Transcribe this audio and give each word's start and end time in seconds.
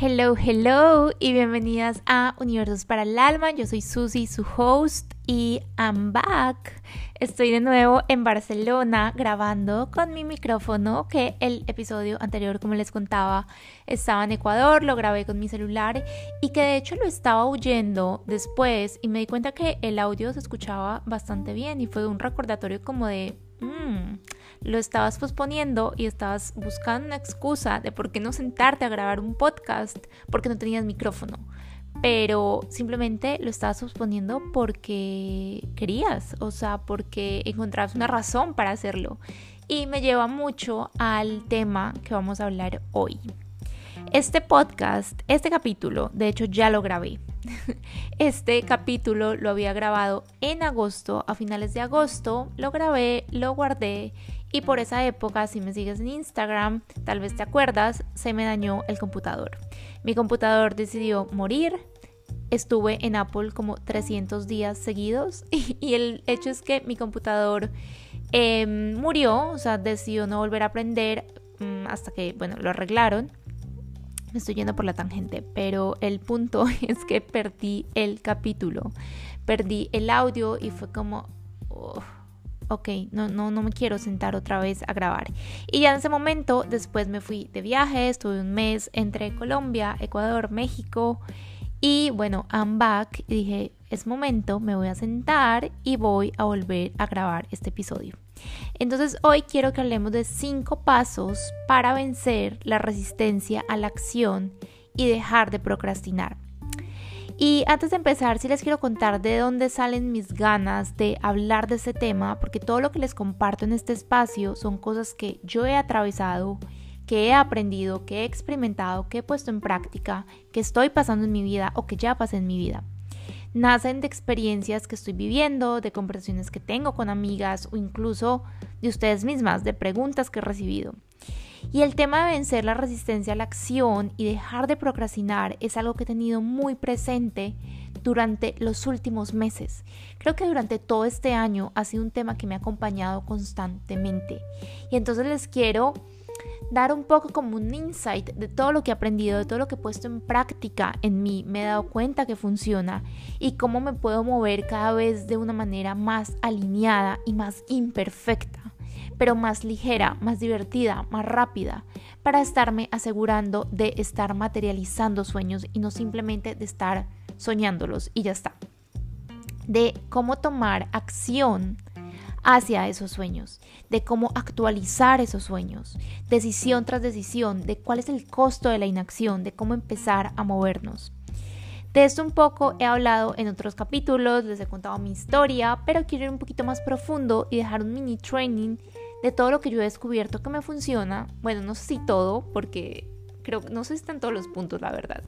Hello, 0.00 0.36
hello 0.36 1.10
y 1.18 1.32
bienvenidas 1.32 2.02
a 2.06 2.36
Universos 2.38 2.84
para 2.84 3.02
el 3.02 3.18
Alma. 3.18 3.50
Yo 3.50 3.66
soy 3.66 3.80
Susi, 3.80 4.28
su 4.28 4.46
host, 4.56 5.12
y 5.26 5.60
I'm 5.76 6.12
back. 6.12 6.80
Estoy 7.18 7.50
de 7.50 7.58
nuevo 7.58 8.02
en 8.06 8.22
Barcelona 8.22 9.12
grabando 9.16 9.90
con 9.90 10.14
mi 10.14 10.22
micrófono, 10.22 11.08
que 11.08 11.34
el 11.40 11.64
episodio 11.66 12.16
anterior, 12.20 12.60
como 12.60 12.74
les 12.74 12.92
contaba, 12.92 13.48
estaba 13.86 14.22
en 14.22 14.30
Ecuador, 14.30 14.84
lo 14.84 14.94
grabé 14.94 15.26
con 15.26 15.40
mi 15.40 15.48
celular 15.48 16.04
y 16.40 16.50
que 16.50 16.62
de 16.62 16.76
hecho 16.76 16.94
lo 16.94 17.04
estaba 17.04 17.44
oyendo 17.44 18.22
después 18.28 19.00
y 19.02 19.08
me 19.08 19.18
di 19.18 19.26
cuenta 19.26 19.50
que 19.50 19.78
el 19.82 19.98
audio 19.98 20.32
se 20.32 20.38
escuchaba 20.38 21.02
bastante 21.06 21.54
bien 21.54 21.80
y 21.80 21.88
fue 21.88 22.06
un 22.06 22.20
recordatorio 22.20 22.82
como 22.84 23.08
de... 23.08 23.36
Mmm, 23.60 24.18
lo 24.62 24.78
estabas 24.78 25.18
posponiendo 25.18 25.94
y 25.96 26.06
estabas 26.06 26.52
buscando 26.54 27.06
una 27.06 27.16
excusa 27.16 27.80
de 27.80 27.92
por 27.92 28.10
qué 28.10 28.20
no 28.20 28.32
sentarte 28.32 28.84
a 28.84 28.88
grabar 28.88 29.20
un 29.20 29.34
podcast 29.34 29.98
porque 30.30 30.48
no 30.48 30.58
tenías 30.58 30.84
micrófono. 30.84 31.38
Pero 32.02 32.60
simplemente 32.68 33.38
lo 33.40 33.50
estabas 33.50 33.80
posponiendo 33.80 34.40
porque 34.52 35.66
querías, 35.74 36.36
o 36.38 36.50
sea, 36.50 36.78
porque 36.78 37.42
encontrabas 37.44 37.94
una 37.94 38.06
razón 38.06 38.54
para 38.54 38.70
hacerlo. 38.70 39.18
Y 39.66 39.86
me 39.86 40.00
lleva 40.00 40.26
mucho 40.26 40.90
al 40.98 41.44
tema 41.48 41.92
que 42.04 42.14
vamos 42.14 42.40
a 42.40 42.46
hablar 42.46 42.82
hoy. 42.92 43.18
Este 44.12 44.40
podcast, 44.40 45.20
este 45.28 45.50
capítulo, 45.50 46.10
de 46.14 46.28
hecho 46.28 46.44
ya 46.46 46.70
lo 46.70 46.82
grabé. 46.82 47.18
Este 48.18 48.62
capítulo 48.62 49.36
lo 49.36 49.50
había 49.50 49.72
grabado 49.72 50.24
en 50.40 50.62
agosto, 50.62 51.24
a 51.28 51.34
finales 51.34 51.74
de 51.74 51.80
agosto, 51.80 52.50
lo 52.56 52.70
grabé, 52.70 53.24
lo 53.30 53.52
guardé 53.52 54.12
y 54.50 54.62
por 54.62 54.78
esa 54.78 55.04
época, 55.04 55.46
si 55.46 55.60
me 55.60 55.74
sigues 55.74 56.00
en 56.00 56.08
Instagram, 56.08 56.82
tal 57.04 57.20
vez 57.20 57.36
te 57.36 57.42
acuerdas, 57.42 58.04
se 58.14 58.32
me 58.32 58.44
dañó 58.44 58.82
el 58.88 58.98
computador. 58.98 59.58
Mi 60.04 60.14
computador 60.14 60.74
decidió 60.74 61.26
morir. 61.32 61.74
Estuve 62.50 63.04
en 63.04 63.14
Apple 63.14 63.50
como 63.52 63.74
300 63.74 64.46
días 64.46 64.78
seguidos 64.78 65.44
y, 65.50 65.94
el 65.94 66.22
hecho 66.26 66.48
es 66.48 66.62
que 66.62 66.80
mi 66.86 66.96
computador 66.96 67.70
em, 68.32 68.94
murió, 68.94 69.48
o 69.48 69.58
sea, 69.58 69.76
decidió 69.76 70.26
no 70.26 70.38
volver 70.38 70.62
a 70.62 70.66
aprender 70.66 71.26
mm, 71.58 71.86
hasta 71.88 72.10
que, 72.10 72.34
bueno, 72.38 72.56
lo 72.58 72.70
arreglaron. 72.70 73.30
Me 74.32 74.38
estoy 74.38 74.54
yendo 74.54 74.74
por 74.74 74.86
la 74.86 74.94
tangente, 74.94 75.42
pero 75.42 75.96
el 76.00 76.20
punto 76.20 76.64
es 76.88 77.04
que 77.04 77.20
perdí 77.20 77.84
el 77.94 78.22
capítulo, 78.22 78.92
perdí 79.44 79.90
el 79.92 80.08
audio 80.08 80.56
y 80.58 80.70
fue 80.70 80.90
como 80.90 81.28
ok, 82.68 82.88
no, 83.10 83.28
no, 83.28 83.50
no 83.50 83.62
me 83.62 83.72
quiero 83.72 83.98
sentar 83.98 84.36
otra 84.36 84.60
vez 84.60 84.82
a 84.86 84.92
grabar. 84.92 85.32
Y 85.70 85.80
ya 85.80 85.90
en 85.90 85.98
ese 85.98 86.08
momento, 86.08 86.64
después 86.68 87.08
me 87.08 87.20
fui 87.20 87.50
de 87.52 87.62
viaje, 87.62 88.08
estuve 88.08 88.40
un 88.40 88.52
mes 88.52 88.90
entre 88.92 89.34
Colombia, 89.34 89.96
Ecuador, 90.00 90.50
México. 90.50 91.20
Y 91.80 92.10
bueno, 92.10 92.46
I'm 92.52 92.78
back 92.78 93.24
y 93.28 93.34
dije, 93.34 93.72
es 93.88 94.06
momento, 94.06 94.60
me 94.60 94.76
voy 94.76 94.88
a 94.88 94.94
sentar 94.94 95.70
y 95.84 95.96
voy 95.96 96.32
a 96.36 96.44
volver 96.44 96.92
a 96.98 97.06
grabar 97.06 97.46
este 97.50 97.70
episodio. 97.70 98.16
Entonces 98.78 99.16
hoy 99.22 99.42
quiero 99.42 99.72
que 99.72 99.80
hablemos 99.80 100.12
de 100.12 100.24
cinco 100.24 100.80
pasos 100.82 101.38
para 101.66 101.94
vencer 101.94 102.58
la 102.64 102.78
resistencia 102.78 103.64
a 103.68 103.76
la 103.76 103.86
acción 103.86 104.52
y 104.96 105.08
dejar 105.08 105.50
de 105.50 105.60
procrastinar. 105.60 106.36
Y 107.40 107.62
antes 107.68 107.90
de 107.90 107.96
empezar, 107.96 108.40
sí 108.40 108.48
les 108.48 108.62
quiero 108.62 108.80
contar 108.80 109.22
de 109.22 109.38
dónde 109.38 109.68
salen 109.68 110.10
mis 110.10 110.32
ganas 110.32 110.96
de 110.96 111.16
hablar 111.22 111.68
de 111.68 111.76
este 111.76 111.94
tema, 111.94 112.40
porque 112.40 112.58
todo 112.58 112.80
lo 112.80 112.90
que 112.90 112.98
les 112.98 113.14
comparto 113.14 113.64
en 113.64 113.72
este 113.72 113.92
espacio 113.92 114.56
son 114.56 114.76
cosas 114.76 115.14
que 115.14 115.38
yo 115.44 115.64
he 115.64 115.76
atravesado, 115.76 116.58
que 117.06 117.28
he 117.28 117.32
aprendido, 117.32 118.04
que 118.04 118.22
he 118.22 118.24
experimentado, 118.24 119.08
que 119.08 119.18
he 119.18 119.22
puesto 119.22 119.52
en 119.52 119.60
práctica, 119.60 120.26
que 120.50 120.58
estoy 120.58 120.90
pasando 120.90 121.26
en 121.26 121.32
mi 121.32 121.44
vida 121.44 121.70
o 121.76 121.86
que 121.86 121.96
ya 121.96 122.18
pasé 122.18 122.38
en 122.38 122.48
mi 122.48 122.58
vida. 122.58 122.82
Nacen 123.54 124.00
de 124.00 124.08
experiencias 124.08 124.88
que 124.88 124.96
estoy 124.96 125.12
viviendo, 125.12 125.80
de 125.80 125.92
conversaciones 125.92 126.50
que 126.50 126.58
tengo 126.58 126.96
con 126.96 127.08
amigas 127.08 127.68
o 127.70 127.76
incluso 127.76 128.42
de 128.82 128.88
ustedes 128.88 129.24
mismas, 129.24 129.62
de 129.62 129.74
preguntas 129.74 130.28
que 130.28 130.40
he 130.40 130.42
recibido. 130.42 130.96
Y 131.70 131.82
el 131.82 131.94
tema 131.94 132.26
de 132.26 132.32
vencer 132.32 132.64
la 132.64 132.72
resistencia 132.72 133.34
a 133.34 133.36
la 133.36 133.44
acción 133.44 134.12
y 134.16 134.24
dejar 134.24 134.66
de 134.68 134.76
procrastinar 134.76 135.58
es 135.60 135.76
algo 135.76 135.94
que 135.94 136.04
he 136.04 136.06
tenido 136.06 136.40
muy 136.40 136.74
presente 136.76 137.54
durante 138.02 138.54
los 138.58 138.86
últimos 138.86 139.34
meses. 139.34 139.84
Creo 140.16 140.34
que 140.34 140.46
durante 140.46 140.78
todo 140.78 141.04
este 141.04 141.34
año 141.34 141.72
ha 141.74 141.84
sido 141.84 142.02
un 142.02 142.10
tema 142.10 142.38
que 142.38 142.46
me 142.46 142.54
ha 142.54 142.58
acompañado 142.58 143.26
constantemente. 143.26 144.40
Y 144.90 144.96
entonces 144.96 145.26
les 145.26 145.46
quiero 145.46 145.92
dar 146.70 146.90
un 146.90 147.04
poco 147.04 147.28
como 147.30 147.56
un 147.56 147.74
insight 147.74 148.30
de 148.30 148.48
todo 148.48 148.72
lo 148.72 148.82
que 148.82 148.90
he 148.90 148.94
aprendido, 148.94 149.36
de 149.36 149.44
todo 149.44 149.58
lo 149.58 149.68
que 149.68 149.74
he 149.74 149.78
puesto 149.78 150.06
en 150.06 150.22
práctica 150.22 150.94
en 151.02 151.22
mí, 151.22 151.44
me 151.46 151.62
he 151.62 151.66
dado 151.66 151.88
cuenta 151.88 152.24
que 152.24 152.36
funciona 152.36 153.02
y 153.38 153.52
cómo 153.52 153.80
me 153.80 153.92
puedo 153.92 154.24
mover 154.24 154.66
cada 154.66 154.92
vez 154.92 155.26
de 155.26 155.36
una 155.36 155.52
manera 155.52 155.94
más 155.94 156.36
alineada 156.40 157.18
y 157.26 157.34
más 157.34 157.64
imperfecta 157.68 158.67
pero 159.18 159.34
más 159.34 159.64
ligera, 159.64 160.16
más 160.20 160.40
divertida, 160.40 161.06
más 161.10 161.24
rápida, 161.24 161.84
para 162.22 162.40
estarme 162.40 162.88
asegurando 162.92 163.68
de 163.70 163.94
estar 163.96 164.34
materializando 164.34 165.24
sueños 165.24 165.66
y 165.72 165.80
no 165.80 165.90
simplemente 165.90 166.54
de 166.54 166.64
estar 166.64 167.08
soñándolos 167.36 168.10
y 168.14 168.22
ya 168.22 168.32
está. 168.32 168.54
De 169.66 169.94
cómo 170.08 170.38
tomar 170.38 170.88
acción 170.92 171.76
hacia 172.42 172.88
esos 172.88 173.10
sueños, 173.10 173.60
de 173.90 174.04
cómo 174.04 174.30
actualizar 174.34 175.20
esos 175.20 175.42
sueños, 175.42 175.98
decisión 176.28 176.84
tras 176.84 177.02
decisión, 177.02 177.66
de 177.66 177.76
cuál 177.76 177.98
es 177.98 178.08
el 178.08 178.26
costo 178.26 178.70
de 178.70 178.78
la 178.78 178.86
inacción, 178.86 179.44
de 179.44 179.52
cómo 179.52 179.74
empezar 179.74 180.32
a 180.36 180.44
movernos. 180.44 181.12
De 181.92 182.04
esto 182.04 182.22
un 182.22 182.30
poco 182.30 182.76
he 182.78 182.84
hablado 182.84 183.34
en 183.38 183.48
otros 183.48 183.74
capítulos, 183.74 184.44
les 184.44 184.60
he 184.60 184.66
contado 184.66 184.98
mi 184.98 185.10
historia, 185.10 185.80
pero 185.84 186.06
quiero 186.06 186.26
ir 186.26 186.30
un 186.30 186.38
poquito 186.38 186.62
más 186.62 186.80
profundo 186.80 187.48
y 187.50 187.56
dejar 187.56 187.82
un 187.82 187.92
mini 187.92 188.16
training 188.16 188.76
de 189.22 189.32
todo 189.32 189.50
lo 189.50 189.60
que 189.60 189.70
yo 189.70 189.80
he 189.80 189.84
descubierto 189.84 190.42
que 190.42 190.50
me 190.50 190.62
funciona, 190.62 191.28
bueno, 191.42 191.62
no 191.62 191.74
sé 191.74 191.84
si 191.86 191.98
todo, 192.06 192.44
porque 192.52 193.08
creo 193.42 193.60
que 193.60 193.70
no 193.70 193.84
sé 193.84 193.94
si 193.94 194.00
están 194.00 194.20
todos 194.20 194.34
los 194.34 194.48
puntos, 194.48 194.80
la 194.80 194.92
verdad, 194.92 195.22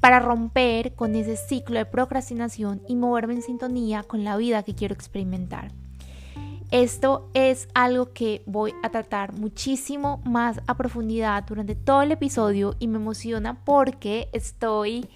para 0.00 0.20
romper 0.20 0.94
con 0.94 1.14
ese 1.14 1.36
ciclo 1.36 1.78
de 1.78 1.86
procrastinación 1.86 2.82
y 2.88 2.96
moverme 2.96 3.34
en 3.34 3.42
sintonía 3.42 4.02
con 4.02 4.24
la 4.24 4.36
vida 4.36 4.62
que 4.62 4.74
quiero 4.74 4.94
experimentar. 4.94 5.72
Esto 6.72 7.28
es 7.34 7.68
algo 7.74 8.12
que 8.14 8.42
voy 8.46 8.72
a 8.82 8.88
tratar 8.88 9.34
muchísimo 9.34 10.22
más 10.24 10.60
a 10.66 10.74
profundidad 10.74 11.44
durante 11.44 11.74
todo 11.74 12.00
el 12.00 12.12
episodio 12.12 12.76
y 12.78 12.88
me 12.88 12.96
emociona 12.96 13.62
porque 13.62 14.30
estoy 14.32 15.06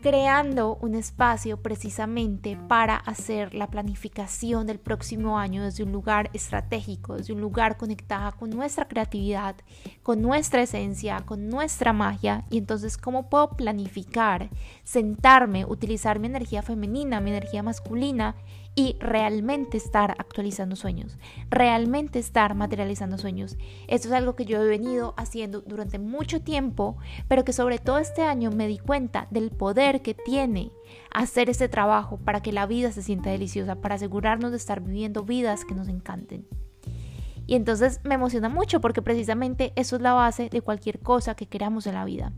creando 0.00 0.76
un 0.80 0.94
espacio 0.94 1.62
precisamente 1.62 2.56
para 2.68 2.96
hacer 2.96 3.54
la 3.54 3.68
planificación 3.68 4.66
del 4.66 4.78
próximo 4.78 5.38
año 5.38 5.64
desde 5.64 5.84
un 5.84 5.92
lugar 5.92 6.30
estratégico, 6.32 7.16
desde 7.16 7.32
un 7.32 7.40
lugar 7.40 7.76
conectado 7.76 8.36
con 8.36 8.50
nuestra 8.50 8.88
creatividad, 8.88 9.56
con 10.02 10.22
nuestra 10.22 10.62
esencia, 10.62 11.20
con 11.26 11.48
nuestra 11.48 11.92
magia. 11.92 12.44
Y 12.50 12.58
entonces 12.58 12.96
cómo 12.96 13.28
puedo 13.28 13.50
planificar, 13.50 14.50
sentarme, 14.84 15.64
utilizar 15.64 16.18
mi 16.18 16.26
energía 16.26 16.62
femenina, 16.62 17.20
mi 17.20 17.30
energía 17.30 17.62
masculina 17.62 18.36
y 18.78 18.94
realmente 19.00 19.76
estar 19.76 20.14
actualizando 20.20 20.76
sueños, 20.76 21.18
realmente 21.50 22.20
estar 22.20 22.54
materializando 22.54 23.18
sueños. 23.18 23.56
Esto 23.88 24.06
es 24.06 24.14
algo 24.14 24.36
que 24.36 24.44
yo 24.44 24.62
he 24.62 24.68
venido 24.68 25.14
haciendo 25.16 25.62
durante 25.62 25.98
mucho 25.98 26.42
tiempo, 26.42 26.96
pero 27.26 27.44
que 27.44 27.52
sobre 27.52 27.80
todo 27.80 27.98
este 27.98 28.22
año 28.22 28.52
me 28.52 28.68
di 28.68 28.78
cuenta 28.78 29.26
del 29.32 29.50
poder 29.50 30.00
que 30.00 30.14
tiene 30.14 30.70
hacer 31.10 31.50
este 31.50 31.68
trabajo 31.68 32.18
para 32.18 32.40
que 32.40 32.52
la 32.52 32.66
vida 32.66 32.92
se 32.92 33.02
sienta 33.02 33.30
deliciosa, 33.30 33.80
para 33.80 33.96
asegurarnos 33.96 34.52
de 34.52 34.58
estar 34.58 34.80
viviendo 34.80 35.24
vidas 35.24 35.64
que 35.64 35.74
nos 35.74 35.88
encanten. 35.88 36.46
Y 37.48 37.56
entonces 37.56 37.98
me 38.04 38.14
emociona 38.14 38.48
mucho 38.48 38.80
porque 38.80 39.02
precisamente 39.02 39.72
eso 39.74 39.96
es 39.96 40.02
la 40.02 40.12
base 40.12 40.50
de 40.50 40.60
cualquier 40.60 41.00
cosa 41.00 41.34
que 41.34 41.46
queramos 41.46 41.88
en 41.88 41.94
la 41.94 42.04
vida. 42.04 42.32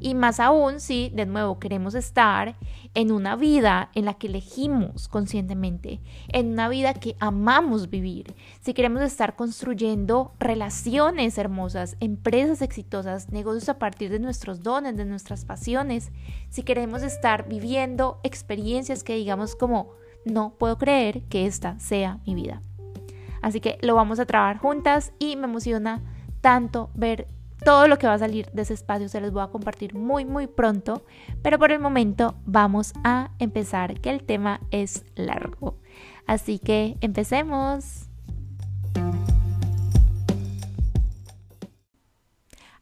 Y 0.00 0.14
más 0.14 0.40
aún 0.40 0.80
si, 0.80 1.10
de 1.10 1.26
nuevo, 1.26 1.58
queremos 1.58 1.94
estar 1.94 2.56
en 2.94 3.12
una 3.12 3.36
vida 3.36 3.90
en 3.94 4.04
la 4.04 4.14
que 4.14 4.26
elegimos 4.28 5.08
conscientemente, 5.08 6.00
en 6.28 6.52
una 6.52 6.68
vida 6.68 6.94
que 6.94 7.16
amamos 7.20 7.90
vivir, 7.90 8.34
si 8.60 8.74
queremos 8.74 9.02
estar 9.02 9.36
construyendo 9.36 10.32
relaciones 10.38 11.38
hermosas, 11.38 11.96
empresas 12.00 12.62
exitosas, 12.62 13.30
negocios 13.30 13.68
a 13.68 13.78
partir 13.78 14.10
de 14.10 14.18
nuestros 14.18 14.62
dones, 14.62 14.96
de 14.96 15.04
nuestras 15.04 15.44
pasiones, 15.44 16.10
si 16.48 16.62
queremos 16.62 17.02
estar 17.02 17.48
viviendo 17.48 18.20
experiencias 18.22 19.04
que 19.04 19.14
digamos 19.14 19.54
como, 19.54 19.90
no 20.24 20.54
puedo 20.58 20.78
creer 20.78 21.22
que 21.24 21.46
esta 21.46 21.78
sea 21.78 22.18
mi 22.26 22.34
vida. 22.34 22.62
Así 23.42 23.60
que 23.60 23.78
lo 23.82 23.94
vamos 23.94 24.18
a 24.18 24.26
trabajar 24.26 24.58
juntas 24.58 25.12
y 25.18 25.36
me 25.36 25.44
emociona 25.44 26.02
tanto 26.40 26.90
ver 26.94 27.28
todo 27.64 27.88
lo 27.88 27.98
que 27.98 28.06
va 28.06 28.14
a 28.14 28.18
salir 28.18 28.50
de 28.52 28.62
ese 28.62 28.74
espacio. 28.74 29.08
Se 29.08 29.20
les 29.20 29.32
voy 29.32 29.42
a 29.42 29.48
compartir 29.48 29.94
muy 29.94 30.24
muy 30.24 30.46
pronto. 30.46 31.04
Pero 31.42 31.58
por 31.58 31.72
el 31.72 31.80
momento 31.80 32.34
vamos 32.44 32.92
a 33.04 33.30
empezar, 33.38 34.00
que 34.00 34.10
el 34.10 34.22
tema 34.22 34.60
es 34.70 35.04
largo. 35.14 35.76
Así 36.26 36.58
que 36.58 36.96
empecemos. 37.00 38.07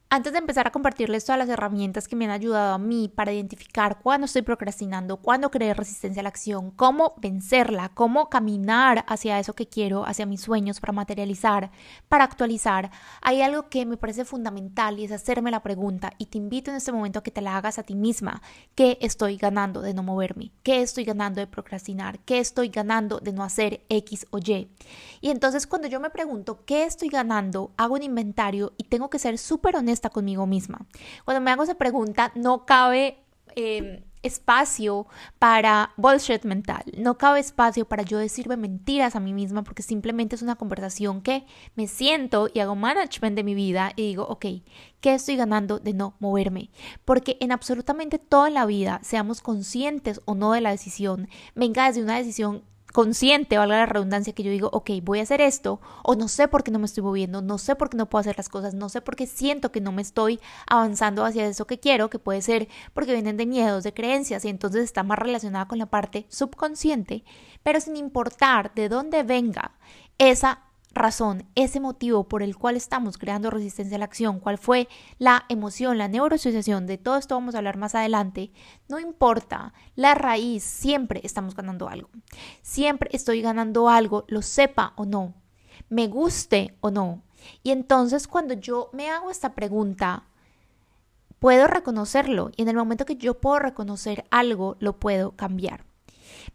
Antes 0.09 0.31
de 0.31 0.39
empezar 0.39 0.65
a 0.65 0.71
compartirles 0.71 1.25
todas 1.25 1.37
las 1.37 1.49
herramientas 1.49 2.07
que 2.07 2.15
me 2.15 2.23
han 2.23 2.31
ayudado 2.31 2.73
a 2.73 2.77
mí 2.77 3.11
para 3.13 3.33
identificar 3.33 3.99
cuándo 4.01 4.23
estoy 4.23 4.41
procrastinando, 4.41 5.17
cuándo 5.17 5.51
creer 5.51 5.75
resistencia 5.75 6.21
a 6.21 6.23
la 6.23 6.29
acción, 6.29 6.71
cómo 6.71 7.15
vencerla, 7.17 7.89
cómo 7.89 8.29
caminar 8.29 9.03
hacia 9.09 9.37
eso 9.37 9.51
que 9.51 9.67
quiero, 9.67 10.05
hacia 10.05 10.25
mis 10.25 10.39
sueños, 10.39 10.79
para 10.79 10.93
materializar, 10.93 11.71
para 12.07 12.23
actualizar, 12.23 12.89
hay 13.21 13.41
algo 13.41 13.67
que 13.67 13.85
me 13.85 13.97
parece 13.97 14.23
fundamental 14.23 14.97
y 14.97 15.03
es 15.03 15.11
hacerme 15.11 15.51
la 15.51 15.61
pregunta 15.61 16.13
y 16.17 16.27
te 16.27 16.37
invito 16.37 16.71
en 16.71 16.77
este 16.77 16.93
momento 16.93 17.19
a 17.19 17.23
que 17.23 17.31
te 17.31 17.41
la 17.41 17.57
hagas 17.57 17.77
a 17.77 17.83
ti 17.83 17.93
misma. 17.93 18.41
¿Qué 18.75 18.97
estoy 19.01 19.35
ganando 19.35 19.81
de 19.81 19.93
no 19.93 20.03
moverme? 20.03 20.53
¿Qué 20.63 20.81
estoy 20.81 21.03
ganando 21.03 21.41
de 21.41 21.47
procrastinar? 21.47 22.19
¿Qué 22.19 22.39
estoy 22.39 22.69
ganando 22.69 23.19
de 23.19 23.33
no 23.33 23.43
hacer 23.43 23.81
X 23.89 24.25
o 24.29 24.37
Y? 24.37 24.69
Y 25.19 25.31
entonces 25.31 25.67
cuando 25.67 25.89
yo 25.89 25.99
me 25.99 26.11
pregunto 26.11 26.63
qué 26.63 26.85
estoy 26.85 27.09
ganando, 27.09 27.73
hago 27.75 27.95
un 27.95 28.03
inventario 28.03 28.71
y 28.77 28.85
tengo 28.85 29.09
que 29.09 29.19
ser 29.19 29.37
súper 29.37 29.75
honesta 29.75 29.96
conmigo 30.01 30.45
misma. 30.45 30.85
Cuando 31.25 31.41
me 31.41 31.51
hago 31.51 31.63
esa 31.63 31.75
pregunta, 31.75 32.31
no 32.35 32.65
cabe 32.65 33.19
em, 33.55 34.03
espacio 34.23 35.07
para 35.39 35.93
bullshit 35.97 36.43
mental, 36.43 36.83
no 36.97 37.17
cabe 37.17 37.39
espacio 37.39 37.87
para 37.87 38.03
yo 38.03 38.17
decirme 38.17 38.57
mentiras 38.57 39.15
a 39.15 39.19
mí 39.19 39.33
misma 39.33 39.63
porque 39.63 39.83
simplemente 39.83 40.35
es 40.35 40.41
una 40.41 40.55
conversación 40.55 41.21
que 41.21 41.45
me 41.75 41.87
siento 41.87 42.49
y 42.53 42.59
hago 42.59 42.75
management 42.75 43.35
de 43.35 43.43
mi 43.43 43.55
vida 43.55 43.93
y 43.95 44.03
digo, 44.03 44.23
ok, 44.27 44.45
¿qué 45.01 45.13
estoy 45.13 45.35
ganando 45.35 45.79
de 45.79 45.93
no 45.93 46.15
moverme? 46.19 46.69
Porque 47.05 47.37
en 47.39 47.51
absolutamente 47.51 48.19
toda 48.19 48.49
la 48.49 48.65
vida, 48.65 48.99
seamos 49.03 49.41
conscientes 49.41 50.21
o 50.25 50.35
no 50.35 50.51
de 50.51 50.61
la 50.61 50.71
decisión, 50.71 51.29
venga 51.55 51.87
desde 51.87 52.03
una 52.03 52.17
decisión 52.17 52.63
consciente, 52.97 53.59
valga 53.59 53.77
la 53.77 53.85
redundancia, 53.85 54.33
que 54.33 54.41
yo 54.41 54.49
digo, 54.49 54.71
ok, 54.73 54.89
voy 55.03 55.19
a 55.19 55.21
hacer 55.21 55.39
esto, 55.39 55.79
o 56.01 56.15
no 56.15 56.27
sé 56.27 56.47
por 56.47 56.63
qué 56.63 56.71
no 56.71 56.79
me 56.79 56.87
estoy 56.87 57.03
moviendo, 57.03 57.43
no 57.43 57.59
sé 57.59 57.75
por 57.75 57.91
qué 57.91 57.97
no 57.97 58.09
puedo 58.09 58.21
hacer 58.21 58.37
las 58.37 58.49
cosas, 58.49 58.73
no 58.73 58.89
sé 58.89 59.01
por 59.01 59.15
qué 59.15 59.27
siento 59.27 59.71
que 59.71 59.81
no 59.81 59.91
me 59.91 60.01
estoy 60.01 60.39
avanzando 60.65 61.23
hacia 61.23 61.45
eso 61.45 61.67
que 61.67 61.79
quiero, 61.79 62.09
que 62.09 62.17
puede 62.17 62.41
ser 62.41 62.67
porque 62.95 63.13
vienen 63.13 63.37
de 63.37 63.45
miedos, 63.45 63.83
de 63.83 63.93
creencias, 63.93 64.45
y 64.45 64.49
entonces 64.49 64.83
está 64.83 65.03
más 65.03 65.19
relacionada 65.19 65.67
con 65.67 65.77
la 65.77 65.85
parte 65.85 66.25
subconsciente, 66.29 67.23
pero 67.61 67.79
sin 67.79 67.97
importar 67.97 68.73
de 68.73 68.89
dónde 68.89 69.21
venga 69.21 69.73
esa 70.17 70.63
razón, 70.91 71.45
ese 71.55 71.79
motivo 71.79 72.27
por 72.27 72.43
el 72.43 72.57
cual 72.57 72.75
estamos 72.75 73.17
creando 73.17 73.49
resistencia 73.49 73.95
a 73.95 73.99
la 73.99 74.05
acción, 74.05 74.39
cuál 74.39 74.57
fue 74.57 74.87
la 75.19 75.45
emoción, 75.49 75.97
la 75.97 76.07
neuroasociación, 76.07 76.87
de 76.87 76.97
todo 76.97 77.17
esto 77.17 77.35
vamos 77.35 77.55
a 77.55 77.59
hablar 77.59 77.77
más 77.77 77.95
adelante, 77.95 78.51
no 78.87 78.99
importa, 78.99 79.73
la 79.95 80.15
raíz, 80.15 80.63
siempre 80.63 81.21
estamos 81.23 81.55
ganando 81.55 81.89
algo. 81.89 82.09
Siempre 82.61 83.09
estoy 83.13 83.41
ganando 83.41 83.89
algo, 83.89 84.25
lo 84.27 84.41
sepa 84.41 84.93
o 84.95 85.05
no, 85.05 85.35
me 85.89 86.07
guste 86.07 86.75
o 86.81 86.91
no. 86.91 87.23
Y 87.63 87.71
entonces 87.71 88.27
cuando 88.27 88.53
yo 88.53 88.89
me 88.93 89.09
hago 89.09 89.29
esta 89.29 89.53
pregunta, 89.53 90.23
puedo 91.39 91.67
reconocerlo 91.67 92.51
y 92.55 92.63
en 92.63 92.69
el 92.69 92.75
momento 92.75 93.05
que 93.05 93.15
yo 93.15 93.35
puedo 93.35 93.59
reconocer 93.59 94.25
algo, 94.31 94.75
lo 94.79 94.99
puedo 94.99 95.31
cambiar. 95.31 95.85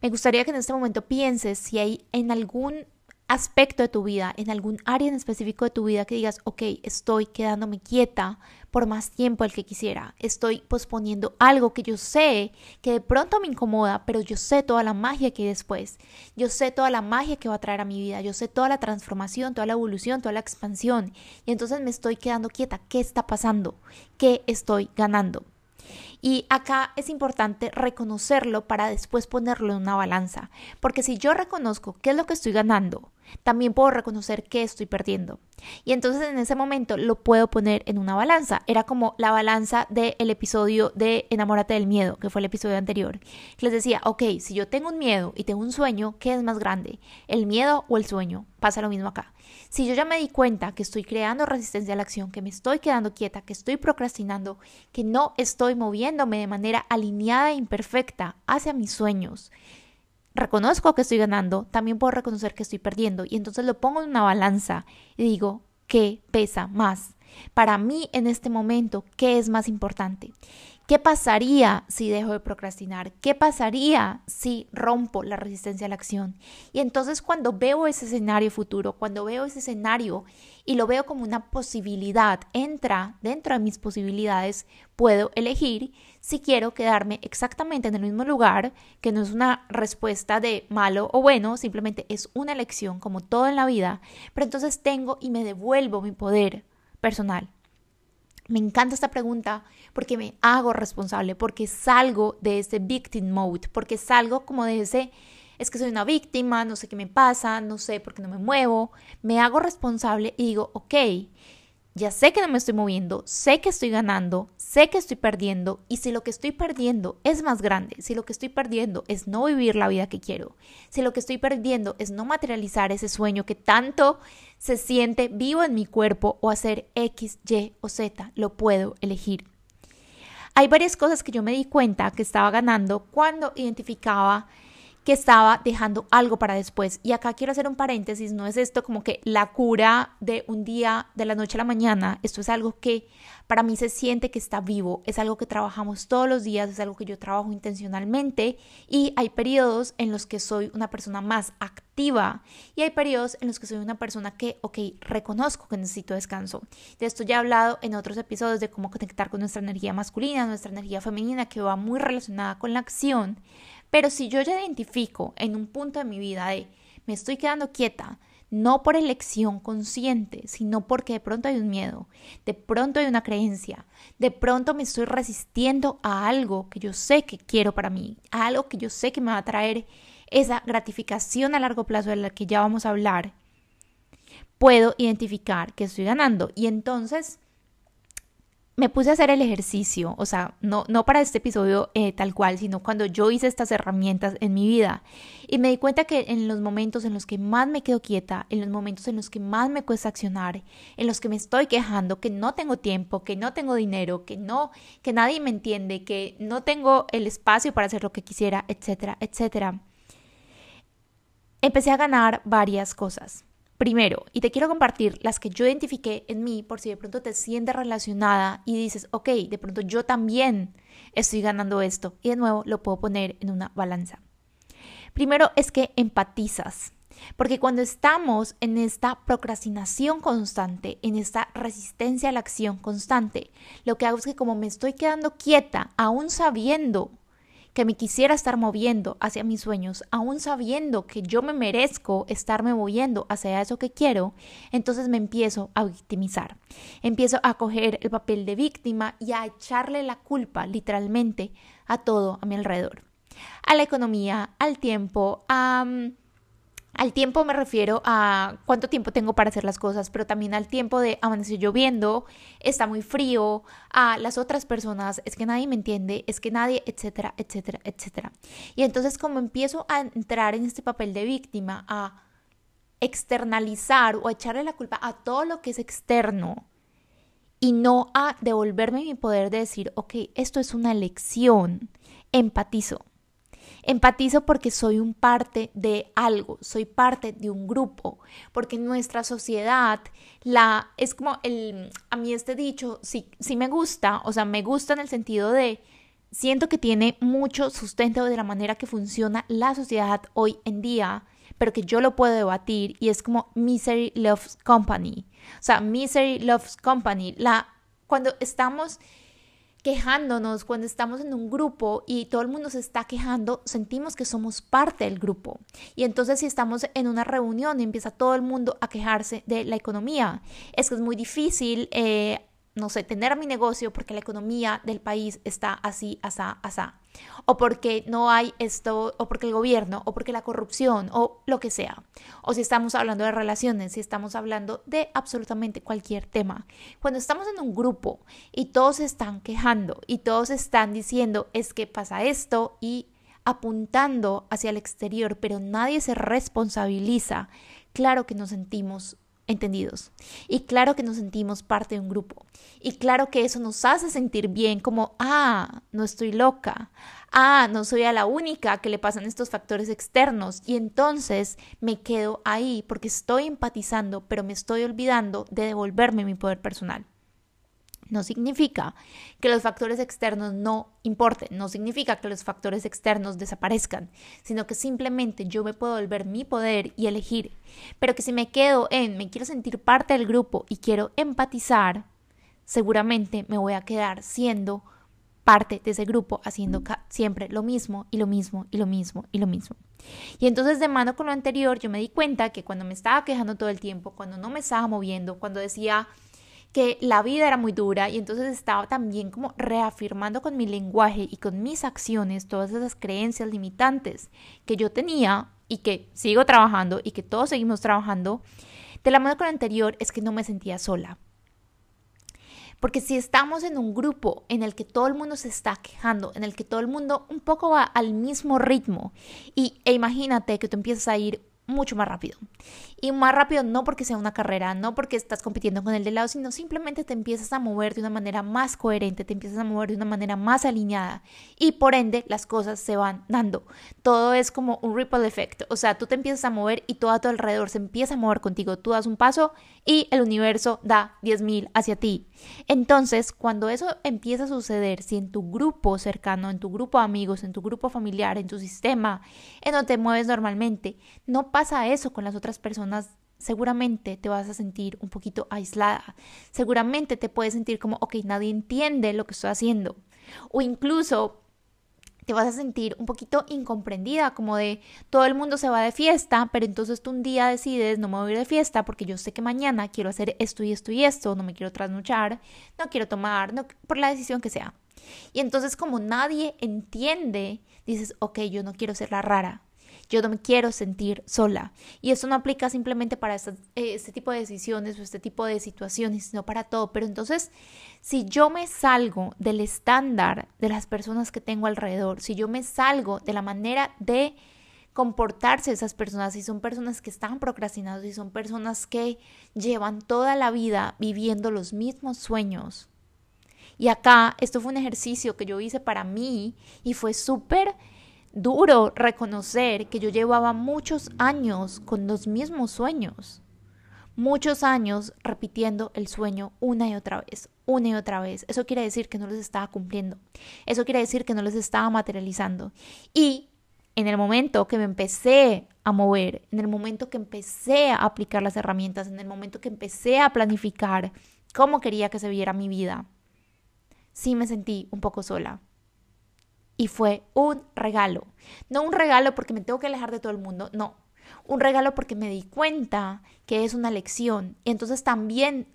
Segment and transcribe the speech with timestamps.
[0.01, 2.87] Me gustaría que en este momento pienses si hay en algún
[3.33, 6.63] aspecto de tu vida, en algún área en específico de tu vida que digas, ok,
[6.83, 8.39] estoy quedándome quieta
[8.71, 12.53] por más tiempo del que quisiera, estoy posponiendo algo que yo sé
[12.83, 15.99] que de pronto me incomoda, pero yo sé toda la magia que hay después,
[16.37, 18.69] yo sé toda la magia que va a traer a mi vida, yo sé toda
[18.69, 21.15] la transformación, toda la evolución, toda la expansión,
[21.47, 23.81] y entonces me estoy quedando quieta, ¿qué está pasando?
[24.19, 25.43] ¿Qué estoy ganando?
[26.25, 31.97] Y acá es importante reconocerlo para después ponerlo en una balanza, porque si yo reconozco
[32.01, 33.11] qué es lo que estoy ganando,
[33.43, 35.41] también puedo reconocer qué estoy perdiendo.
[35.85, 38.63] Y entonces en ese momento lo puedo poner en una balanza.
[38.69, 43.19] Era como la balanza del episodio de Enamórate del miedo, que fue el episodio anterior.
[43.59, 46.59] Les decía, ok, si yo tengo un miedo y tengo un sueño, ¿qué es más
[46.59, 47.01] grande?
[47.27, 48.47] ¿El miedo o el sueño?
[48.61, 49.33] Pasa lo mismo acá.
[49.69, 52.51] Si yo ya me di cuenta que estoy creando resistencia a la acción, que me
[52.51, 54.59] estoy quedando quieta, que estoy procrastinando,
[54.93, 59.51] que no estoy moviéndome de manera alineada e imperfecta hacia mis sueños,
[60.35, 63.25] reconozco que estoy ganando, también puedo reconocer que estoy perdiendo.
[63.29, 67.15] Y entonces lo pongo en una balanza y digo, ¿qué pesa más?
[67.55, 70.33] Para mí en este momento, ¿qué es más importante?
[70.93, 73.15] ¿Qué pasaría si dejo de procrastinar?
[73.23, 76.37] ¿Qué pasaría si rompo la resistencia a la acción?
[76.71, 80.25] Y entonces cuando veo ese escenario futuro, cuando veo ese escenario
[80.67, 86.75] y lo veo como una posibilidad, entra dentro de mis posibilidades, puedo elegir si quiero
[86.75, 91.57] quedarme exactamente en el mismo lugar, que no es una respuesta de malo o bueno,
[91.57, 94.03] simplemente es una elección como todo en la vida,
[94.35, 96.67] pero entonces tengo y me devuelvo mi poder
[97.01, 97.49] personal.
[98.49, 103.97] Me encanta esta pregunta porque me hago responsable, porque salgo de ese victim mode, porque
[103.97, 105.13] salgo como de ese,
[105.59, 108.29] es que soy una víctima, no sé qué me pasa, no sé por qué no
[108.29, 108.91] me muevo,
[109.23, 110.95] me hago responsable y digo, ok,
[111.95, 115.85] ya sé que no me estoy moviendo, sé que estoy ganando, sé que estoy perdiendo
[115.89, 119.29] y si lo que estoy perdiendo es más grande, si lo que estoy perdiendo es
[119.29, 120.57] no vivir la vida que quiero,
[120.89, 124.19] si lo que estoy perdiendo es no materializar ese sueño que tanto
[124.63, 129.45] se siente vivo en mi cuerpo o hacer X, Y o Z, lo puedo elegir.
[130.55, 134.47] Hay varias cosas que yo me di cuenta que estaba ganando cuando identificaba
[135.05, 137.01] que estaba dejando algo para después.
[137.03, 140.65] Y acá quiero hacer un paréntesis, no es esto como que la cura de un
[140.65, 143.09] día, de la noche a la mañana, esto es algo que
[143.47, 146.81] para mí se siente que está vivo, es algo que trabajamos todos los días, es
[146.81, 148.57] algo que yo trabajo intencionalmente
[148.89, 152.43] y hay periodos en los que soy una persona más activa
[152.77, 156.63] y hay periodos en los que soy una persona que, ok, reconozco que necesito descanso.
[156.99, 160.47] De esto ya he hablado en otros episodios de cómo conectar con nuestra energía masculina,
[160.47, 163.39] nuestra energía femenina, que va muy relacionada con la acción
[163.93, 166.67] pero si yo ya identifico en un punto de mi vida de
[167.05, 168.19] me estoy quedando quieta,
[168.49, 172.09] no por elección consciente, sino porque de pronto hay un miedo,
[172.47, 173.85] de pronto hay una creencia,
[174.19, 178.47] de pronto me estoy resistiendo a algo que yo sé que quiero para mí, a
[178.47, 179.87] algo que yo sé que me va a traer
[180.29, 183.35] esa gratificación a largo plazo de la que ya vamos a hablar,
[184.57, 186.51] puedo identificar que estoy ganando.
[186.55, 187.41] Y entonces
[188.75, 192.35] me puse a hacer el ejercicio, o sea, no, no para este episodio eh, tal
[192.35, 195.03] cual, sino cuando yo hice estas herramientas en mi vida.
[195.47, 198.47] Y me di cuenta que en los momentos en los que más me quedo quieta,
[198.49, 200.63] en los momentos en los que más me cuesta accionar,
[200.97, 204.39] en los que me estoy quejando, que no tengo tiempo, que no tengo dinero, que
[204.39, 204.71] no,
[205.03, 209.19] que nadie me entiende, que no tengo el espacio para hacer lo que quisiera, etcétera,
[209.21, 209.81] etcétera,
[211.61, 213.45] empecé a ganar varias cosas.
[213.83, 217.21] Primero, y te quiero compartir las que yo identifiqué en mí por si de pronto
[217.21, 220.73] te sientes relacionada y dices, ok, de pronto yo también
[221.15, 224.21] estoy ganando esto y de nuevo lo puedo poner en una balanza.
[225.15, 226.93] Primero es que empatizas,
[227.35, 233.51] porque cuando estamos en esta procrastinación constante, en esta resistencia a la acción constante,
[233.85, 237.11] lo que hago es que como me estoy quedando quieta, aún sabiendo
[237.73, 242.75] que me quisiera estar moviendo hacia mis sueños, aún sabiendo que yo me merezco estarme
[242.75, 244.35] moviendo hacia eso que quiero,
[244.71, 246.57] entonces me empiezo a victimizar.
[247.03, 251.53] Empiezo a coger el papel de víctima y a echarle la culpa literalmente
[251.87, 253.03] a todo a mi alrededor.
[253.67, 255.87] A la economía, al tiempo, a
[256.95, 260.69] al tiempo me refiero a cuánto tiempo tengo para hacer las cosas, pero también al
[260.69, 262.27] tiempo de amanecer lloviendo,
[262.61, 266.83] está muy frío, a las otras personas, es que nadie me entiende, es que nadie,
[266.87, 268.33] etcétera, etcétera, etcétera.
[268.77, 272.23] Y entonces como empiezo a entrar en este papel de víctima, a
[273.01, 276.67] externalizar o a echarle la culpa a todo lo que es externo
[277.59, 281.91] y no a devolverme mi poder de decir, ok, esto es una lección,
[282.33, 283.07] empatizo
[283.83, 288.21] Empatizo porque soy un parte de algo, soy parte de un grupo,
[288.53, 290.01] porque nuestra sociedad
[290.45, 294.63] la es como el a mí este dicho sí sí me gusta, o sea, me
[294.63, 295.83] gusta en el sentido de
[296.31, 301.25] siento que tiene mucho sustento de la manera que funciona la sociedad hoy en día,
[301.59, 305.27] pero que yo lo puedo debatir y es como Misery Loves Company.
[305.59, 307.69] O sea, Misery Loves Company, la
[308.07, 308.99] cuando estamos
[309.83, 314.25] quejándonos, cuando estamos en un grupo y todo el mundo se está quejando, sentimos que
[314.25, 315.61] somos parte del grupo.
[315.97, 319.65] Y entonces si estamos en una reunión y empieza todo el mundo a quejarse de
[319.65, 324.21] la economía, es que es muy difícil eh, no sé, tener mi negocio porque la
[324.21, 327.02] economía del país está así, asá, asá.
[327.45, 331.61] O porque no hay esto, o porque el gobierno, o porque la corrupción, o lo
[331.61, 332.03] que sea.
[332.43, 336.67] O si estamos hablando de relaciones, si estamos hablando de absolutamente cualquier tema.
[337.01, 338.21] Cuando estamos en un grupo
[338.53, 343.09] y todos están quejando y todos están diciendo es que pasa esto y
[343.45, 347.49] apuntando hacia el exterior, pero nadie se responsabiliza,
[347.93, 349.17] claro que nos sentimos
[349.47, 350.13] entendidos.
[350.49, 352.47] Y claro que nos sentimos parte de un grupo.
[352.81, 356.91] Y claro que eso nos hace sentir bien como, ah, no estoy loca.
[357.31, 360.63] Ah, no soy a la única que le pasan estos factores externos.
[360.67, 366.35] Y entonces me quedo ahí porque estoy empatizando, pero me estoy olvidando de devolverme mi
[366.35, 367.07] poder personal.
[368.09, 368.95] No significa
[369.41, 374.11] que los factores externos no importen, no significa que los factores externos desaparezcan,
[374.43, 377.57] sino que simplemente yo me puedo volver mi poder y elegir.
[377.99, 382.05] Pero que si me quedo en, me quiero sentir parte del grupo y quiero empatizar,
[382.65, 384.83] seguramente me voy a quedar siendo
[385.45, 389.39] parte de ese grupo, haciendo siempre lo mismo y lo mismo y lo mismo y
[389.39, 389.77] lo mismo.
[390.39, 393.25] Y entonces de mano con lo anterior, yo me di cuenta que cuando me estaba
[393.25, 396.09] quejando todo el tiempo, cuando no me estaba moviendo, cuando decía
[396.73, 401.29] que la vida era muy dura y entonces estaba también como reafirmando con mi lenguaje
[401.31, 404.31] y con mis acciones todas esas creencias limitantes
[404.65, 408.43] que yo tenía y que sigo trabajando y que todos seguimos trabajando,
[409.05, 411.19] de la mano con lo anterior es que no me sentía sola.
[412.81, 416.33] Porque si estamos en un grupo en el que todo el mundo se está quejando,
[416.35, 419.13] en el que todo el mundo un poco va al mismo ritmo,
[419.55, 422.39] y e imagínate que tú empiezas a ir mucho más rápido.
[423.05, 426.13] Y más rápido no porque sea una carrera, no porque estás compitiendo con el de
[426.13, 429.65] lado, sino simplemente te empiezas a mover de una manera más coherente, te empiezas a
[429.65, 431.25] mover de una manera más alineada
[431.59, 433.65] y por ende las cosas se van dando.
[434.03, 437.11] Todo es como un ripple effect, o sea, tú te empiezas a mover y todo
[437.11, 438.79] a tu alrededor se empieza a mover contigo.
[438.79, 439.53] Tú das un paso
[439.85, 442.29] y el universo da 10.000 hacia ti.
[442.69, 447.05] Entonces, cuando eso empieza a suceder, si en tu grupo cercano, en tu grupo de
[447.05, 449.23] amigos, en tu grupo familiar, en tu sistema,
[449.61, 452.92] en donde te mueves normalmente, no pasa eso con las otras personas
[453.39, 456.15] seguramente te vas a sentir un poquito aislada.
[456.53, 459.97] Seguramente te puedes sentir como, ok, nadie entiende lo que estoy haciendo.
[460.51, 461.43] O incluso
[462.25, 464.81] te vas a sentir un poquito incomprendida, como de
[465.11, 468.19] todo el mundo se va de fiesta, pero entonces tú un día decides no me
[468.19, 471.35] voy de fiesta porque yo sé que mañana quiero hacer esto y esto y esto,
[471.35, 472.41] no me quiero trasnochar,
[472.79, 473.53] no quiero tomar,
[473.87, 474.75] por la decisión que sea.
[475.33, 479.63] Y entonces como nadie entiende, dices, ok, yo no quiero ser la rara,
[480.13, 481.73] yo no me quiero sentir sola.
[482.03, 485.59] Y esto no aplica simplemente para este, este tipo de decisiones o este tipo de
[485.59, 486.93] situaciones, sino para todo.
[486.93, 487.51] Pero entonces,
[488.03, 492.63] si yo me salgo del estándar de las personas que tengo alrededor, si yo me
[492.63, 494.37] salgo de la manera de
[494.93, 499.19] comportarse esas personas, si son personas que están procrastinando, si son personas que
[499.55, 502.91] llevan toda la vida viviendo los mismos sueños.
[503.79, 506.55] Y acá, esto fue un ejercicio que yo hice para mí
[506.85, 507.75] y fue súper
[508.33, 513.43] duro reconocer que yo llevaba muchos años con los mismos sueños.
[514.15, 518.45] Muchos años repitiendo el sueño una y otra vez, una y otra vez.
[518.49, 520.19] Eso quiere decir que no los estaba cumpliendo.
[520.67, 522.73] Eso quiere decir que no los estaba materializando.
[523.15, 523.49] Y
[523.97, 528.43] en el momento que me empecé a mover, en el momento que empecé a aplicar
[528.43, 531.13] las herramientas, en el momento que empecé a planificar
[531.55, 533.07] cómo quería que se viera mi vida,
[534.13, 535.61] sí me sentí un poco sola.
[536.77, 538.27] Y fue un regalo.
[538.69, 540.97] No un regalo porque me tengo que alejar de todo el mundo, no.
[541.45, 544.57] Un regalo porque me di cuenta que es una lección.
[544.65, 545.69] Y entonces también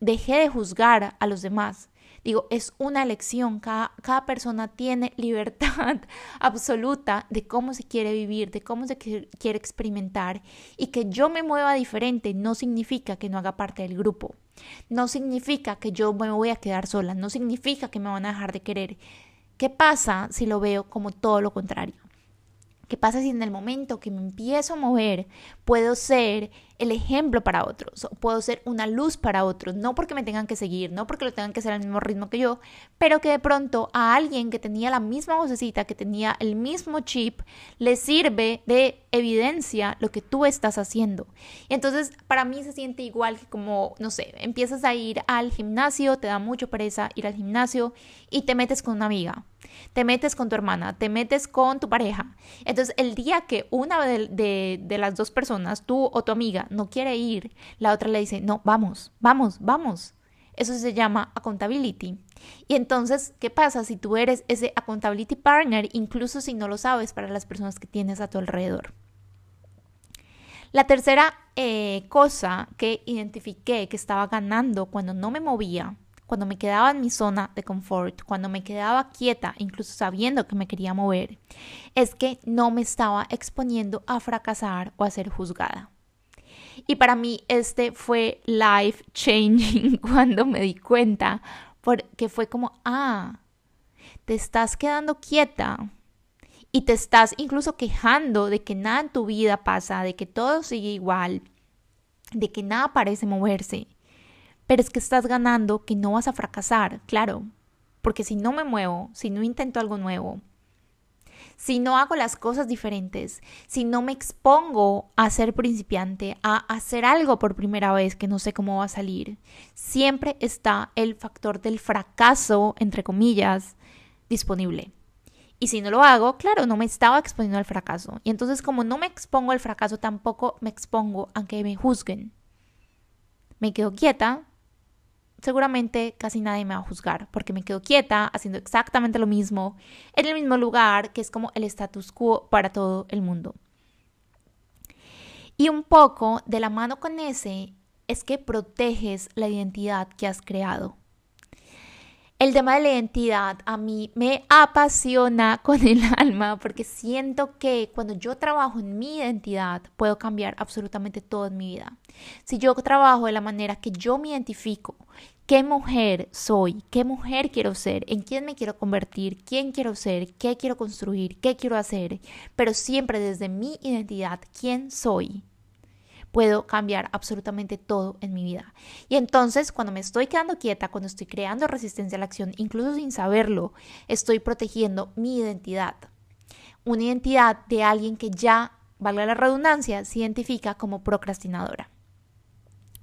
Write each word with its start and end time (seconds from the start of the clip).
dejé 0.00 0.36
de 0.38 0.48
juzgar 0.48 1.16
a 1.18 1.26
los 1.26 1.42
demás. 1.42 1.90
Digo, 2.22 2.46
es 2.50 2.74
una 2.76 3.02
elección, 3.02 3.60
cada, 3.60 3.92
cada, 4.02 4.26
persona 4.26 4.68
tiene 4.68 5.12
libertad 5.16 6.00
absoluta 6.38 7.26
de 7.30 7.46
cómo 7.46 7.72
se 7.72 7.84
quiere 7.84 8.12
vivir, 8.12 8.50
de 8.50 8.60
cómo 8.60 8.86
se 8.86 8.98
quiere 8.98 9.56
experimentar 9.56 10.42
y 10.76 10.88
que 10.88 11.08
yo 11.08 11.30
me 11.30 11.42
mueva 11.42 11.72
diferente 11.74 12.34
no 12.34 12.54
significa 12.54 13.16
que 13.16 13.30
no 13.30 13.38
haga 13.38 13.56
parte 13.56 13.82
del 13.82 13.96
grupo, 13.96 14.34
no 14.90 15.08
significa 15.08 15.76
que 15.76 15.92
yo 15.92 16.12
me 16.12 16.30
voy 16.30 16.50
a 16.50 16.56
quedar 16.56 16.86
sola, 16.86 17.14
no 17.14 17.30
significa 17.30 17.90
que 17.90 18.00
me 18.00 18.10
van 18.10 18.26
a 18.26 18.32
dejar 18.32 18.52
de 18.52 18.60
querer. 18.60 18.98
¿Qué 19.60 19.68
pasa 19.68 20.28
si 20.30 20.46
lo 20.46 20.58
veo 20.58 20.84
como 20.84 21.10
todo 21.10 21.42
lo 21.42 21.52
contrario? 21.52 21.92
¿Qué 22.88 22.96
pasa 22.96 23.20
si 23.20 23.28
en 23.28 23.42
el 23.42 23.50
momento 23.50 24.00
que 24.00 24.10
me 24.10 24.22
empiezo 24.22 24.72
a 24.72 24.76
mover 24.76 25.28
puedo 25.66 25.94
ser 25.94 26.50
el 26.78 26.92
ejemplo 26.92 27.44
para 27.44 27.66
otros, 27.66 28.08
puedo 28.20 28.40
ser 28.40 28.62
una 28.64 28.86
luz 28.86 29.18
para 29.18 29.44
otros, 29.44 29.76
no 29.76 29.94
porque 29.94 30.14
me 30.14 30.22
tengan 30.22 30.46
que 30.46 30.56
seguir, 30.56 30.90
no 30.90 31.06
porque 31.06 31.26
lo 31.26 31.32
tengan 31.34 31.52
que 31.52 31.60
hacer 31.60 31.74
al 31.74 31.80
mismo 31.80 32.00
ritmo 32.00 32.30
que 32.30 32.38
yo, 32.38 32.58
pero 32.96 33.20
que 33.20 33.28
de 33.28 33.38
pronto 33.38 33.90
a 33.92 34.14
alguien 34.14 34.48
que 34.48 34.58
tenía 34.58 34.88
la 34.88 34.98
misma 34.98 35.36
vocecita, 35.36 35.84
que 35.84 35.94
tenía 35.94 36.34
el 36.40 36.56
mismo 36.56 37.00
chip, 37.00 37.42
le 37.78 37.96
sirve 37.96 38.62
de 38.64 39.04
evidencia 39.12 39.98
lo 40.00 40.10
que 40.10 40.22
tú 40.22 40.46
estás 40.46 40.78
haciendo. 40.78 41.26
Y 41.68 41.74
entonces 41.74 42.12
para 42.26 42.46
mí 42.46 42.64
se 42.64 42.72
siente 42.72 43.02
igual 43.02 43.38
que 43.38 43.44
como, 43.44 43.94
no 43.98 44.10
sé, 44.10 44.34
empiezas 44.38 44.82
a 44.84 44.94
ir 44.94 45.20
al 45.26 45.52
gimnasio, 45.52 46.16
te 46.16 46.28
da 46.28 46.38
mucho 46.38 46.70
pereza 46.70 47.10
ir 47.14 47.26
al 47.26 47.34
gimnasio 47.34 47.92
y 48.30 48.42
te 48.42 48.54
metes 48.54 48.82
con 48.82 48.96
una 48.96 49.06
amiga, 49.06 49.44
te 49.92 50.04
metes 50.04 50.36
con 50.36 50.48
tu 50.48 50.54
hermana, 50.54 50.98
te 50.98 51.08
metes 51.08 51.48
con 51.48 51.80
tu 51.80 51.88
pareja. 51.88 52.36
Entonces 52.64 52.94
el 52.96 53.14
día 53.14 53.42
que 53.42 53.66
una 53.70 54.04
de, 54.04 54.96
las 54.98 55.14
dos 55.14 55.30
personas, 55.30 55.84
tú 55.84 56.10
o 56.12 56.22
tu 56.22 56.32
amiga, 56.32 56.66
no 56.70 56.90
quiere 56.90 57.16
ir, 57.16 57.54
la 57.78 57.92
otra 57.92 58.08
le 58.08 58.20
dice, 58.20 58.40
no, 58.40 58.60
vamos, 58.64 59.12
vamos, 59.20 59.58
vamos. 59.60 60.14
Eso 60.54 60.74
se 60.74 60.92
llama 60.92 61.32
accountability. 61.34 62.18
Y 62.68 62.74
entonces, 62.74 63.34
¿qué 63.38 63.50
pasa 63.50 63.84
si 63.84 63.96
tú 63.96 64.16
eres 64.16 64.44
ese 64.48 64.72
accountability 64.76 65.36
partner, 65.36 65.88
incluso 65.92 66.40
si 66.40 66.54
no 66.54 66.68
lo 66.68 66.76
sabes 66.76 67.12
para 67.12 67.28
las 67.28 67.46
personas 67.46 67.78
que 67.78 67.86
tienes 67.86 68.20
a 68.20 68.28
tu 68.28 68.38
alrededor? 68.38 68.92
La 70.72 70.86
tercera 70.86 71.34
eh, 71.56 72.06
cosa 72.08 72.68
que 72.76 73.02
identifiqué 73.06 73.88
que 73.88 73.96
estaba 73.96 74.26
ganando 74.28 74.86
cuando 74.86 75.14
no 75.14 75.30
me 75.30 75.40
movía, 75.40 75.96
cuando 76.30 76.46
me 76.46 76.58
quedaba 76.58 76.92
en 76.92 77.00
mi 77.00 77.10
zona 77.10 77.50
de 77.56 77.64
confort, 77.64 78.22
cuando 78.22 78.48
me 78.48 78.62
quedaba 78.62 79.10
quieta, 79.10 79.56
incluso 79.58 79.92
sabiendo 79.92 80.46
que 80.46 80.54
me 80.54 80.68
quería 80.68 80.94
mover, 80.94 81.40
es 81.96 82.14
que 82.14 82.38
no 82.44 82.70
me 82.70 82.82
estaba 82.82 83.26
exponiendo 83.30 84.04
a 84.06 84.20
fracasar 84.20 84.92
o 84.96 85.02
a 85.02 85.10
ser 85.10 85.28
juzgada. 85.28 85.90
Y 86.86 86.94
para 86.94 87.16
mí 87.16 87.40
este 87.48 87.90
fue 87.90 88.40
life 88.46 89.04
changing 89.12 89.96
cuando 90.00 90.46
me 90.46 90.60
di 90.60 90.76
cuenta, 90.76 91.42
porque 91.80 92.28
fue 92.28 92.48
como, 92.48 92.80
ah, 92.84 93.40
te 94.24 94.34
estás 94.34 94.76
quedando 94.76 95.16
quieta 95.16 95.90
y 96.70 96.82
te 96.82 96.92
estás 96.92 97.34
incluso 97.38 97.76
quejando 97.76 98.46
de 98.46 98.62
que 98.62 98.76
nada 98.76 99.00
en 99.00 99.08
tu 99.08 99.26
vida 99.26 99.64
pasa, 99.64 100.04
de 100.04 100.14
que 100.14 100.26
todo 100.26 100.62
sigue 100.62 100.92
igual, 100.92 101.42
de 102.32 102.52
que 102.52 102.62
nada 102.62 102.92
parece 102.92 103.26
moverse. 103.26 103.88
Pero 104.70 104.82
es 104.82 104.90
que 104.90 105.00
estás 105.00 105.26
ganando 105.26 105.84
que 105.84 105.96
no 105.96 106.12
vas 106.12 106.28
a 106.28 106.32
fracasar, 106.32 107.00
claro, 107.06 107.42
porque 108.02 108.22
si 108.22 108.36
no 108.36 108.52
me 108.52 108.62
muevo, 108.62 109.10
si 109.14 109.28
no 109.28 109.42
intento 109.42 109.80
algo 109.80 109.98
nuevo, 109.98 110.40
si 111.56 111.80
no 111.80 111.98
hago 111.98 112.14
las 112.14 112.36
cosas 112.36 112.68
diferentes, 112.68 113.40
si 113.66 113.82
no 113.82 114.00
me 114.00 114.12
expongo 114.12 115.10
a 115.16 115.28
ser 115.30 115.54
principiante, 115.54 116.36
a 116.44 116.58
hacer 116.72 117.04
algo 117.04 117.40
por 117.40 117.56
primera 117.56 117.92
vez 117.92 118.14
que 118.14 118.28
no 118.28 118.38
sé 118.38 118.52
cómo 118.52 118.76
va 118.76 118.84
a 118.84 118.88
salir, 118.88 119.38
siempre 119.74 120.36
está 120.38 120.92
el 120.94 121.16
factor 121.16 121.60
del 121.60 121.80
fracaso, 121.80 122.76
entre 122.78 123.02
comillas, 123.02 123.74
disponible. 124.28 124.92
Y 125.58 125.66
si 125.66 125.80
no 125.80 125.90
lo 125.90 126.04
hago, 126.04 126.36
claro, 126.36 126.66
no 126.66 126.76
me 126.76 126.84
estaba 126.84 127.18
exponiendo 127.18 127.58
al 127.58 127.64
fracaso. 127.64 128.20
Y 128.22 128.30
entonces 128.30 128.62
como 128.62 128.84
no 128.84 128.98
me 128.98 129.06
expongo 129.06 129.50
al 129.50 129.58
fracaso, 129.58 129.98
tampoco 129.98 130.58
me 130.60 130.70
expongo 130.70 131.28
a 131.34 131.44
que 131.44 131.64
me 131.64 131.74
juzguen. 131.74 132.30
Me 133.58 133.72
quedo 133.72 133.92
quieta, 133.92 134.46
seguramente 135.42 136.14
casi 136.18 136.40
nadie 136.40 136.64
me 136.64 136.74
va 136.74 136.80
a 136.80 136.88
juzgar 136.88 137.28
porque 137.30 137.52
me 137.52 137.62
quedo 137.62 137.82
quieta 137.82 138.26
haciendo 138.26 138.58
exactamente 138.58 139.18
lo 139.18 139.26
mismo 139.26 139.76
en 140.14 140.26
el 140.26 140.34
mismo 140.34 140.56
lugar 140.56 141.12
que 141.12 141.20
es 141.20 141.30
como 141.30 141.50
el 141.54 141.64
status 141.64 142.12
quo 142.12 142.48
para 142.50 142.72
todo 142.72 143.06
el 143.08 143.22
mundo. 143.22 143.54
Y 145.56 145.68
un 145.68 145.82
poco 145.82 146.40
de 146.46 146.60
la 146.60 146.70
mano 146.70 147.00
con 147.00 147.20
ese 147.20 147.74
es 148.08 148.24
que 148.24 148.38
proteges 148.38 149.28
la 149.34 149.48
identidad 149.48 150.08
que 150.08 150.26
has 150.26 150.40
creado. 150.40 150.96
El 152.40 152.54
tema 152.54 152.76
de 152.76 152.80
la 152.80 152.92
identidad 152.92 153.58
a 153.66 153.76
mí 153.76 154.10
me 154.14 154.46
apasiona 154.48 155.58
con 155.62 155.86
el 155.86 156.00
alma 156.16 156.58
porque 156.58 156.84
siento 156.84 157.58
que 157.58 157.92
cuando 157.94 158.14
yo 158.14 158.38
trabajo 158.38 158.78
en 158.78 158.98
mi 158.98 159.18
identidad 159.18 159.82
puedo 159.98 160.18
cambiar 160.18 160.54
absolutamente 160.56 161.20
todo 161.20 161.48
en 161.48 161.58
mi 161.58 161.74
vida. 161.74 161.98
Si 162.44 162.56
yo 162.56 162.74
trabajo 162.76 163.26
de 163.26 163.32
la 163.32 163.42
manera 163.42 163.76
que 163.76 163.90
yo 163.90 164.16
me 164.16 164.30
identifico, 164.30 164.96
qué 165.50 165.64
mujer 165.64 166.28
soy, 166.30 166.84
qué 166.90 167.02
mujer 167.02 167.50
quiero 167.50 167.74
ser, 167.74 168.04
en 168.06 168.22
quién 168.22 168.44
me 168.44 168.54
quiero 168.54 168.78
convertir, 168.78 169.42
quién 169.42 169.72
quiero 169.72 169.96
ser, 169.96 170.32
qué 170.34 170.56
quiero 170.56 170.76
construir, 170.76 171.40
qué 171.40 171.56
quiero 171.56 171.76
hacer, 171.76 172.20
pero 172.54 172.72
siempre 172.72 173.18
desde 173.18 173.48
mi 173.48 173.76
identidad, 173.82 174.38
quién 174.56 174.92
soy 174.92 175.42
puedo 176.30 176.68
cambiar 176.68 177.08
absolutamente 177.10 177.78
todo 177.78 178.16
en 178.20 178.32
mi 178.32 178.44
vida. 178.44 178.72
Y 179.08 179.16
entonces, 179.16 179.72
cuando 179.72 179.92
me 179.92 179.98
estoy 179.98 180.28
quedando 180.28 180.56
quieta, 180.56 180.86
cuando 180.86 181.08
estoy 181.08 181.26
creando 181.26 181.66
resistencia 181.66 182.14
a 182.14 182.20
la 182.20 182.26
acción, 182.26 182.52
incluso 182.56 182.94
sin 182.94 183.10
saberlo, 183.10 183.72
estoy 184.06 184.38
protegiendo 184.38 185.12
mi 185.16 185.38
identidad. 185.38 185.96
Una 186.84 187.02
identidad 187.02 187.66
de 187.66 187.82
alguien 187.82 188.16
que 188.16 188.30
ya, 188.30 188.78
valga 189.00 189.26
la 189.26 189.34
redundancia, 189.34 190.04
se 190.04 190.20
identifica 190.20 190.74
como 190.74 191.02
procrastinadora. 191.02 191.90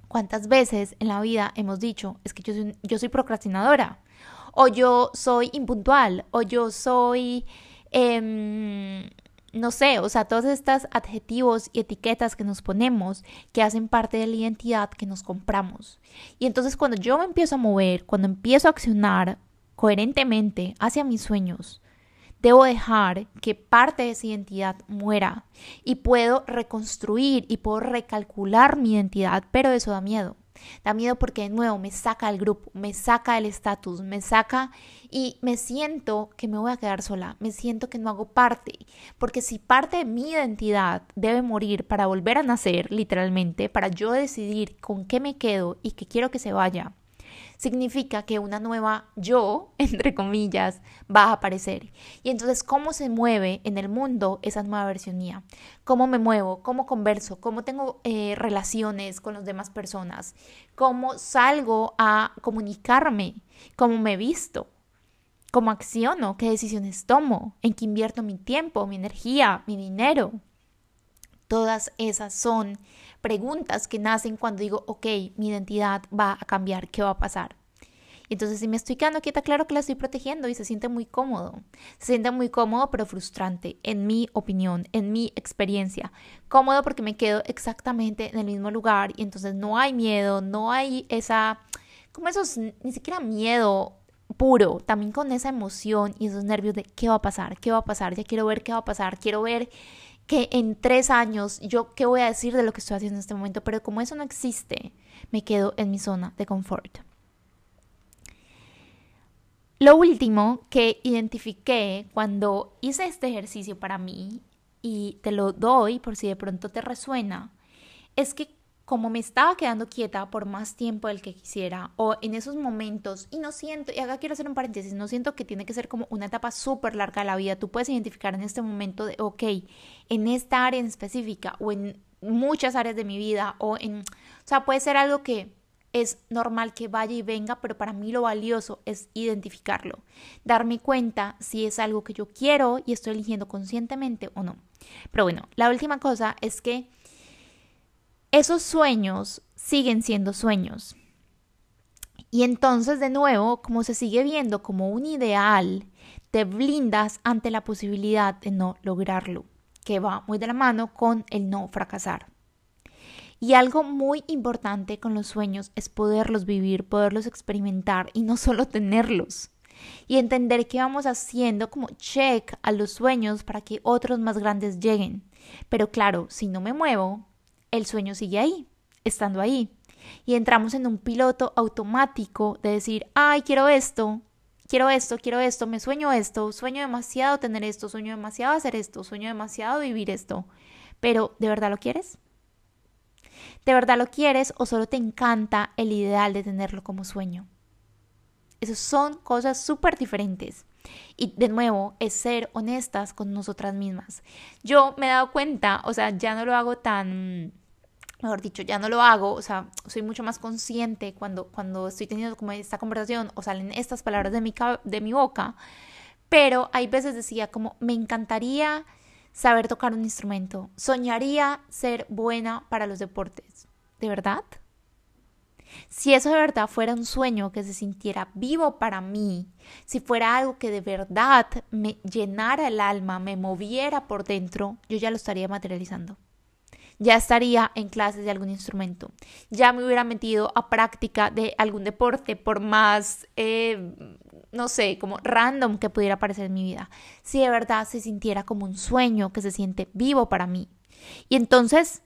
¿Cuántas 0.08 0.48
veces 0.48 0.96
en 0.98 1.08
la 1.08 1.20
vida 1.20 1.52
hemos 1.54 1.80
dicho, 1.80 2.16
es 2.24 2.34
que 2.34 2.42
yo 2.82 2.98
soy, 2.98 3.08
procrastinadora? 3.08 4.00
O 4.52 4.66
yo 4.66 5.10
soy 5.14 5.50
impuntual, 5.52 6.24
o 6.30 6.42
yo 6.42 6.70
soy... 6.70 7.44
Eh, 7.90 9.10
no 9.52 9.70
sé, 9.70 9.98
o 9.98 10.08
sea, 10.08 10.26
todos 10.26 10.44
estos 10.44 10.86
adjetivos 10.90 11.70
y 11.72 11.80
etiquetas 11.80 12.36
que 12.36 12.44
nos 12.44 12.62
ponemos 12.62 13.24
que 13.52 13.62
hacen 13.62 13.88
parte 13.88 14.18
de 14.18 14.26
la 14.26 14.36
identidad 14.36 14.90
que 14.90 15.06
nos 15.06 15.22
compramos. 15.22 16.00
Y 16.38 16.46
entonces 16.46 16.76
cuando 16.76 16.96
yo 16.96 17.18
me 17.18 17.24
empiezo 17.24 17.54
a 17.54 17.58
mover, 17.58 18.04
cuando 18.04 18.26
empiezo 18.26 18.68
a 18.68 18.72
accionar 18.72 19.38
coherentemente 19.74 20.74
hacia 20.78 21.04
mis 21.04 21.22
sueños, 21.22 21.80
debo 22.40 22.64
dejar 22.64 23.26
que 23.40 23.54
parte 23.54 24.04
de 24.04 24.10
esa 24.10 24.26
identidad 24.26 24.76
muera 24.88 25.44
y 25.84 25.96
puedo 25.96 26.44
reconstruir 26.46 27.44
y 27.48 27.58
puedo 27.58 27.80
recalcular 27.80 28.76
mi 28.76 28.94
identidad, 28.94 29.44
pero 29.50 29.70
eso 29.70 29.90
da 29.90 30.00
miedo. 30.00 30.36
Da 30.84 30.94
miedo 30.94 31.16
porque 31.16 31.42
de 31.42 31.50
nuevo 31.50 31.78
me 31.78 31.90
saca 31.90 32.30
del 32.30 32.40
grupo, 32.40 32.70
me 32.74 32.92
saca 32.92 33.34
del 33.34 33.46
estatus, 33.46 34.00
me 34.00 34.20
saca 34.20 34.72
y 35.10 35.38
me 35.40 35.56
siento 35.56 36.30
que 36.36 36.48
me 36.48 36.58
voy 36.58 36.72
a 36.72 36.76
quedar 36.76 37.02
sola, 37.02 37.36
me 37.40 37.52
siento 37.52 37.88
que 37.88 37.98
no 37.98 38.10
hago 38.10 38.32
parte, 38.32 38.72
porque 39.18 39.40
si 39.40 39.58
parte 39.58 39.98
de 39.98 40.04
mi 40.04 40.30
identidad 40.30 41.02
debe 41.14 41.42
morir 41.42 41.86
para 41.86 42.06
volver 42.06 42.38
a 42.38 42.42
nacer, 42.42 42.90
literalmente, 42.92 43.68
para 43.68 43.88
yo 43.88 44.12
decidir 44.12 44.76
con 44.80 45.04
qué 45.04 45.20
me 45.20 45.36
quedo 45.36 45.78
y 45.82 45.92
qué 45.92 46.06
quiero 46.06 46.30
que 46.30 46.38
se 46.38 46.52
vaya, 46.52 46.92
significa 47.56 48.22
que 48.22 48.38
una 48.38 48.60
nueva 48.60 49.06
yo, 49.16 49.72
entre 49.78 50.14
comillas, 50.14 50.80
va 51.14 51.24
a 51.24 51.32
aparecer. 51.32 51.92
Y 52.22 52.30
entonces, 52.30 52.62
¿cómo 52.62 52.92
se 52.92 53.08
mueve 53.08 53.60
en 53.64 53.78
el 53.78 53.88
mundo 53.88 54.38
esa 54.42 54.62
nueva 54.62 54.86
versión 54.86 55.18
mía? 55.18 55.42
¿Cómo 55.84 56.06
me 56.06 56.18
muevo? 56.18 56.62
¿Cómo 56.62 56.86
converso? 56.86 57.40
¿Cómo 57.40 57.64
tengo 57.64 58.00
eh, 58.04 58.34
relaciones 58.36 59.20
con 59.20 59.34
las 59.34 59.44
demás 59.44 59.70
personas? 59.70 60.34
¿Cómo 60.74 61.18
salgo 61.18 61.94
a 61.98 62.32
comunicarme? 62.40 63.36
¿Cómo 63.76 63.98
me 63.98 64.16
visto? 64.16 64.68
¿Cómo 65.50 65.70
acciono? 65.70 66.36
¿Qué 66.36 66.50
decisiones 66.50 67.06
tomo? 67.06 67.56
¿En 67.62 67.72
qué 67.72 67.86
invierto 67.86 68.22
mi 68.22 68.36
tiempo, 68.36 68.86
mi 68.86 68.96
energía, 68.96 69.62
mi 69.66 69.76
dinero? 69.76 70.32
Todas 71.48 71.92
esas 71.98 72.34
son 72.34 72.78
preguntas 73.20 73.88
que 73.88 73.98
nacen 73.98 74.36
cuando 74.36 74.62
digo, 74.62 74.84
ok, 74.86 75.06
mi 75.36 75.48
identidad 75.48 76.02
va 76.16 76.36
a 76.38 76.44
cambiar, 76.44 76.88
¿qué 76.88 77.02
va 77.02 77.10
a 77.10 77.18
pasar? 77.18 77.56
Y 78.28 78.34
entonces 78.34 78.60
si 78.60 78.68
me 78.68 78.76
estoy 78.76 78.96
quedando 78.96 79.22
quieta, 79.22 79.40
claro 79.40 79.66
que 79.66 79.72
la 79.72 79.80
estoy 79.80 79.94
protegiendo 79.94 80.48
y 80.48 80.54
se 80.54 80.64
siente 80.64 80.88
muy 80.88 81.06
cómodo. 81.06 81.62
Se 81.98 82.08
siente 82.08 82.30
muy 82.30 82.50
cómodo 82.50 82.90
pero 82.90 83.06
frustrante, 83.06 83.78
en 83.82 84.06
mi 84.06 84.28
opinión, 84.34 84.86
en 84.92 85.12
mi 85.12 85.32
experiencia. 85.34 86.12
Cómodo 86.48 86.82
porque 86.82 87.02
me 87.02 87.16
quedo 87.16 87.42
exactamente 87.46 88.30
en 88.30 88.38
el 88.38 88.46
mismo 88.46 88.70
lugar 88.70 89.12
y 89.16 89.22
entonces 89.22 89.54
no 89.54 89.78
hay 89.78 89.94
miedo, 89.94 90.42
no 90.42 90.70
hay 90.70 91.06
esa, 91.08 91.60
como 92.12 92.28
esos, 92.28 92.58
ni 92.58 92.92
siquiera 92.92 93.20
miedo 93.20 93.94
puro, 94.36 94.78
también 94.84 95.10
con 95.10 95.32
esa 95.32 95.48
emoción 95.48 96.14
y 96.18 96.26
esos 96.26 96.44
nervios 96.44 96.74
de 96.74 96.82
qué 96.82 97.08
va 97.08 97.14
a 97.14 97.22
pasar, 97.22 97.58
qué 97.58 97.72
va 97.72 97.78
a 97.78 97.84
pasar, 97.84 98.14
ya 98.14 98.24
quiero 98.24 98.44
ver 98.44 98.62
qué 98.62 98.72
va 98.72 98.78
a 98.78 98.84
pasar, 98.84 99.18
quiero 99.18 99.40
ver 99.40 99.70
que 100.28 100.48
en 100.52 100.76
tres 100.76 101.10
años 101.10 101.58
yo 101.60 101.94
qué 101.94 102.06
voy 102.06 102.20
a 102.20 102.26
decir 102.26 102.54
de 102.54 102.62
lo 102.62 102.72
que 102.72 102.80
estoy 102.80 102.96
haciendo 102.96 103.16
en 103.16 103.20
este 103.20 103.34
momento, 103.34 103.64
pero 103.64 103.82
como 103.82 104.00
eso 104.00 104.14
no 104.14 104.22
existe, 104.22 104.92
me 105.32 105.42
quedo 105.42 105.74
en 105.78 105.90
mi 105.90 105.98
zona 105.98 106.34
de 106.36 106.46
confort. 106.46 106.98
Lo 109.80 109.96
último 109.96 110.66
que 110.70 111.00
identifiqué 111.02 112.08
cuando 112.12 112.76
hice 112.82 113.06
este 113.06 113.28
ejercicio 113.28 113.80
para 113.80 113.96
mí, 113.96 114.42
y 114.82 115.18
te 115.22 115.32
lo 115.32 115.52
doy 115.52 115.98
por 115.98 116.14
si 116.14 116.28
de 116.28 116.36
pronto 116.36 116.68
te 116.68 116.82
resuena, 116.82 117.52
es 118.14 118.34
que 118.34 118.57
como 118.88 119.10
me 119.10 119.18
estaba 119.18 119.54
quedando 119.54 119.90
quieta 119.90 120.30
por 120.30 120.46
más 120.46 120.74
tiempo 120.74 121.08
del 121.08 121.20
que 121.20 121.34
quisiera 121.34 121.90
o 121.96 122.16
en 122.22 122.34
esos 122.34 122.56
momentos 122.56 123.28
y 123.30 123.38
no 123.38 123.52
siento, 123.52 123.92
y 123.94 123.98
acá 123.98 124.16
quiero 124.16 124.32
hacer 124.32 124.48
un 124.48 124.54
paréntesis, 124.54 124.94
no 124.94 125.08
siento 125.08 125.34
que 125.34 125.44
tiene 125.44 125.66
que 125.66 125.74
ser 125.74 125.88
como 125.88 126.06
una 126.08 126.24
etapa 126.24 126.50
súper 126.50 126.96
larga 126.96 127.20
de 127.20 127.26
la 127.26 127.36
vida, 127.36 127.56
tú 127.56 127.68
puedes 127.70 127.90
identificar 127.90 128.34
en 128.34 128.42
este 128.42 128.62
momento 128.62 129.04
de, 129.04 129.14
ok, 129.18 129.42
en 130.08 130.26
esta 130.26 130.64
área 130.64 130.80
en 130.80 130.86
específica 130.86 131.54
o 131.58 131.70
en 131.70 132.02
muchas 132.22 132.76
áreas 132.76 132.96
de 132.96 133.04
mi 133.04 133.18
vida 133.18 133.56
o 133.58 133.76
en, 133.78 133.98
o 133.98 134.04
sea, 134.46 134.64
puede 134.64 134.80
ser 134.80 134.96
algo 134.96 135.22
que 135.22 135.52
es 135.92 136.16
normal 136.30 136.72
que 136.72 136.88
vaya 136.88 137.12
y 137.12 137.20
venga, 137.20 137.60
pero 137.60 137.76
para 137.76 137.92
mí 137.92 138.10
lo 138.10 138.22
valioso 138.22 138.80
es 138.86 139.10
identificarlo, 139.12 139.98
darme 140.44 140.78
cuenta 140.78 141.36
si 141.40 141.66
es 141.66 141.78
algo 141.78 142.04
que 142.04 142.14
yo 142.14 142.24
quiero 142.24 142.80
y 142.86 142.94
estoy 142.94 143.12
eligiendo 143.12 143.48
conscientemente 143.48 144.30
o 144.32 144.42
no. 144.42 144.56
Pero 145.10 145.24
bueno, 145.24 145.42
la 145.56 145.68
última 145.68 146.00
cosa 146.00 146.36
es 146.40 146.62
que 146.62 146.88
esos 148.30 148.62
sueños 148.62 149.40
siguen 149.54 150.02
siendo 150.02 150.34
sueños. 150.34 150.96
Y 152.30 152.42
entonces, 152.42 153.00
de 153.00 153.08
nuevo, 153.08 153.62
como 153.62 153.82
se 153.84 153.94
sigue 153.94 154.22
viendo 154.22 154.62
como 154.62 154.90
un 154.90 155.06
ideal, 155.06 155.86
te 156.30 156.44
blindas 156.44 157.20
ante 157.24 157.50
la 157.50 157.64
posibilidad 157.64 158.34
de 158.34 158.50
no 158.50 158.76
lograrlo, 158.82 159.46
que 159.82 159.98
va 159.98 160.24
muy 160.26 160.36
de 160.36 160.46
la 160.46 160.52
mano 160.52 160.92
con 160.92 161.24
el 161.30 161.48
no 161.48 161.68
fracasar. 161.68 162.26
Y 163.40 163.54
algo 163.54 163.82
muy 163.82 164.24
importante 164.26 165.00
con 165.00 165.14
los 165.14 165.28
sueños 165.28 165.72
es 165.74 165.88
poderlos 165.88 166.44
vivir, 166.44 166.86
poderlos 166.86 167.26
experimentar 167.26 168.10
y 168.12 168.24
no 168.24 168.36
solo 168.36 168.66
tenerlos. 168.66 169.52
Y 170.06 170.16
entender 170.16 170.66
que 170.66 170.80
vamos 170.80 171.06
haciendo 171.06 171.70
como 171.70 171.88
check 171.96 172.58
a 172.62 172.72
los 172.72 172.90
sueños 172.90 173.42
para 173.44 173.62
que 173.62 173.80
otros 173.84 174.18
más 174.18 174.36
grandes 174.36 174.80
lleguen. 174.80 175.22
Pero 175.70 175.90
claro, 175.90 176.26
si 176.28 176.48
no 176.48 176.60
me 176.60 176.74
muevo, 176.74 177.27
el 177.70 177.86
sueño 177.86 178.14
sigue 178.14 178.38
ahí, 178.38 178.66
estando 179.04 179.40
ahí. 179.40 179.70
Y 180.24 180.34
entramos 180.34 180.74
en 180.74 180.86
un 180.86 180.98
piloto 180.98 181.52
automático 181.56 182.58
de 182.62 182.70
decir, 182.70 183.06
ay, 183.14 183.42
quiero 183.42 183.68
esto, 183.68 184.22
quiero 184.68 184.88
esto, 184.90 185.18
quiero 185.18 185.40
esto, 185.40 185.66
me 185.66 185.80
sueño 185.80 186.12
esto, 186.12 186.52
sueño 186.52 186.80
demasiado 186.80 187.38
tener 187.38 187.64
esto, 187.64 187.88
sueño 187.88 188.16
demasiado 188.16 188.54
hacer 188.54 188.76
esto, 188.76 189.04
sueño 189.04 189.28
demasiado 189.28 189.80
vivir 189.80 190.10
esto. 190.10 190.46
Pero, 191.00 191.36
¿de 191.38 191.48
verdad 191.48 191.70
lo 191.70 191.78
quieres? 191.78 192.18
¿De 193.64 193.74
verdad 193.74 193.98
lo 193.98 194.06
quieres 194.06 194.52
o 194.56 194.66
solo 194.66 194.86
te 194.86 194.96
encanta 194.96 195.72
el 195.76 195.92
ideal 195.92 196.32
de 196.32 196.42
tenerlo 196.42 196.82
como 196.82 197.04
sueño? 197.04 197.46
Esas 198.60 198.78
son 198.78 199.14
cosas 199.14 199.62
súper 199.62 199.96
diferentes. 199.96 200.64
Y 201.16 201.34
de 201.36 201.48
nuevo, 201.48 201.96
es 202.00 202.14
ser 202.14 202.50
honestas 202.52 203.12
con 203.12 203.32
nosotras 203.32 203.74
mismas. 203.74 204.22
Yo 204.62 204.94
me 204.98 205.06
he 205.06 205.10
dado 205.10 205.32
cuenta, 205.32 205.82
o 205.84 205.92
sea, 205.92 206.10
ya 206.10 206.34
no 206.34 206.44
lo 206.44 206.54
hago 206.54 206.78
tan, 206.78 207.52
mejor 208.22 208.40
dicho, 208.40 208.62
ya 208.62 208.78
no 208.78 208.88
lo 208.88 209.02
hago, 209.02 209.32
o 209.32 209.42
sea, 209.42 209.68
soy 209.86 210.02
mucho 210.02 210.22
más 210.22 210.38
consciente 210.38 211.14
cuando, 211.14 211.48
cuando 211.48 211.88
estoy 211.88 212.06
teniendo 212.06 212.36
como 212.36 212.52
esta 212.52 212.78
conversación 212.78 213.30
o 213.34 213.42
salen 213.42 213.72
estas 213.72 214.02
palabras 214.02 214.32
de 214.32 214.40
mi, 214.40 214.54
de 214.84 215.00
mi 215.00 215.12
boca, 215.12 215.54
pero 216.28 216.68
hay 216.72 216.86
veces 216.88 217.14
decía 217.14 217.48
como, 217.48 217.76
me 217.80 217.92
encantaría 217.92 218.84
saber 219.32 219.68
tocar 219.68 219.94
un 219.94 220.02
instrumento, 220.02 220.70
soñaría 220.76 221.60
ser 221.68 222.06
buena 222.08 222.66
para 222.68 222.86
los 222.86 222.98
deportes, 222.98 223.68
¿de 224.00 224.08
verdad? 224.08 224.44
Si 225.88 226.14
eso 226.14 226.30
de 226.30 226.36
verdad 226.36 226.66
fuera 226.66 226.94
un 226.94 227.04
sueño 227.04 227.52
que 227.52 227.62
se 227.62 227.74
sintiera 227.74 228.30
vivo 228.34 228.78
para 228.78 229.00
mí, 229.00 229.46
si 229.84 230.00
fuera 230.00 230.36
algo 230.36 230.58
que 230.58 230.70
de 230.70 230.80
verdad 230.80 231.46
me 231.70 231.98
llenara 232.02 232.68
el 232.68 232.80
alma, 232.80 233.18
me 233.18 233.36
moviera 233.36 234.08
por 234.08 234.24
dentro, 234.24 234.78
yo 234.88 234.96
ya 234.96 235.10
lo 235.10 235.16
estaría 235.16 235.46
materializando. 235.46 236.16
Ya 236.98 237.16
estaría 237.16 237.70
en 237.74 237.88
clases 237.88 238.24
de 238.24 238.30
algún 238.30 238.50
instrumento. 238.50 239.12
Ya 239.50 239.72
me 239.72 239.84
hubiera 239.84 240.04
metido 240.04 240.50
a 240.54 240.68
práctica 240.68 241.30
de 241.30 241.54
algún 241.58 241.84
deporte, 241.84 242.34
por 242.34 242.60
más, 242.60 243.28
eh, 243.36 243.94
no 244.50 244.68
sé, 244.68 244.98
como 244.98 245.18
random 245.22 245.78
que 245.78 245.90
pudiera 245.90 246.18
parecer 246.18 246.46
en 246.46 246.54
mi 246.54 246.64
vida. 246.64 246.90
Si 247.22 247.40
de 247.40 247.50
verdad 247.50 247.86
se 247.86 248.00
sintiera 248.00 248.44
como 248.44 248.66
un 248.66 248.76
sueño 248.76 249.32
que 249.32 249.42
se 249.42 249.52
siente 249.52 249.88
vivo 249.92 250.28
para 250.28 250.46
mí. 250.46 250.68
Y 251.28 251.36
entonces, 251.36 252.02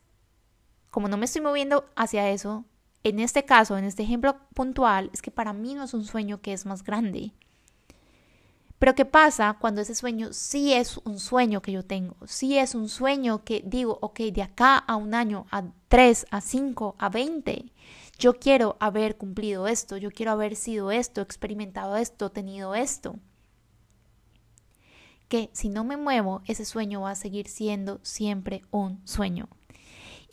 como 0.90 1.08
no 1.08 1.16
me 1.16 1.24
estoy 1.24 1.40
moviendo 1.40 1.86
hacia 1.96 2.28
eso, 2.30 2.66
en 3.04 3.18
este 3.18 3.44
caso, 3.44 3.76
en 3.78 3.84
este 3.84 4.02
ejemplo 4.02 4.36
puntual, 4.54 5.10
es 5.12 5.22
que 5.22 5.30
para 5.30 5.52
mí 5.52 5.74
no 5.74 5.84
es 5.84 5.94
un 5.94 6.04
sueño 6.04 6.40
que 6.40 6.52
es 6.52 6.66
más 6.66 6.84
grande. 6.84 7.32
Pero 8.82 8.96
¿qué 8.96 9.04
pasa 9.04 9.58
cuando 9.60 9.80
ese 9.80 9.94
sueño 9.94 10.32
sí 10.32 10.72
es 10.72 10.98
un 11.04 11.20
sueño 11.20 11.62
que 11.62 11.70
yo 11.70 11.84
tengo? 11.84 12.16
Sí 12.26 12.58
es 12.58 12.74
un 12.74 12.88
sueño 12.88 13.44
que 13.44 13.62
digo, 13.64 13.96
ok, 14.02 14.18
de 14.32 14.42
acá 14.42 14.76
a 14.76 14.96
un 14.96 15.14
año, 15.14 15.46
a 15.52 15.62
tres, 15.86 16.26
a 16.32 16.40
cinco, 16.40 16.96
a 16.98 17.08
veinte, 17.08 17.66
yo 18.18 18.40
quiero 18.40 18.76
haber 18.80 19.16
cumplido 19.16 19.68
esto, 19.68 19.98
yo 19.98 20.10
quiero 20.10 20.32
haber 20.32 20.56
sido 20.56 20.90
esto, 20.90 21.20
experimentado 21.20 21.96
esto, 21.96 22.32
tenido 22.32 22.74
esto. 22.74 23.14
Que 25.28 25.50
si 25.52 25.68
no 25.68 25.84
me 25.84 25.96
muevo, 25.96 26.42
ese 26.46 26.64
sueño 26.64 27.02
va 27.02 27.12
a 27.12 27.14
seguir 27.14 27.46
siendo 27.46 28.00
siempre 28.02 28.62
un 28.72 29.00
sueño. 29.06 29.48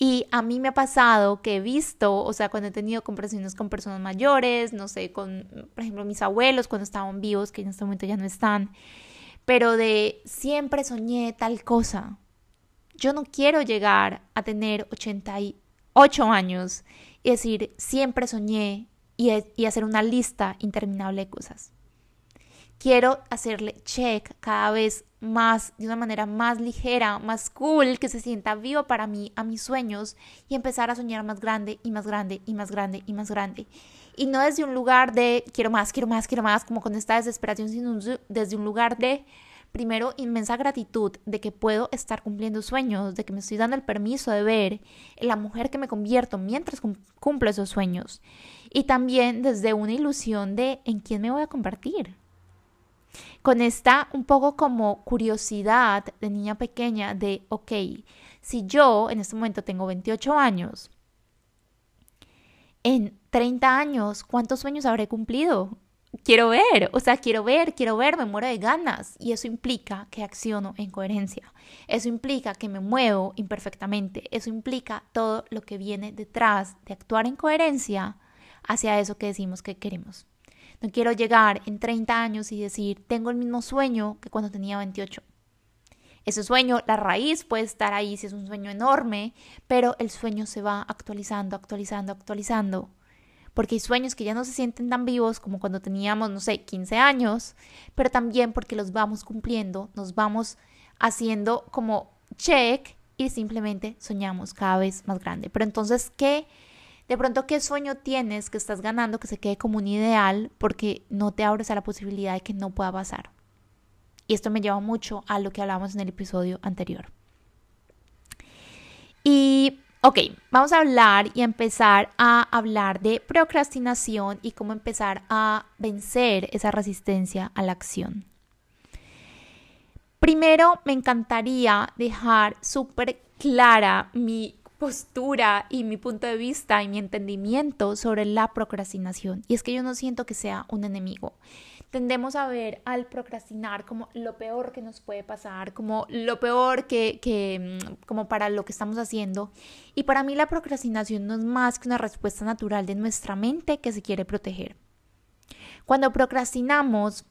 Y 0.01 0.27
a 0.31 0.41
mí 0.41 0.61
me 0.61 0.69
ha 0.69 0.73
pasado 0.73 1.41
que 1.41 1.57
he 1.57 1.59
visto, 1.59 2.23
o 2.23 2.31
sea, 2.31 2.47
cuando 2.47 2.69
he 2.69 2.71
tenido 2.71 3.03
conversaciones 3.03 3.53
con 3.53 3.67
personas 3.67 3.99
mayores, 3.99 4.71
no 4.71 4.87
sé, 4.87 5.11
con, 5.11 5.45
por 5.75 5.81
ejemplo, 5.83 6.05
mis 6.05 6.21
abuelos 6.21 6.69
cuando 6.69 6.85
estaban 6.85 7.19
vivos, 7.19 7.51
que 7.51 7.63
en 7.63 7.67
este 7.67 7.83
momento 7.83 8.05
ya 8.05 8.15
no 8.15 8.23
están, 8.23 8.71
pero 9.43 9.75
de 9.75 10.21
siempre 10.23 10.85
soñé 10.85 11.33
tal 11.33 11.65
cosa. 11.65 12.17
Yo 12.95 13.11
no 13.11 13.25
quiero 13.25 13.61
llegar 13.61 14.21
a 14.35 14.43
tener 14.43 14.87
88 14.91 16.31
años 16.31 16.85
y 17.21 17.31
decir, 17.31 17.73
siempre 17.77 18.25
soñé 18.25 18.87
y, 19.17 19.31
y 19.57 19.65
hacer 19.65 19.83
una 19.83 20.01
lista 20.01 20.55
interminable 20.59 21.25
de 21.25 21.29
cosas. 21.29 21.73
Quiero 22.79 23.19
hacerle 23.29 23.75
check 23.83 24.31
cada 24.39 24.71
vez 24.71 25.03
más, 25.19 25.73
de 25.77 25.85
una 25.85 25.97
manera 25.97 26.25
más 26.25 26.61
ligera, 26.61 27.19
más 27.19 27.49
cool, 27.49 27.99
que 27.99 28.07
se 28.07 28.21
sienta 28.21 28.55
vivo 28.55 28.83
para 28.83 29.05
mí, 29.05 29.33
a 29.35 29.43
mis 29.43 29.61
sueños 29.61 30.15
y 30.47 30.55
empezar 30.55 30.89
a 30.89 30.95
soñar 30.95 31.25
más 31.25 31.41
grande 31.41 31.77
y 31.83 31.91
más 31.91 32.07
grande 32.07 32.41
y 32.45 32.53
más 32.53 32.71
grande 32.71 33.03
y 33.05 33.11
más 33.11 33.29
grande. 33.29 33.67
Y 34.15 34.27
no 34.27 34.39
desde 34.39 34.63
un 34.63 34.73
lugar 34.73 35.13
de 35.13 35.43
quiero 35.51 35.69
más, 35.69 35.91
quiero 35.91 36.07
más, 36.07 36.25
quiero 36.25 36.41
más, 36.41 36.63
como 36.63 36.79
con 36.79 36.95
esta 36.95 37.17
desesperación, 37.17 37.67
sino 37.67 37.99
desde 38.29 38.55
un 38.55 38.63
lugar 38.63 38.97
de 38.97 39.25
primero 39.73 40.13
inmensa 40.15 40.55
gratitud 40.55 41.17
de 41.25 41.41
que 41.41 41.51
puedo 41.51 41.89
estar 41.91 42.23
cumpliendo 42.23 42.61
sueños, 42.61 43.13
de 43.13 43.25
que 43.25 43.33
me 43.33 43.39
estoy 43.39 43.57
dando 43.57 43.75
el 43.75 43.83
permiso 43.83 44.31
de 44.31 44.41
ver 44.41 44.79
la 45.19 45.35
mujer 45.35 45.69
que 45.69 45.77
me 45.77 45.89
convierto 45.89 46.37
mientras 46.37 46.81
cumplo 47.19 47.49
esos 47.49 47.67
sueños. 47.67 48.21
Y 48.71 48.85
también 48.85 49.41
desde 49.41 49.73
una 49.73 49.91
ilusión 49.91 50.55
de 50.55 50.79
en 50.85 51.01
quién 51.01 51.21
me 51.21 51.31
voy 51.31 51.41
a 51.41 51.47
convertir. 51.47 52.15
Con 53.41 53.61
esta 53.61 54.09
un 54.13 54.23
poco 54.25 54.55
como 54.55 55.03
curiosidad 55.03 56.05
de 56.19 56.29
niña 56.29 56.55
pequeña 56.55 57.13
de, 57.13 57.45
ok, 57.49 57.71
si 58.41 58.65
yo 58.65 59.09
en 59.09 59.19
este 59.19 59.35
momento 59.35 59.63
tengo 59.63 59.85
28 59.85 60.37
años, 60.37 60.91
en 62.83 63.19
30 63.29 63.77
años, 63.77 64.23
¿cuántos 64.23 64.59
sueños 64.59 64.85
habré 64.85 65.07
cumplido? 65.07 65.77
quiero 66.23 66.49
ver, 66.49 66.89
o 66.93 66.99
sea, 66.99 67.17
quiero 67.17 67.43
ver, 67.43 67.75
quiero 67.75 67.97
ver, 67.97 68.17
me 68.17 68.25
muero 68.25 68.47
de 68.47 68.57
ganas. 68.57 69.15
Y 69.19 69.31
eso 69.31 69.47
implica 69.47 70.07
que 70.11 70.23
acciono 70.23 70.73
en 70.77 70.89
coherencia. 70.89 71.53
Eso 71.87 72.07
implica 72.07 72.55
que 72.55 72.69
me 72.69 72.79
muevo 72.79 73.33
imperfectamente. 73.35 74.23
Eso 74.35 74.49
implica 74.49 75.03
todo 75.11 75.45
lo 75.49 75.61
que 75.61 75.77
viene 75.77 76.11
detrás 76.11 76.75
de 76.85 76.93
actuar 76.93 77.27
en 77.27 77.35
coherencia 77.35 78.17
hacia 78.67 78.99
eso 78.99 79.17
que 79.17 79.27
decimos 79.27 79.61
que 79.61 79.77
queremos. 79.77 80.25
No 80.81 80.89
quiero 80.89 81.11
llegar 81.11 81.61
en 81.65 81.79
30 81.79 82.21
años 82.21 82.51
y 82.51 82.61
decir, 82.61 83.05
tengo 83.07 83.29
el 83.29 83.37
mismo 83.37 83.61
sueño 83.61 84.17
que 84.21 84.29
cuando 84.29 84.51
tenía 84.51 84.77
28. 84.77 85.21
Ese 86.25 86.43
sueño, 86.43 86.81
la 86.85 86.95
raíz 86.95 87.43
puede 87.43 87.63
estar 87.63 87.93
ahí 87.93 88.17
si 88.17 88.27
es 88.27 88.33
un 88.33 88.47
sueño 88.47 88.69
enorme, 88.69 89.33
pero 89.67 89.95
el 89.99 90.09
sueño 90.09 90.45
se 90.45 90.61
va 90.61 90.81
actualizando, 90.87 91.55
actualizando, 91.55 92.11
actualizando 92.13 92.89
porque 93.59 93.75
hay 93.75 93.79
sueños 93.79 94.15
que 94.15 94.23
ya 94.23 94.33
no 94.33 94.45
se 94.45 94.53
sienten 94.53 94.89
tan 94.89 95.03
vivos 95.03 95.41
como 95.41 95.59
cuando 95.59 95.81
teníamos, 95.81 96.29
no 96.29 96.39
sé, 96.39 96.61
15 96.61 96.97
años, 96.97 97.55
pero 97.93 98.09
también 98.09 98.53
porque 98.53 98.75
los 98.75 98.93
vamos 98.93 99.25
cumpliendo, 99.25 99.89
nos 99.95 100.15
vamos 100.15 100.57
haciendo 100.97 101.65
como 101.71 102.11
check 102.37 102.95
y 103.17 103.29
simplemente 103.29 103.97
soñamos 103.99 104.53
cada 104.53 104.77
vez 104.77 105.05
más 105.07 105.19
grande. 105.19 105.49
Pero 105.49 105.65
entonces, 105.65 106.11
¿qué? 106.15 106.47
De 107.09 107.17
pronto, 107.17 107.47
¿qué 107.47 107.59
sueño 107.59 107.95
tienes 107.95 108.49
que 108.49 108.57
estás 108.57 108.81
ganando 108.81 109.19
que 109.19 109.27
se 109.27 109.39
quede 109.39 109.57
como 109.57 109.79
un 109.79 109.87
ideal 109.87 110.51
porque 110.59 111.05
no 111.09 111.31
te 111.31 111.43
abres 111.43 111.71
a 111.71 111.75
la 111.75 111.83
posibilidad 111.83 112.33
de 112.35 112.41
que 112.41 112.53
no 112.53 112.69
pueda 112.69 112.91
pasar? 112.91 113.31
Y 114.27 114.35
esto 114.35 114.51
me 114.51 114.61
lleva 114.61 114.79
mucho 114.79 115.23
a 115.27 115.39
lo 115.39 115.49
que 115.49 115.61
hablábamos 115.61 115.95
en 115.95 116.01
el 116.01 116.09
episodio 116.09 116.59
anterior. 116.61 117.11
Y 119.23 119.79
Ok, 120.01 120.17
vamos 120.49 120.71
a 120.71 120.79
hablar 120.79 121.29
y 121.33 121.41
empezar 121.41 122.11
a 122.17 122.43
hablar 122.57 123.01
de 123.01 123.19
procrastinación 123.19 124.39
y 124.41 124.53
cómo 124.53 124.71
empezar 124.71 125.23
a 125.27 125.65
vencer 125.77 126.47
esa 126.53 126.71
resistencia 126.71 127.51
a 127.53 127.63
la 127.63 127.73
acción. 127.73 128.23
Primero, 130.21 130.79
me 130.85 130.93
encantaría 130.93 131.89
dejar 131.97 132.55
súper 132.61 133.19
clara 133.39 134.09
mi 134.13 134.58
postura 134.79 135.67
y 135.69 135.83
mi 135.83 135.97
punto 135.97 136.25
de 136.25 136.37
vista 136.37 136.81
y 136.81 136.87
mi 136.87 136.97
entendimiento 136.97 137.95
sobre 137.95 138.25
la 138.25 138.53
procrastinación. 138.53 139.43
Y 139.47 139.53
es 139.53 139.61
que 139.61 139.73
yo 139.73 139.83
no 139.83 139.93
siento 139.93 140.25
que 140.25 140.33
sea 140.33 140.65
un 140.69 140.83
enemigo 140.83 141.33
tendemos 141.89 142.35
a 142.35 142.47
ver 142.47 142.81
al 142.85 143.07
procrastinar 143.07 143.85
como 143.85 144.09
lo 144.13 144.37
peor 144.37 144.71
que 144.71 144.81
nos 144.81 145.01
puede 145.01 145.23
pasar, 145.23 145.73
como 145.73 146.05
lo 146.09 146.39
peor 146.39 146.87
que, 146.87 147.19
que, 147.21 147.79
mm, 147.81 148.05
como 148.05 148.27
para 148.27 148.49
lo 148.49 148.63
que 148.63 148.71
estamos 148.71 148.97
haciendo. 148.97 149.51
Y 149.95 150.03
para 150.03 150.23
mí 150.23 150.35
la 150.35 150.47
procrastinación 150.47 151.25
no 151.25 151.33
es 151.35 151.43
más 151.43 151.79
que 151.79 151.87
una 151.87 151.97
respuesta 151.97 152.45
natural 152.45 152.85
de 152.85 152.95
nuestra 152.95 153.35
mente 153.35 153.79
que 153.79 153.91
se 153.91 154.01
quiere 154.01 154.25
proteger. 154.25 154.75
Cuando 155.85 156.13
procrastinamos, 156.13 157.25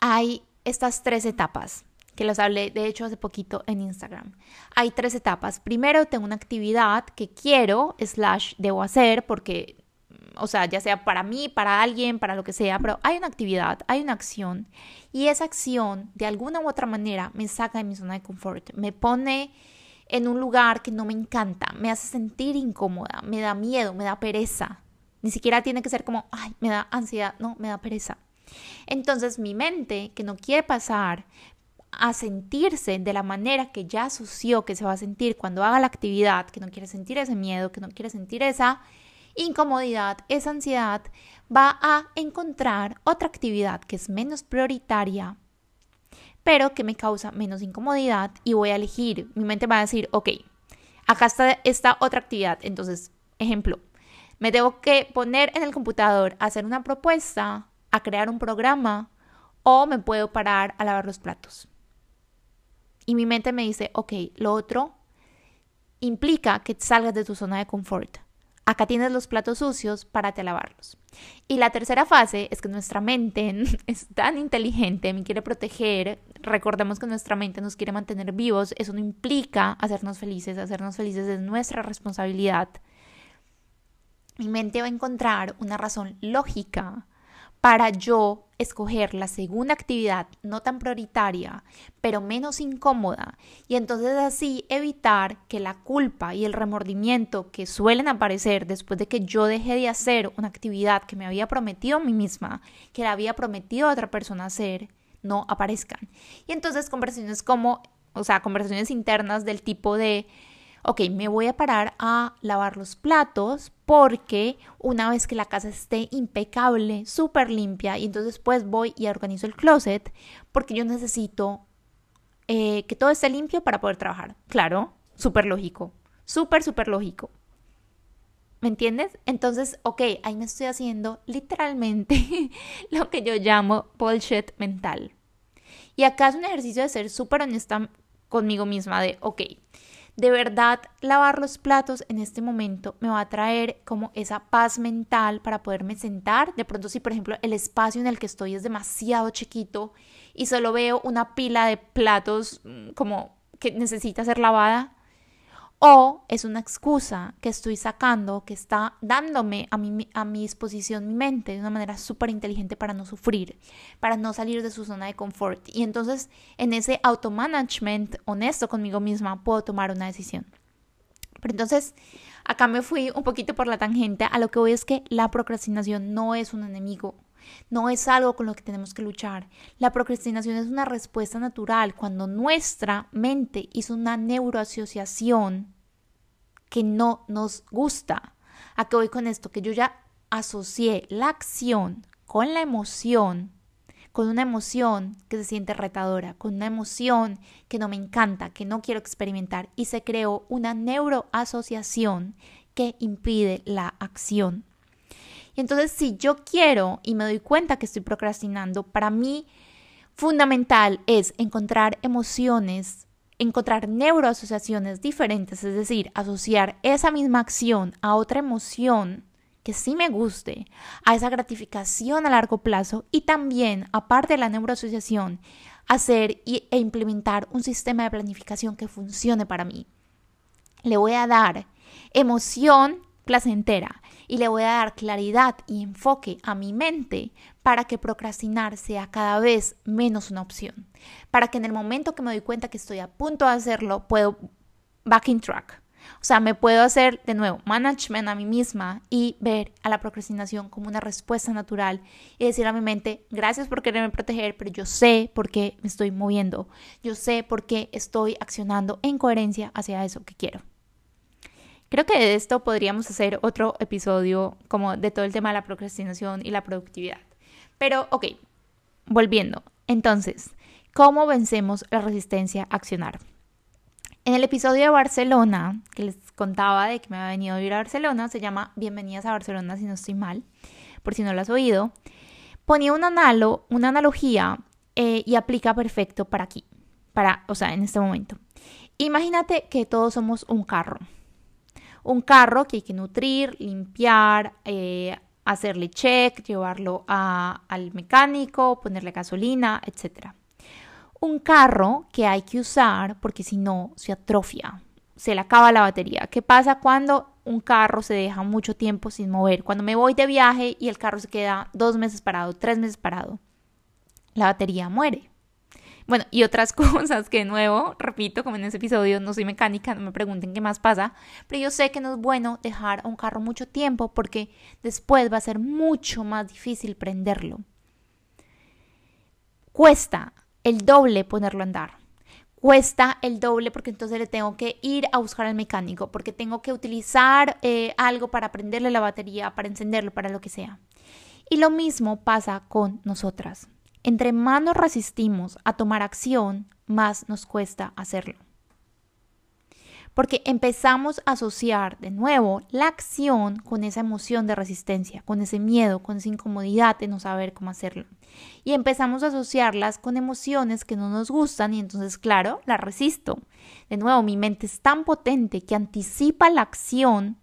hay 0.00 0.42
estas 0.64 1.02
tres 1.02 1.24
etapas 1.24 1.84
que 2.18 2.24
los 2.24 2.40
hablé 2.40 2.72
de 2.72 2.86
hecho 2.86 3.04
hace 3.04 3.16
poquito 3.16 3.62
en 3.68 3.80
Instagram. 3.80 4.32
Hay 4.74 4.90
tres 4.90 5.14
etapas. 5.14 5.60
Primero 5.60 6.04
tengo 6.06 6.24
una 6.24 6.34
actividad 6.34 7.04
que 7.04 7.30
quiero, 7.30 7.94
slash, 8.00 8.54
debo 8.58 8.82
hacer 8.82 9.24
porque 9.24 9.84
o 10.34 10.48
sea, 10.48 10.66
ya 10.66 10.80
sea 10.80 11.04
para 11.04 11.22
mí, 11.22 11.48
para 11.48 11.80
alguien, 11.80 12.18
para 12.18 12.34
lo 12.34 12.42
que 12.42 12.52
sea, 12.52 12.80
pero 12.80 12.98
hay 13.04 13.18
una 13.18 13.28
actividad, 13.28 13.78
hay 13.86 14.00
una 14.00 14.14
acción 14.14 14.66
y 15.12 15.28
esa 15.28 15.44
acción 15.44 16.10
de 16.16 16.26
alguna 16.26 16.58
u 16.58 16.68
otra 16.68 16.88
manera 16.88 17.30
me 17.34 17.46
saca 17.46 17.78
de 17.78 17.84
mi 17.84 17.94
zona 17.94 18.14
de 18.14 18.22
confort, 18.22 18.72
me 18.74 18.90
pone 18.90 19.52
en 20.08 20.26
un 20.26 20.40
lugar 20.40 20.82
que 20.82 20.90
no 20.90 21.04
me 21.04 21.12
encanta, 21.12 21.72
me 21.78 21.88
hace 21.88 22.08
sentir 22.08 22.56
incómoda, 22.56 23.22
me 23.22 23.38
da 23.38 23.54
miedo, 23.54 23.94
me 23.94 24.02
da 24.02 24.18
pereza. 24.18 24.80
Ni 25.22 25.30
siquiera 25.30 25.62
tiene 25.62 25.82
que 25.82 25.88
ser 25.88 26.02
como, 26.02 26.26
ay, 26.32 26.52
me 26.58 26.68
da 26.68 26.88
ansiedad, 26.90 27.36
no, 27.38 27.54
me 27.60 27.68
da 27.68 27.78
pereza. 27.78 28.18
Entonces 28.86 29.38
mi 29.38 29.54
mente, 29.54 30.10
que 30.16 30.24
no 30.24 30.36
quiere 30.36 30.64
pasar 30.64 31.26
a 31.90 32.12
sentirse 32.12 32.98
de 32.98 33.12
la 33.12 33.22
manera 33.22 33.72
que 33.72 33.86
ya 33.86 34.04
asoció 34.04 34.64
que 34.64 34.76
se 34.76 34.84
va 34.84 34.92
a 34.92 34.96
sentir 34.96 35.36
cuando 35.36 35.64
haga 35.64 35.80
la 35.80 35.86
actividad, 35.86 36.46
que 36.46 36.60
no 36.60 36.68
quiere 36.68 36.86
sentir 36.86 37.18
ese 37.18 37.34
miedo, 37.34 37.72
que 37.72 37.80
no 37.80 37.88
quiere 37.88 38.10
sentir 38.10 38.42
esa 38.42 38.80
incomodidad, 39.34 40.18
esa 40.28 40.50
ansiedad, 40.50 41.02
va 41.54 41.78
a 41.80 42.08
encontrar 42.14 43.00
otra 43.04 43.28
actividad 43.28 43.80
que 43.80 43.96
es 43.96 44.08
menos 44.08 44.42
prioritaria, 44.42 45.36
pero 46.42 46.74
que 46.74 46.84
me 46.84 46.94
causa 46.94 47.30
menos 47.30 47.62
incomodidad 47.62 48.32
y 48.44 48.54
voy 48.54 48.70
a 48.70 48.76
elegir. 48.76 49.30
Mi 49.34 49.44
mente 49.44 49.66
va 49.66 49.78
a 49.78 49.82
decir, 49.82 50.08
ok, 50.12 50.30
acá 51.06 51.26
está 51.26 51.58
esta 51.64 51.96
otra 52.00 52.20
actividad. 52.20 52.58
Entonces, 52.62 53.12
ejemplo, 53.38 53.80
me 54.38 54.52
tengo 54.52 54.80
que 54.80 55.10
poner 55.12 55.52
en 55.54 55.62
el 55.62 55.72
computador 55.72 56.36
a 56.38 56.46
hacer 56.46 56.64
una 56.64 56.84
propuesta, 56.84 57.66
a 57.90 58.02
crear 58.02 58.28
un 58.28 58.38
programa 58.38 59.10
o 59.62 59.86
me 59.86 59.98
puedo 59.98 60.32
parar 60.32 60.74
a 60.78 60.84
lavar 60.84 61.06
los 61.06 61.18
platos. 61.18 61.68
Y 63.08 63.14
mi 63.14 63.24
mente 63.24 63.54
me 63.54 63.62
dice, 63.62 63.90
ok, 63.94 64.12
lo 64.36 64.52
otro 64.52 64.92
implica 65.98 66.58
que 66.58 66.76
salgas 66.78 67.14
de 67.14 67.24
tu 67.24 67.34
zona 67.34 67.56
de 67.56 67.66
confort. 67.66 68.18
Acá 68.66 68.86
tienes 68.86 69.10
los 69.10 69.28
platos 69.28 69.60
sucios, 69.60 70.04
para 70.04 70.32
te 70.32 70.44
lavarlos. 70.44 70.98
Y 71.48 71.56
la 71.56 71.70
tercera 71.70 72.04
fase 72.04 72.48
es 72.50 72.60
que 72.60 72.68
nuestra 72.68 73.00
mente 73.00 73.64
es 73.86 74.08
tan 74.08 74.36
inteligente, 74.36 75.14
me 75.14 75.22
quiere 75.22 75.40
proteger. 75.40 76.18
Recordemos 76.34 76.98
que 76.98 77.06
nuestra 77.06 77.34
mente 77.34 77.62
nos 77.62 77.76
quiere 77.76 77.92
mantener 77.92 78.30
vivos. 78.32 78.74
Eso 78.76 78.92
no 78.92 78.98
implica 78.98 79.72
hacernos 79.80 80.18
felices. 80.18 80.58
Hacernos 80.58 80.96
felices 80.96 81.26
es 81.28 81.40
nuestra 81.40 81.80
responsabilidad. 81.80 82.68
Mi 84.36 84.48
mente 84.48 84.82
va 84.82 84.86
a 84.86 84.90
encontrar 84.90 85.56
una 85.60 85.78
razón 85.78 86.18
lógica 86.20 87.06
para 87.60 87.90
yo 87.90 88.44
escoger 88.58 89.14
la 89.14 89.28
segunda 89.28 89.72
actividad 89.72 90.26
no 90.42 90.62
tan 90.62 90.78
prioritaria, 90.78 91.62
pero 92.00 92.20
menos 92.20 92.60
incómoda, 92.60 93.38
y 93.68 93.76
entonces 93.76 94.16
así 94.16 94.64
evitar 94.68 95.46
que 95.46 95.60
la 95.60 95.74
culpa 95.74 96.34
y 96.34 96.44
el 96.44 96.52
remordimiento 96.52 97.50
que 97.52 97.66
suelen 97.66 98.08
aparecer 98.08 98.66
después 98.66 98.98
de 98.98 99.06
que 99.06 99.20
yo 99.20 99.44
dejé 99.44 99.76
de 99.76 99.88
hacer 99.88 100.32
una 100.36 100.48
actividad 100.48 101.04
que 101.04 101.16
me 101.16 101.26
había 101.26 101.46
prometido 101.46 101.98
a 101.98 102.04
mí 102.04 102.12
misma, 102.12 102.62
que 102.92 103.04
la 103.04 103.12
había 103.12 103.34
prometido 103.34 103.88
a 103.88 103.92
otra 103.92 104.10
persona 104.10 104.46
hacer, 104.46 104.88
no 105.22 105.46
aparezcan. 105.48 106.08
Y 106.46 106.52
entonces 106.52 106.90
conversaciones 106.90 107.42
como, 107.42 107.82
o 108.12 108.24
sea, 108.24 108.40
conversaciones 108.40 108.90
internas 108.90 109.44
del 109.44 109.62
tipo 109.62 109.96
de 109.96 110.26
ok, 110.82 111.02
me 111.10 111.28
voy 111.28 111.46
a 111.46 111.56
parar 111.56 111.94
a 111.98 112.34
lavar 112.40 112.76
los 112.76 112.96
platos 112.96 113.72
porque 113.88 114.58
una 114.78 115.08
vez 115.08 115.26
que 115.26 115.34
la 115.34 115.46
casa 115.46 115.70
esté 115.70 116.08
impecable, 116.10 117.06
súper 117.06 117.48
limpia, 117.48 117.96
y 117.96 118.04
entonces 118.04 118.38
pues 118.38 118.66
voy 118.66 118.92
y 118.98 119.06
organizo 119.06 119.46
el 119.46 119.56
closet 119.56 120.12
porque 120.52 120.74
yo 120.74 120.84
necesito 120.84 121.62
eh, 122.48 122.84
que 122.84 122.96
todo 122.96 123.08
esté 123.08 123.30
limpio 123.30 123.62
para 123.62 123.80
poder 123.80 123.96
trabajar. 123.96 124.36
Claro, 124.48 124.92
súper 125.14 125.46
lógico, 125.46 125.94
súper, 126.26 126.62
súper 126.62 126.88
lógico. 126.88 127.30
¿Me 128.60 128.68
entiendes? 128.68 129.18
Entonces, 129.24 129.80
ok, 129.84 130.02
ahí 130.22 130.36
me 130.36 130.44
estoy 130.44 130.66
haciendo 130.66 131.22
literalmente 131.24 132.50
lo 132.90 133.08
que 133.08 133.22
yo 133.22 133.36
llamo 133.36 133.86
bullshit 133.96 134.50
mental. 134.58 135.14
Y 135.96 136.02
acá 136.02 136.28
es 136.28 136.34
un 136.34 136.44
ejercicio 136.44 136.82
de 136.82 136.90
ser 136.90 137.08
súper 137.08 137.40
honesta 137.40 137.88
conmigo 138.28 138.66
misma 138.66 139.00
de, 139.00 139.16
ok, 139.22 139.40
de 140.18 140.32
verdad 140.32 140.80
lavar 141.00 141.38
los 141.38 141.58
platos 141.58 142.04
en 142.08 142.18
este 142.18 142.42
momento 142.42 142.96
me 142.98 143.08
va 143.08 143.20
a 143.20 143.28
traer 143.28 143.80
como 143.84 144.10
esa 144.14 144.40
paz 144.40 144.80
mental 144.80 145.40
para 145.40 145.62
poderme 145.62 145.94
sentar. 145.94 146.52
De 146.56 146.64
pronto 146.64 146.88
si 146.88 146.98
por 146.98 147.12
ejemplo 147.12 147.36
el 147.40 147.52
espacio 147.52 148.00
en 148.00 148.08
el 148.08 148.18
que 148.18 148.26
estoy 148.26 148.56
es 148.56 148.64
demasiado 148.64 149.30
chiquito 149.30 149.92
y 150.34 150.46
solo 150.46 150.72
veo 150.72 151.00
una 151.04 151.36
pila 151.36 151.66
de 151.66 151.76
platos 151.76 152.60
mm, 152.64 152.90
como 152.90 153.36
que 153.60 153.70
necesita 153.70 154.24
ser 154.24 154.38
lavada, 154.38 154.96
o 155.80 156.24
es 156.28 156.44
una 156.44 156.58
excusa 156.58 157.34
que 157.40 157.48
estoy 157.48 157.76
sacando, 157.76 158.44
que 158.44 158.54
está 158.54 158.96
dándome 159.00 159.68
a 159.70 159.78
mi, 159.78 160.08
a 160.12 160.24
mi 160.24 160.40
disposición 160.40 161.06
mi 161.06 161.14
mente 161.14 161.52
de 161.52 161.60
una 161.60 161.70
manera 161.70 161.96
súper 161.96 162.30
inteligente 162.30 162.76
para 162.76 162.94
no 162.94 163.06
sufrir, 163.06 163.58
para 164.00 164.16
no 164.16 164.32
salir 164.32 164.62
de 164.62 164.70
su 164.70 164.84
zona 164.84 165.06
de 165.06 165.14
confort. 165.14 165.68
Y 165.68 165.84
entonces 165.84 166.30
en 166.56 166.72
ese 166.72 167.00
automanagement 167.02 168.16
honesto 168.24 168.68
conmigo 168.68 168.98
misma 168.98 169.44
puedo 169.44 169.62
tomar 169.62 169.92
una 169.92 170.06
decisión. 170.06 170.46
Pero 171.40 171.52
entonces 171.52 171.94
acá 172.44 172.66
me 172.66 172.82
fui 172.82 173.12
un 173.14 173.22
poquito 173.22 173.54
por 173.54 173.68
la 173.68 173.78
tangente, 173.78 174.24
a 174.24 174.38
lo 174.40 174.50
que 174.50 174.58
voy 174.58 174.72
es 174.72 174.84
que 174.84 175.04
la 175.08 175.30
procrastinación 175.30 176.12
no 176.12 176.34
es 176.34 176.52
un 176.54 176.64
enemigo. 176.64 177.14
No 177.70 177.90
es 177.90 178.08
algo 178.08 178.36
con 178.36 178.46
lo 178.46 178.54
que 178.54 178.62
tenemos 178.62 178.94
que 178.94 179.02
luchar. 179.02 179.48
La 179.78 179.92
procrastinación 179.92 180.56
es 180.56 180.66
una 180.66 180.84
respuesta 180.84 181.38
natural 181.38 181.94
cuando 181.94 182.26
nuestra 182.26 183.08
mente 183.12 183.68
hizo 183.72 183.94
una 183.94 184.16
neuroasociación 184.16 185.74
que 186.68 186.82
no 186.82 187.24
nos 187.28 187.64
gusta. 187.70 188.34
¿A 188.76 188.88
qué 188.88 188.96
voy 188.96 189.08
con 189.08 189.26
esto? 189.26 189.50
Que 189.50 189.62
yo 189.62 189.72
ya 189.72 190.04
asocié 190.30 191.06
la 191.08 191.28
acción 191.28 192.06
con 192.26 192.52
la 192.52 192.60
emoción, 192.60 193.52
con 194.12 194.28
una 194.28 194.42
emoción 194.42 195.16
que 195.28 195.38
se 195.38 195.44
siente 195.44 195.74
retadora, 195.74 196.34
con 196.34 196.54
una 196.54 196.66
emoción 196.66 197.38
que 197.68 197.78
no 197.78 197.88
me 197.88 197.96
encanta, 197.96 198.50
que 198.50 198.64
no 198.64 198.82
quiero 198.82 199.00
experimentar 199.00 199.70
y 199.76 199.86
se 199.86 200.02
creó 200.04 200.44
una 200.48 200.74
neuroasociación 200.74 202.36
que 202.74 202.96
impide 202.98 203.62
la 203.64 203.94
acción. 203.98 204.67
Entonces 205.58 205.90
si 205.90 206.16
yo 206.16 206.36
quiero 206.44 207.00
y 207.02 207.16
me 207.16 207.24
doy 207.24 207.40
cuenta 207.40 207.80
que 207.80 207.86
estoy 207.86 208.02
procrastinando, 208.02 208.84
para 208.84 209.10
mí 209.10 209.44
fundamental 210.14 211.00
es 211.08 211.34
encontrar 211.36 211.98
emociones, 212.02 213.08
encontrar 213.38 213.88
neuroasociaciones 213.88 215.00
diferentes, 215.00 215.64
es 215.64 215.74
decir, 215.74 216.12
asociar 216.14 216.78
esa 216.84 217.10
misma 217.10 217.40
acción 217.40 217.96
a 218.02 218.14
otra 218.14 218.38
emoción 218.38 219.24
que 219.64 219.72
sí 219.72 219.96
me 219.96 220.08
guste, 220.10 220.66
a 221.04 221.16
esa 221.16 221.28
gratificación 221.28 222.24
a 222.24 222.30
largo 222.30 222.58
plazo 222.58 223.06
y 223.10 223.22
también, 223.22 223.88
aparte 223.90 224.34
de 224.34 224.38
la 224.38 224.50
neuroasociación, 224.50 225.40
hacer 225.88 226.40
e 226.46 226.78
implementar 226.78 227.48
un 227.50 227.64
sistema 227.64 228.04
de 228.04 228.12
planificación 228.12 228.76
que 228.76 228.86
funcione 228.86 229.44
para 229.44 229.64
mí. 229.64 229.88
Le 230.84 230.96
voy 230.96 231.14
a 231.14 231.26
dar 231.26 231.66
emoción 232.12 233.00
placentera 233.24 234.00
y 234.28 234.38
le 234.38 234.48
voy 234.48 234.62
a 234.62 234.66
dar 234.66 234.94
claridad 234.94 235.56
y 235.66 235.82
enfoque 235.82 236.38
a 236.42 236.54
mi 236.54 236.72
mente 236.72 237.32
para 237.62 237.84
que 237.84 237.98
procrastinar 237.98 238.76
sea 238.76 239.10
cada 239.10 239.40
vez 239.40 239.76
menos 239.84 240.30
una 240.30 240.42
opción. 240.42 240.86
Para 241.30 241.48
que 241.48 241.58
en 241.58 241.64
el 241.64 241.72
momento 241.72 242.14
que 242.14 242.22
me 242.22 242.30
doy 242.30 242.42
cuenta 242.42 242.68
que 242.68 242.76
estoy 242.76 243.00
a 243.00 243.08
punto 243.08 243.46
de 243.46 243.52
hacerlo, 243.52 244.06
puedo 244.06 244.38
back 245.04 245.28
in 245.28 245.40
track. 245.40 245.82
O 246.14 246.24
sea, 246.24 246.40
me 246.40 246.54
puedo 246.54 246.82
hacer 246.82 247.20
de 247.26 247.34
nuevo 247.34 247.60
management 247.64 248.28
a 248.28 248.34
mí 248.34 248.44
misma 248.44 249.02
y 249.10 249.36
ver 249.40 249.72
a 249.82 249.88
la 249.88 250.00
procrastinación 250.00 250.68
como 250.68 250.88
una 250.88 251.00
respuesta 251.00 251.52
natural 251.52 252.02
y 252.38 252.46
decir 252.46 252.66
a 252.66 252.72
mi 252.72 252.80
mente, 252.80 253.26
gracias 253.30 253.68
por 253.68 253.82
quererme 253.82 254.10
proteger, 254.10 254.56
pero 254.56 254.70
yo 254.70 254.86
sé 254.86 255.30
por 255.34 255.50
qué 255.50 255.76
me 255.82 255.88
estoy 255.88 256.10
moviendo, 256.10 256.68
yo 257.02 257.14
sé 257.14 257.42
por 257.42 257.66
qué 257.66 257.88
estoy 257.92 258.36
accionando 258.40 259.00
en 259.02 259.18
coherencia 259.18 259.70
hacia 259.74 260.04
eso 260.04 260.24
que 260.24 260.34
quiero. 260.34 260.62
Creo 261.88 262.04
que 262.04 262.18
de 262.18 262.34
esto 262.34 262.64
podríamos 262.64 263.08
hacer 263.08 263.38
otro 263.42 263.74
episodio 263.80 264.58
como 264.68 264.96
de 264.96 265.10
todo 265.10 265.24
el 265.24 265.32
tema 265.32 265.48
de 265.48 265.54
la 265.54 265.64
procrastinación 265.64 266.44
y 266.44 266.50
la 266.50 266.62
productividad. 266.62 267.20
Pero, 267.78 268.08
ok, 268.10 268.26
volviendo. 269.06 269.62
Entonces, 269.86 270.50
¿cómo 270.92 271.26
vencemos 271.26 271.86
la 271.90 272.02
resistencia 272.02 272.66
a 272.68 272.76
accionar? 272.76 273.20
En 274.26 274.34
el 274.34 274.44
episodio 274.44 274.82
de 274.82 274.90
Barcelona, 274.90 275.80
que 275.94 276.04
les 276.04 276.16
contaba 276.32 276.88
de 276.88 277.00
que 277.00 277.08
me 277.08 277.16
había 277.16 277.30
venido 277.30 277.54
a 277.54 277.58
vivir 277.58 277.72
a 277.72 277.78
Barcelona, 277.78 278.28
se 278.28 278.40
llama 278.40 278.72
Bienvenidas 278.76 279.24
a 279.24 279.32
Barcelona 279.32 279.78
si 279.78 279.84
no 279.84 279.94
estoy 279.94 280.12
mal, 280.12 280.44
por 281.02 281.14
si 281.14 281.22
no 281.22 281.32
lo 281.32 281.40
has 281.40 281.48
oído, 281.48 281.92
ponía 282.66 282.92
una 282.92 283.08
analogía 283.88 284.58
eh, 284.94 285.22
y 285.24 285.36
aplica 285.36 285.72
perfecto 285.72 286.26
para 286.26 286.44
aquí, 286.44 286.64
para, 287.14 287.44
o 287.48 287.54
sea, 287.54 287.72
en 287.72 287.82
este 287.82 287.98
momento. 287.98 288.36
Imagínate 288.98 289.68
que 289.70 289.86
todos 289.86 290.12
somos 290.12 290.44
un 290.48 290.64
carro 290.64 290.98
un 292.08 292.22
carro 292.22 292.64
que 292.64 292.76
hay 292.76 292.82
que 292.82 292.94
nutrir, 292.94 293.54
limpiar, 293.60 294.54
eh, 294.64 295.14
hacerle 295.44 295.90
check, 295.90 296.42
llevarlo 296.42 297.04
al 297.06 297.92
mecánico, 297.92 298.80
ponerle 298.80 299.10
gasolina, 299.10 299.82
etc. 299.84 300.28
Un 301.20 301.38
carro 301.38 302.06
que 302.10 302.26
hay 302.26 302.42
que 302.42 302.60
usar 302.60 303.20
porque 303.20 303.42
si 303.42 303.58
no 303.58 303.92
se 303.96 304.12
atrofia, 304.12 304.80
se 305.16 305.34
le 305.34 305.42
acaba 305.42 305.70
la 305.70 305.82
batería. 305.82 306.28
¿Qué 306.30 306.40
pasa 306.40 306.80
cuando 306.80 307.28
un 307.44 307.60
carro 307.60 308.00
se 308.00 308.14
deja 308.14 308.42
mucho 308.42 308.74
tiempo 308.74 309.10
sin 309.10 309.28
mover? 309.28 309.62
Cuando 309.62 309.84
me 309.84 309.94
voy 309.94 310.14
de 310.14 310.26
viaje 310.26 310.78
y 310.80 310.88
el 310.88 310.96
carro 310.96 311.18
se 311.18 311.28
queda 311.28 311.68
dos 311.74 311.98
meses 311.98 312.22
parado, 312.22 312.54
tres 312.54 312.78
meses 312.78 312.96
parado, 312.96 313.38
la 314.32 314.46
batería 314.46 314.88
muere. 314.88 315.30
Bueno, 316.08 316.24
y 316.30 316.42
otras 316.42 316.72
cosas 316.72 317.28
que 317.28 317.38
de 317.38 317.44
nuevo, 317.44 317.94
repito, 317.98 318.42
como 318.42 318.56
en 318.56 318.64
ese 318.64 318.78
episodio, 318.78 319.20
no 319.20 319.34
soy 319.34 319.44
mecánica, 319.44 319.94
no 319.94 320.00
me 320.00 320.12
pregunten 320.12 320.54
qué 320.54 320.60
más 320.60 320.80
pasa, 320.80 321.12
pero 321.46 321.62
yo 321.62 321.70
sé 321.70 321.90
que 321.92 322.00
no 322.00 322.14
es 322.14 322.18
bueno 322.18 322.58
dejar 322.62 323.02
a 323.04 323.08
un 323.08 323.14
carro 323.14 323.40
mucho 323.40 323.68
tiempo 323.68 324.12
porque 324.14 324.50
después 324.82 325.30
va 325.30 325.36
a 325.36 325.42
ser 325.42 325.58
mucho 325.58 326.24
más 326.24 326.48
difícil 326.48 326.96
prenderlo. 326.96 327.60
Cuesta 329.70 330.32
el 330.64 330.78
doble 330.78 331.24
ponerlo 331.24 331.60
a 331.60 331.64
andar. 331.64 331.98
Cuesta 332.54 333.18
el 333.22 333.38
doble 333.38 333.70
porque 333.70 333.90
entonces 333.90 334.18
le 334.18 334.26
tengo 334.26 334.56
que 334.56 334.78
ir 334.82 335.06
a 335.12 335.18
buscar 335.18 335.46
al 335.46 335.54
mecánico, 335.54 336.10
porque 336.10 336.32
tengo 336.32 336.62
que 336.62 336.72
utilizar 336.72 337.58
eh, 337.62 337.94
algo 337.98 338.28
para 338.28 338.50
prenderle 338.50 338.90
la 338.90 339.00
batería, 339.00 339.54
para 339.54 339.68
encenderlo, 339.68 340.10
para 340.10 340.30
lo 340.30 340.40
que 340.40 340.48
sea. 340.48 340.80
Y 341.50 341.58
lo 341.58 341.70
mismo 341.70 342.24
pasa 342.24 342.64
con 342.66 343.00
nosotras. 343.04 343.68
Entre 344.02 344.32
más 344.32 344.62
nos 344.62 344.76
resistimos 344.76 345.58
a 345.64 345.74
tomar 345.74 346.02
acción, 346.02 346.68
más 346.86 347.28
nos 347.28 347.46
cuesta 347.46 347.92
hacerlo. 347.96 348.34
Porque 350.14 350.42
empezamos 350.46 351.20
a 351.26 351.32
asociar 351.32 351.98
de 351.98 352.10
nuevo 352.10 352.62
la 352.70 352.88
acción 352.88 353.56
con 353.56 353.84
esa 353.84 354.00
emoción 354.00 354.48
de 354.48 354.56
resistencia, 354.56 355.22
con 355.24 355.40
ese 355.40 355.60
miedo, 355.60 356.02
con 356.02 356.16
esa 356.16 356.28
incomodidad 356.28 356.98
de 356.98 357.06
no 357.06 357.20
saber 357.20 357.52
cómo 357.52 357.70
hacerlo. 357.70 358.04
Y 358.64 358.72
empezamos 358.72 359.22
a 359.22 359.28
asociarlas 359.28 359.98
con 359.98 360.16
emociones 360.16 360.84
que 360.84 360.96
no 360.96 361.08
nos 361.08 361.30
gustan 361.30 361.72
y 361.72 361.80
entonces, 361.80 362.18
claro, 362.18 362.60
la 362.66 362.76
resisto. 362.76 363.38
De 363.90 363.96
nuevo, 363.96 364.22
mi 364.24 364.36
mente 364.36 364.66
es 364.66 364.80
tan 364.80 365.04
potente 365.04 365.60
que 365.60 365.76
anticipa 365.76 366.50
la 366.50 366.62
acción, 366.62 367.38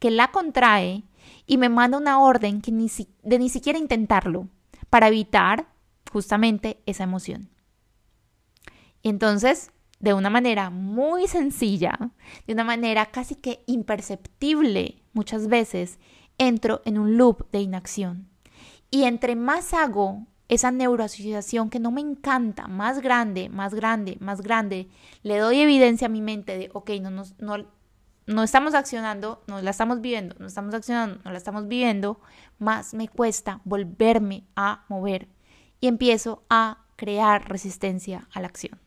que 0.00 0.10
la 0.10 0.32
contrae 0.32 1.04
y 1.46 1.56
me 1.56 1.68
manda 1.68 1.98
una 1.98 2.20
orden 2.20 2.60
de 2.60 3.38
ni 3.38 3.48
siquiera 3.48 3.78
intentarlo 3.78 4.48
para 4.90 5.08
evitar 5.08 5.71
justamente 6.12 6.82
esa 6.86 7.04
emoción. 7.04 7.48
Y 9.02 9.08
entonces, 9.08 9.72
de 9.98 10.14
una 10.14 10.30
manera 10.30 10.70
muy 10.70 11.26
sencilla, 11.26 11.98
de 12.46 12.52
una 12.52 12.64
manera 12.64 13.06
casi 13.06 13.34
que 13.34 13.64
imperceptible 13.66 15.02
muchas 15.12 15.48
veces, 15.48 15.98
entro 16.38 16.82
en 16.84 16.98
un 16.98 17.16
loop 17.16 17.50
de 17.50 17.60
inacción. 17.60 18.28
Y 18.90 19.04
entre 19.04 19.36
más 19.36 19.72
hago 19.72 20.26
esa 20.48 20.70
neuroasociación 20.70 21.70
que 21.70 21.80
no 21.80 21.90
me 21.90 22.02
encanta, 22.02 22.66
más 22.68 23.00
grande, 23.00 23.48
más 23.48 23.72
grande, 23.72 24.18
más 24.20 24.42
grande, 24.42 24.88
le 25.22 25.38
doy 25.38 25.60
evidencia 25.60 26.06
a 26.06 26.10
mi 26.10 26.20
mente 26.20 26.58
de, 26.58 26.70
ok, 26.74 26.90
no, 27.00 27.10
no, 27.10 27.24
no, 27.38 27.66
no 28.26 28.42
estamos 28.42 28.74
accionando, 28.74 29.42
no 29.46 29.62
la 29.62 29.70
estamos 29.70 30.02
viviendo, 30.02 30.34
no 30.38 30.46
estamos 30.46 30.74
accionando, 30.74 31.20
no 31.24 31.30
la 31.30 31.38
estamos 31.38 31.68
viviendo, 31.68 32.20
más 32.58 32.92
me 32.92 33.08
cuesta 33.08 33.60
volverme 33.64 34.44
a 34.54 34.84
mover 34.88 35.28
y 35.82 35.88
empiezo 35.88 36.44
a 36.48 36.78
crear 36.94 37.48
resistencia 37.50 38.28
a 38.32 38.40
la 38.40 38.46
acción. 38.46 38.80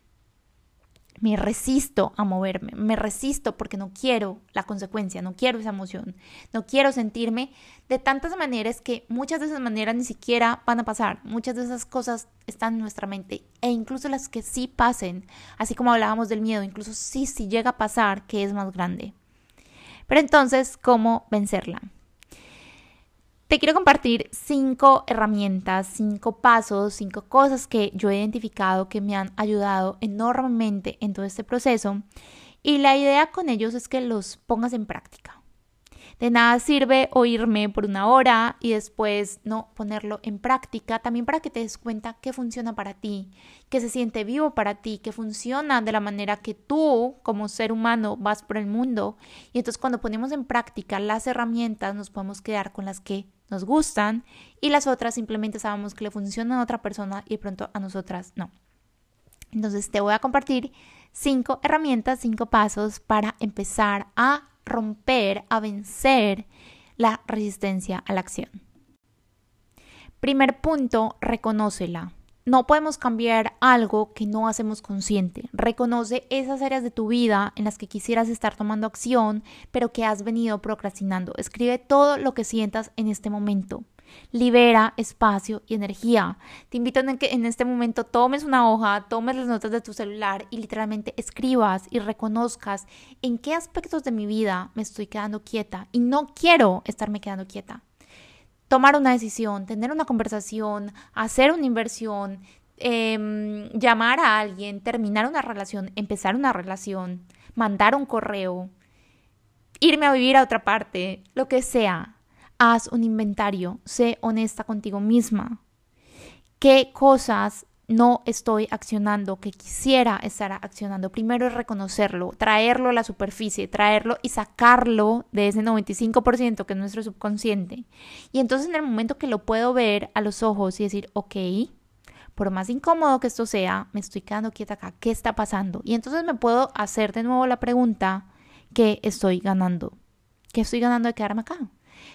Me 1.20 1.36
resisto 1.36 2.14
a 2.16 2.24
moverme, 2.24 2.72
me 2.74 2.96
resisto 2.96 3.56
porque 3.56 3.76
no 3.76 3.90
quiero 3.98 4.40
la 4.52 4.62
consecuencia, 4.62 5.20
no 5.20 5.34
quiero 5.36 5.58
esa 5.58 5.68
emoción, 5.70 6.16
no 6.54 6.66
quiero 6.66 6.92
sentirme 6.92 7.52
de 7.90 7.98
tantas 7.98 8.34
maneras 8.36 8.80
que 8.80 9.04
muchas 9.08 9.40
de 9.40 9.46
esas 9.46 9.60
maneras 9.60 9.94
ni 9.94 10.04
siquiera 10.04 10.62
van 10.66 10.80
a 10.80 10.84
pasar, 10.84 11.20
muchas 11.22 11.54
de 11.56 11.64
esas 11.64 11.84
cosas 11.84 12.28
están 12.46 12.74
en 12.74 12.80
nuestra 12.80 13.06
mente 13.06 13.44
e 13.60 13.70
incluso 13.70 14.08
las 14.08 14.28
que 14.30 14.40
sí 14.40 14.66
pasen, 14.66 15.26
así 15.58 15.74
como 15.74 15.92
hablábamos 15.92 16.30
del 16.30 16.40
miedo, 16.40 16.62
incluso 16.62 16.94
sí, 16.94 17.26
sí 17.26 17.48
llega 17.48 17.70
a 17.70 17.78
pasar, 17.78 18.26
que 18.26 18.42
es 18.42 18.54
más 18.54 18.72
grande. 18.72 19.12
Pero 20.06 20.20
entonces, 20.20 20.78
¿cómo 20.78 21.26
vencerla? 21.30 21.82
Te 23.48 23.60
quiero 23.60 23.74
compartir 23.74 24.28
cinco 24.32 25.04
herramientas, 25.06 25.86
cinco 25.86 26.40
pasos, 26.40 26.94
cinco 26.94 27.28
cosas 27.28 27.68
que 27.68 27.92
yo 27.94 28.10
he 28.10 28.18
identificado 28.18 28.88
que 28.88 29.00
me 29.00 29.14
han 29.14 29.32
ayudado 29.36 29.98
enormemente 30.00 30.98
en 31.00 31.12
todo 31.12 31.24
este 31.24 31.44
proceso. 31.44 32.02
Y 32.64 32.78
la 32.78 32.96
idea 32.96 33.30
con 33.30 33.48
ellos 33.48 33.74
es 33.74 33.86
que 33.86 34.00
los 34.00 34.36
pongas 34.36 34.72
en 34.72 34.84
práctica. 34.84 35.40
De 36.18 36.30
nada 36.30 36.58
sirve 36.60 37.10
oírme 37.12 37.68
por 37.68 37.84
una 37.84 38.06
hora 38.06 38.56
y 38.60 38.72
después 38.72 39.40
no 39.44 39.68
ponerlo 39.74 40.18
en 40.22 40.38
práctica, 40.38 40.98
también 41.00 41.26
para 41.26 41.40
que 41.40 41.50
te 41.50 41.60
des 41.60 41.76
cuenta 41.76 42.14
que 42.14 42.32
funciona 42.32 42.74
para 42.74 42.94
ti, 42.94 43.30
que 43.68 43.82
se 43.82 43.90
siente 43.90 44.24
vivo 44.24 44.54
para 44.54 44.76
ti, 44.76 44.98
que 44.98 45.12
funciona 45.12 45.82
de 45.82 45.92
la 45.92 46.00
manera 46.00 46.38
que 46.38 46.54
tú 46.54 47.16
como 47.22 47.48
ser 47.48 47.70
humano 47.70 48.16
vas 48.16 48.42
por 48.42 48.56
el 48.56 48.66
mundo. 48.66 49.18
Y 49.52 49.58
entonces 49.58 49.78
cuando 49.78 50.00
ponemos 50.00 50.32
en 50.32 50.46
práctica 50.46 50.98
las 51.00 51.26
herramientas 51.26 51.94
nos 51.94 52.08
podemos 52.08 52.40
quedar 52.40 52.72
con 52.72 52.86
las 52.86 53.00
que 53.00 53.26
nos 53.50 53.64
gustan 53.64 54.24
y 54.62 54.70
las 54.70 54.86
otras 54.86 55.14
simplemente 55.14 55.58
sabemos 55.58 55.94
que 55.94 56.04
le 56.04 56.10
funcionan 56.10 56.58
a 56.58 56.62
otra 56.62 56.80
persona 56.80 57.24
y 57.28 57.36
pronto 57.36 57.68
a 57.74 57.78
nosotras 57.78 58.32
no. 58.36 58.50
Entonces 59.52 59.90
te 59.90 60.00
voy 60.00 60.14
a 60.14 60.18
compartir 60.18 60.72
cinco 61.12 61.60
herramientas, 61.62 62.20
cinco 62.20 62.46
pasos 62.46 63.00
para 63.00 63.36
empezar 63.38 64.06
a 64.16 64.48
romper, 64.66 65.44
a 65.48 65.60
vencer 65.60 66.46
la 66.96 67.22
resistencia 67.26 68.02
a 68.06 68.12
la 68.12 68.20
acción. 68.20 68.50
Primer 70.20 70.60
punto, 70.60 71.16
reconócela. 71.20 72.12
No 72.44 72.66
podemos 72.66 72.96
cambiar 72.96 73.54
algo 73.60 74.12
que 74.12 74.26
no 74.26 74.46
hacemos 74.46 74.80
consciente. 74.80 75.48
Reconoce 75.52 76.26
esas 76.30 76.62
áreas 76.62 76.84
de 76.84 76.92
tu 76.92 77.08
vida 77.08 77.52
en 77.56 77.64
las 77.64 77.76
que 77.76 77.88
quisieras 77.88 78.28
estar 78.28 78.54
tomando 78.54 78.86
acción, 78.86 79.42
pero 79.72 79.92
que 79.92 80.04
has 80.04 80.22
venido 80.22 80.62
procrastinando. 80.62 81.32
Escribe 81.38 81.78
todo 81.78 82.18
lo 82.18 82.34
que 82.34 82.44
sientas 82.44 82.92
en 82.96 83.08
este 83.08 83.30
momento. 83.30 83.82
Libera 84.32 84.94
espacio 84.96 85.62
y 85.66 85.74
energía. 85.74 86.38
Te 86.68 86.76
invito 86.76 87.00
a 87.00 87.16
que 87.16 87.32
en 87.32 87.46
este 87.46 87.64
momento 87.64 88.04
tomes 88.04 88.44
una 88.44 88.70
hoja, 88.70 89.06
tomes 89.08 89.36
las 89.36 89.46
notas 89.46 89.70
de 89.70 89.80
tu 89.80 89.92
celular 89.92 90.46
y 90.50 90.58
literalmente 90.58 91.14
escribas 91.16 91.84
y 91.90 91.98
reconozcas 91.98 92.86
en 93.22 93.38
qué 93.38 93.54
aspectos 93.54 94.04
de 94.04 94.12
mi 94.12 94.26
vida 94.26 94.70
me 94.74 94.82
estoy 94.82 95.06
quedando 95.06 95.42
quieta 95.42 95.88
y 95.92 96.00
no 96.00 96.28
quiero 96.34 96.82
estarme 96.84 97.20
quedando 97.20 97.46
quieta 97.46 97.82
tomar 98.68 98.96
una 98.96 99.12
decisión, 99.12 99.66
tener 99.66 99.92
una 99.92 100.04
conversación, 100.04 100.92
hacer 101.14 101.52
una 101.52 101.66
inversión, 101.66 102.40
em, 102.78 103.70
llamar 103.72 104.20
a 104.20 104.38
alguien, 104.38 104.80
terminar 104.80 105.26
una 105.26 105.42
relación, 105.42 105.92
empezar 105.96 106.34
una 106.34 106.52
relación, 106.52 107.24
mandar 107.54 107.94
un 107.94 108.06
correo, 108.06 108.70
irme 109.80 110.06
a 110.06 110.12
vivir 110.12 110.36
a 110.36 110.42
otra 110.42 110.64
parte, 110.64 111.22
lo 111.34 111.48
que 111.48 111.62
sea. 111.62 112.15
Haz 112.58 112.88
un 112.88 113.04
inventario, 113.04 113.80
sé 113.84 114.18
honesta 114.20 114.64
contigo 114.64 115.00
misma. 115.00 115.60
¿Qué 116.58 116.90
cosas 116.92 117.66
no 117.88 118.22
estoy 118.26 118.66
accionando, 118.70 119.36
que 119.36 119.52
quisiera 119.52 120.16
estar 120.16 120.52
accionando. 120.52 121.10
Primero 121.10 121.46
es 121.46 121.54
reconocerlo, 121.54 122.32
traerlo 122.36 122.88
a 122.88 122.92
la 122.92 123.04
superficie, 123.04 123.68
traerlo 123.68 124.18
y 124.22 124.30
sacarlo 124.30 125.26
de 125.32 125.48
ese 125.48 125.62
95% 125.62 126.66
que 126.66 126.72
es 126.72 126.78
nuestro 126.78 127.02
subconsciente. 127.02 127.84
Y 128.32 128.40
entonces 128.40 128.68
en 128.68 128.74
el 128.74 128.82
momento 128.82 129.18
que 129.18 129.26
lo 129.26 129.44
puedo 129.44 129.72
ver 129.72 130.10
a 130.14 130.20
los 130.20 130.42
ojos 130.42 130.80
y 130.80 130.84
decir, 130.84 131.10
ok, 131.12 131.36
por 132.34 132.50
más 132.50 132.68
incómodo 132.68 133.20
que 133.20 133.28
esto 133.28 133.46
sea, 133.46 133.88
me 133.92 134.00
estoy 134.00 134.22
quedando 134.22 134.50
quieta 134.50 134.74
acá, 134.74 134.92
¿qué 134.98 135.10
está 135.10 135.34
pasando? 135.34 135.80
Y 135.84 135.94
entonces 135.94 136.24
me 136.24 136.34
puedo 136.34 136.70
hacer 136.74 137.12
de 137.12 137.22
nuevo 137.22 137.46
la 137.46 137.60
pregunta, 137.60 138.26
¿qué 138.74 138.98
estoy 139.02 139.38
ganando? 139.38 139.96
¿Qué 140.52 140.62
estoy 140.62 140.80
ganando 140.80 141.08
de 141.08 141.14
quedarme 141.14 141.42
acá? 141.42 141.56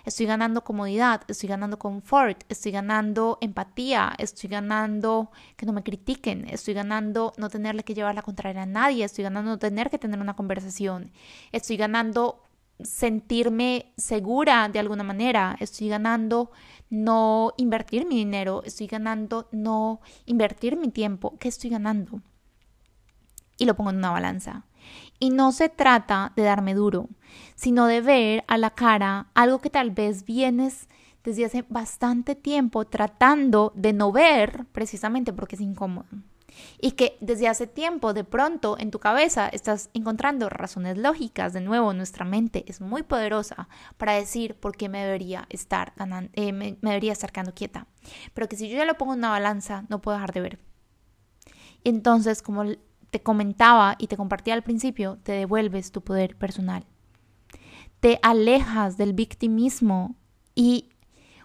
Estoy 0.05 0.25
ganando 0.25 0.63
comodidad, 0.63 1.21
estoy 1.27 1.49
ganando 1.49 1.77
confort, 1.77 2.43
estoy 2.49 2.71
ganando 2.71 3.37
empatía, 3.41 4.13
estoy 4.17 4.49
ganando 4.49 5.31
que 5.55 5.65
no 5.65 5.73
me 5.73 5.83
critiquen, 5.83 6.47
estoy 6.49 6.73
ganando 6.73 7.33
no 7.37 7.49
tenerle 7.49 7.83
que 7.83 7.93
llevar 7.93 8.15
la 8.15 8.21
contraria 8.21 8.63
a 8.63 8.65
nadie, 8.65 9.03
estoy 9.03 9.23
ganando 9.23 9.51
no 9.51 9.59
tener 9.59 9.89
que 9.89 9.99
tener 9.99 10.19
una 10.19 10.35
conversación, 10.35 11.11
estoy 11.51 11.77
ganando 11.77 12.43
sentirme 12.83 13.93
segura 13.97 14.67
de 14.69 14.79
alguna 14.79 15.03
manera, 15.03 15.55
estoy 15.59 15.89
ganando 15.89 16.51
no 16.89 17.53
invertir 17.57 18.05
mi 18.07 18.15
dinero, 18.15 18.63
estoy 18.65 18.87
ganando 18.87 19.47
no 19.51 20.01
invertir 20.25 20.77
mi 20.77 20.89
tiempo, 20.89 21.37
¿qué 21.39 21.47
estoy 21.47 21.69
ganando? 21.69 22.21
Y 23.57 23.65
lo 23.65 23.75
pongo 23.75 23.91
en 23.91 23.97
una 23.97 24.11
balanza. 24.11 24.65
Y 25.21 25.29
no 25.29 25.51
se 25.51 25.69
trata 25.69 26.33
de 26.35 26.41
darme 26.41 26.73
duro, 26.73 27.07
sino 27.53 27.85
de 27.85 28.01
ver 28.01 28.43
a 28.47 28.57
la 28.57 28.71
cara 28.71 29.27
algo 29.35 29.61
que 29.61 29.69
tal 29.69 29.91
vez 29.91 30.25
vienes 30.25 30.89
desde 31.23 31.45
hace 31.45 31.63
bastante 31.69 32.33
tiempo 32.33 32.85
tratando 32.85 33.71
de 33.75 33.93
no 33.93 34.11
ver 34.11 34.65
precisamente 34.71 35.31
porque 35.31 35.57
es 35.57 35.61
incómodo. 35.61 36.07
Y 36.79 36.93
que 36.93 37.19
desde 37.21 37.47
hace 37.47 37.67
tiempo 37.67 38.13
de 38.13 38.23
pronto 38.23 38.77
en 38.79 38.89
tu 38.89 38.97
cabeza 38.97 39.47
estás 39.47 39.91
encontrando 39.93 40.49
razones 40.49 40.97
lógicas. 40.97 41.53
De 41.53 41.61
nuevo, 41.61 41.93
nuestra 41.93 42.25
mente 42.25 42.65
es 42.67 42.81
muy 42.81 43.03
poderosa 43.03 43.69
para 43.97 44.13
decir 44.13 44.55
por 44.55 44.75
qué 44.75 44.89
me 44.89 45.05
debería 45.05 45.45
estar, 45.49 45.93
eh, 46.33 46.51
me, 46.51 46.77
me 46.81 46.89
debería 46.89 47.13
estar 47.13 47.31
quedando 47.31 47.53
quieta. 47.53 47.85
Pero 48.33 48.49
que 48.49 48.55
si 48.55 48.69
yo 48.69 48.77
ya 48.77 48.85
lo 48.85 48.97
pongo 48.97 49.13
en 49.13 49.19
una 49.19 49.29
balanza, 49.29 49.85
no 49.87 50.01
puedo 50.01 50.17
dejar 50.17 50.33
de 50.33 50.41
ver. 50.41 50.59
Entonces, 51.83 52.41
como 52.41 52.63
te 53.11 53.21
comentaba 53.21 53.95
y 53.99 54.07
te 54.07 54.17
compartía 54.17 54.53
al 54.53 54.63
principio, 54.63 55.19
te 55.21 55.33
devuelves 55.33 55.91
tu 55.91 56.01
poder 56.01 56.37
personal. 56.37 56.85
Te 57.99 58.19
alejas 58.23 58.97
del 58.97 59.13
victimismo 59.13 60.15
y 60.55 60.89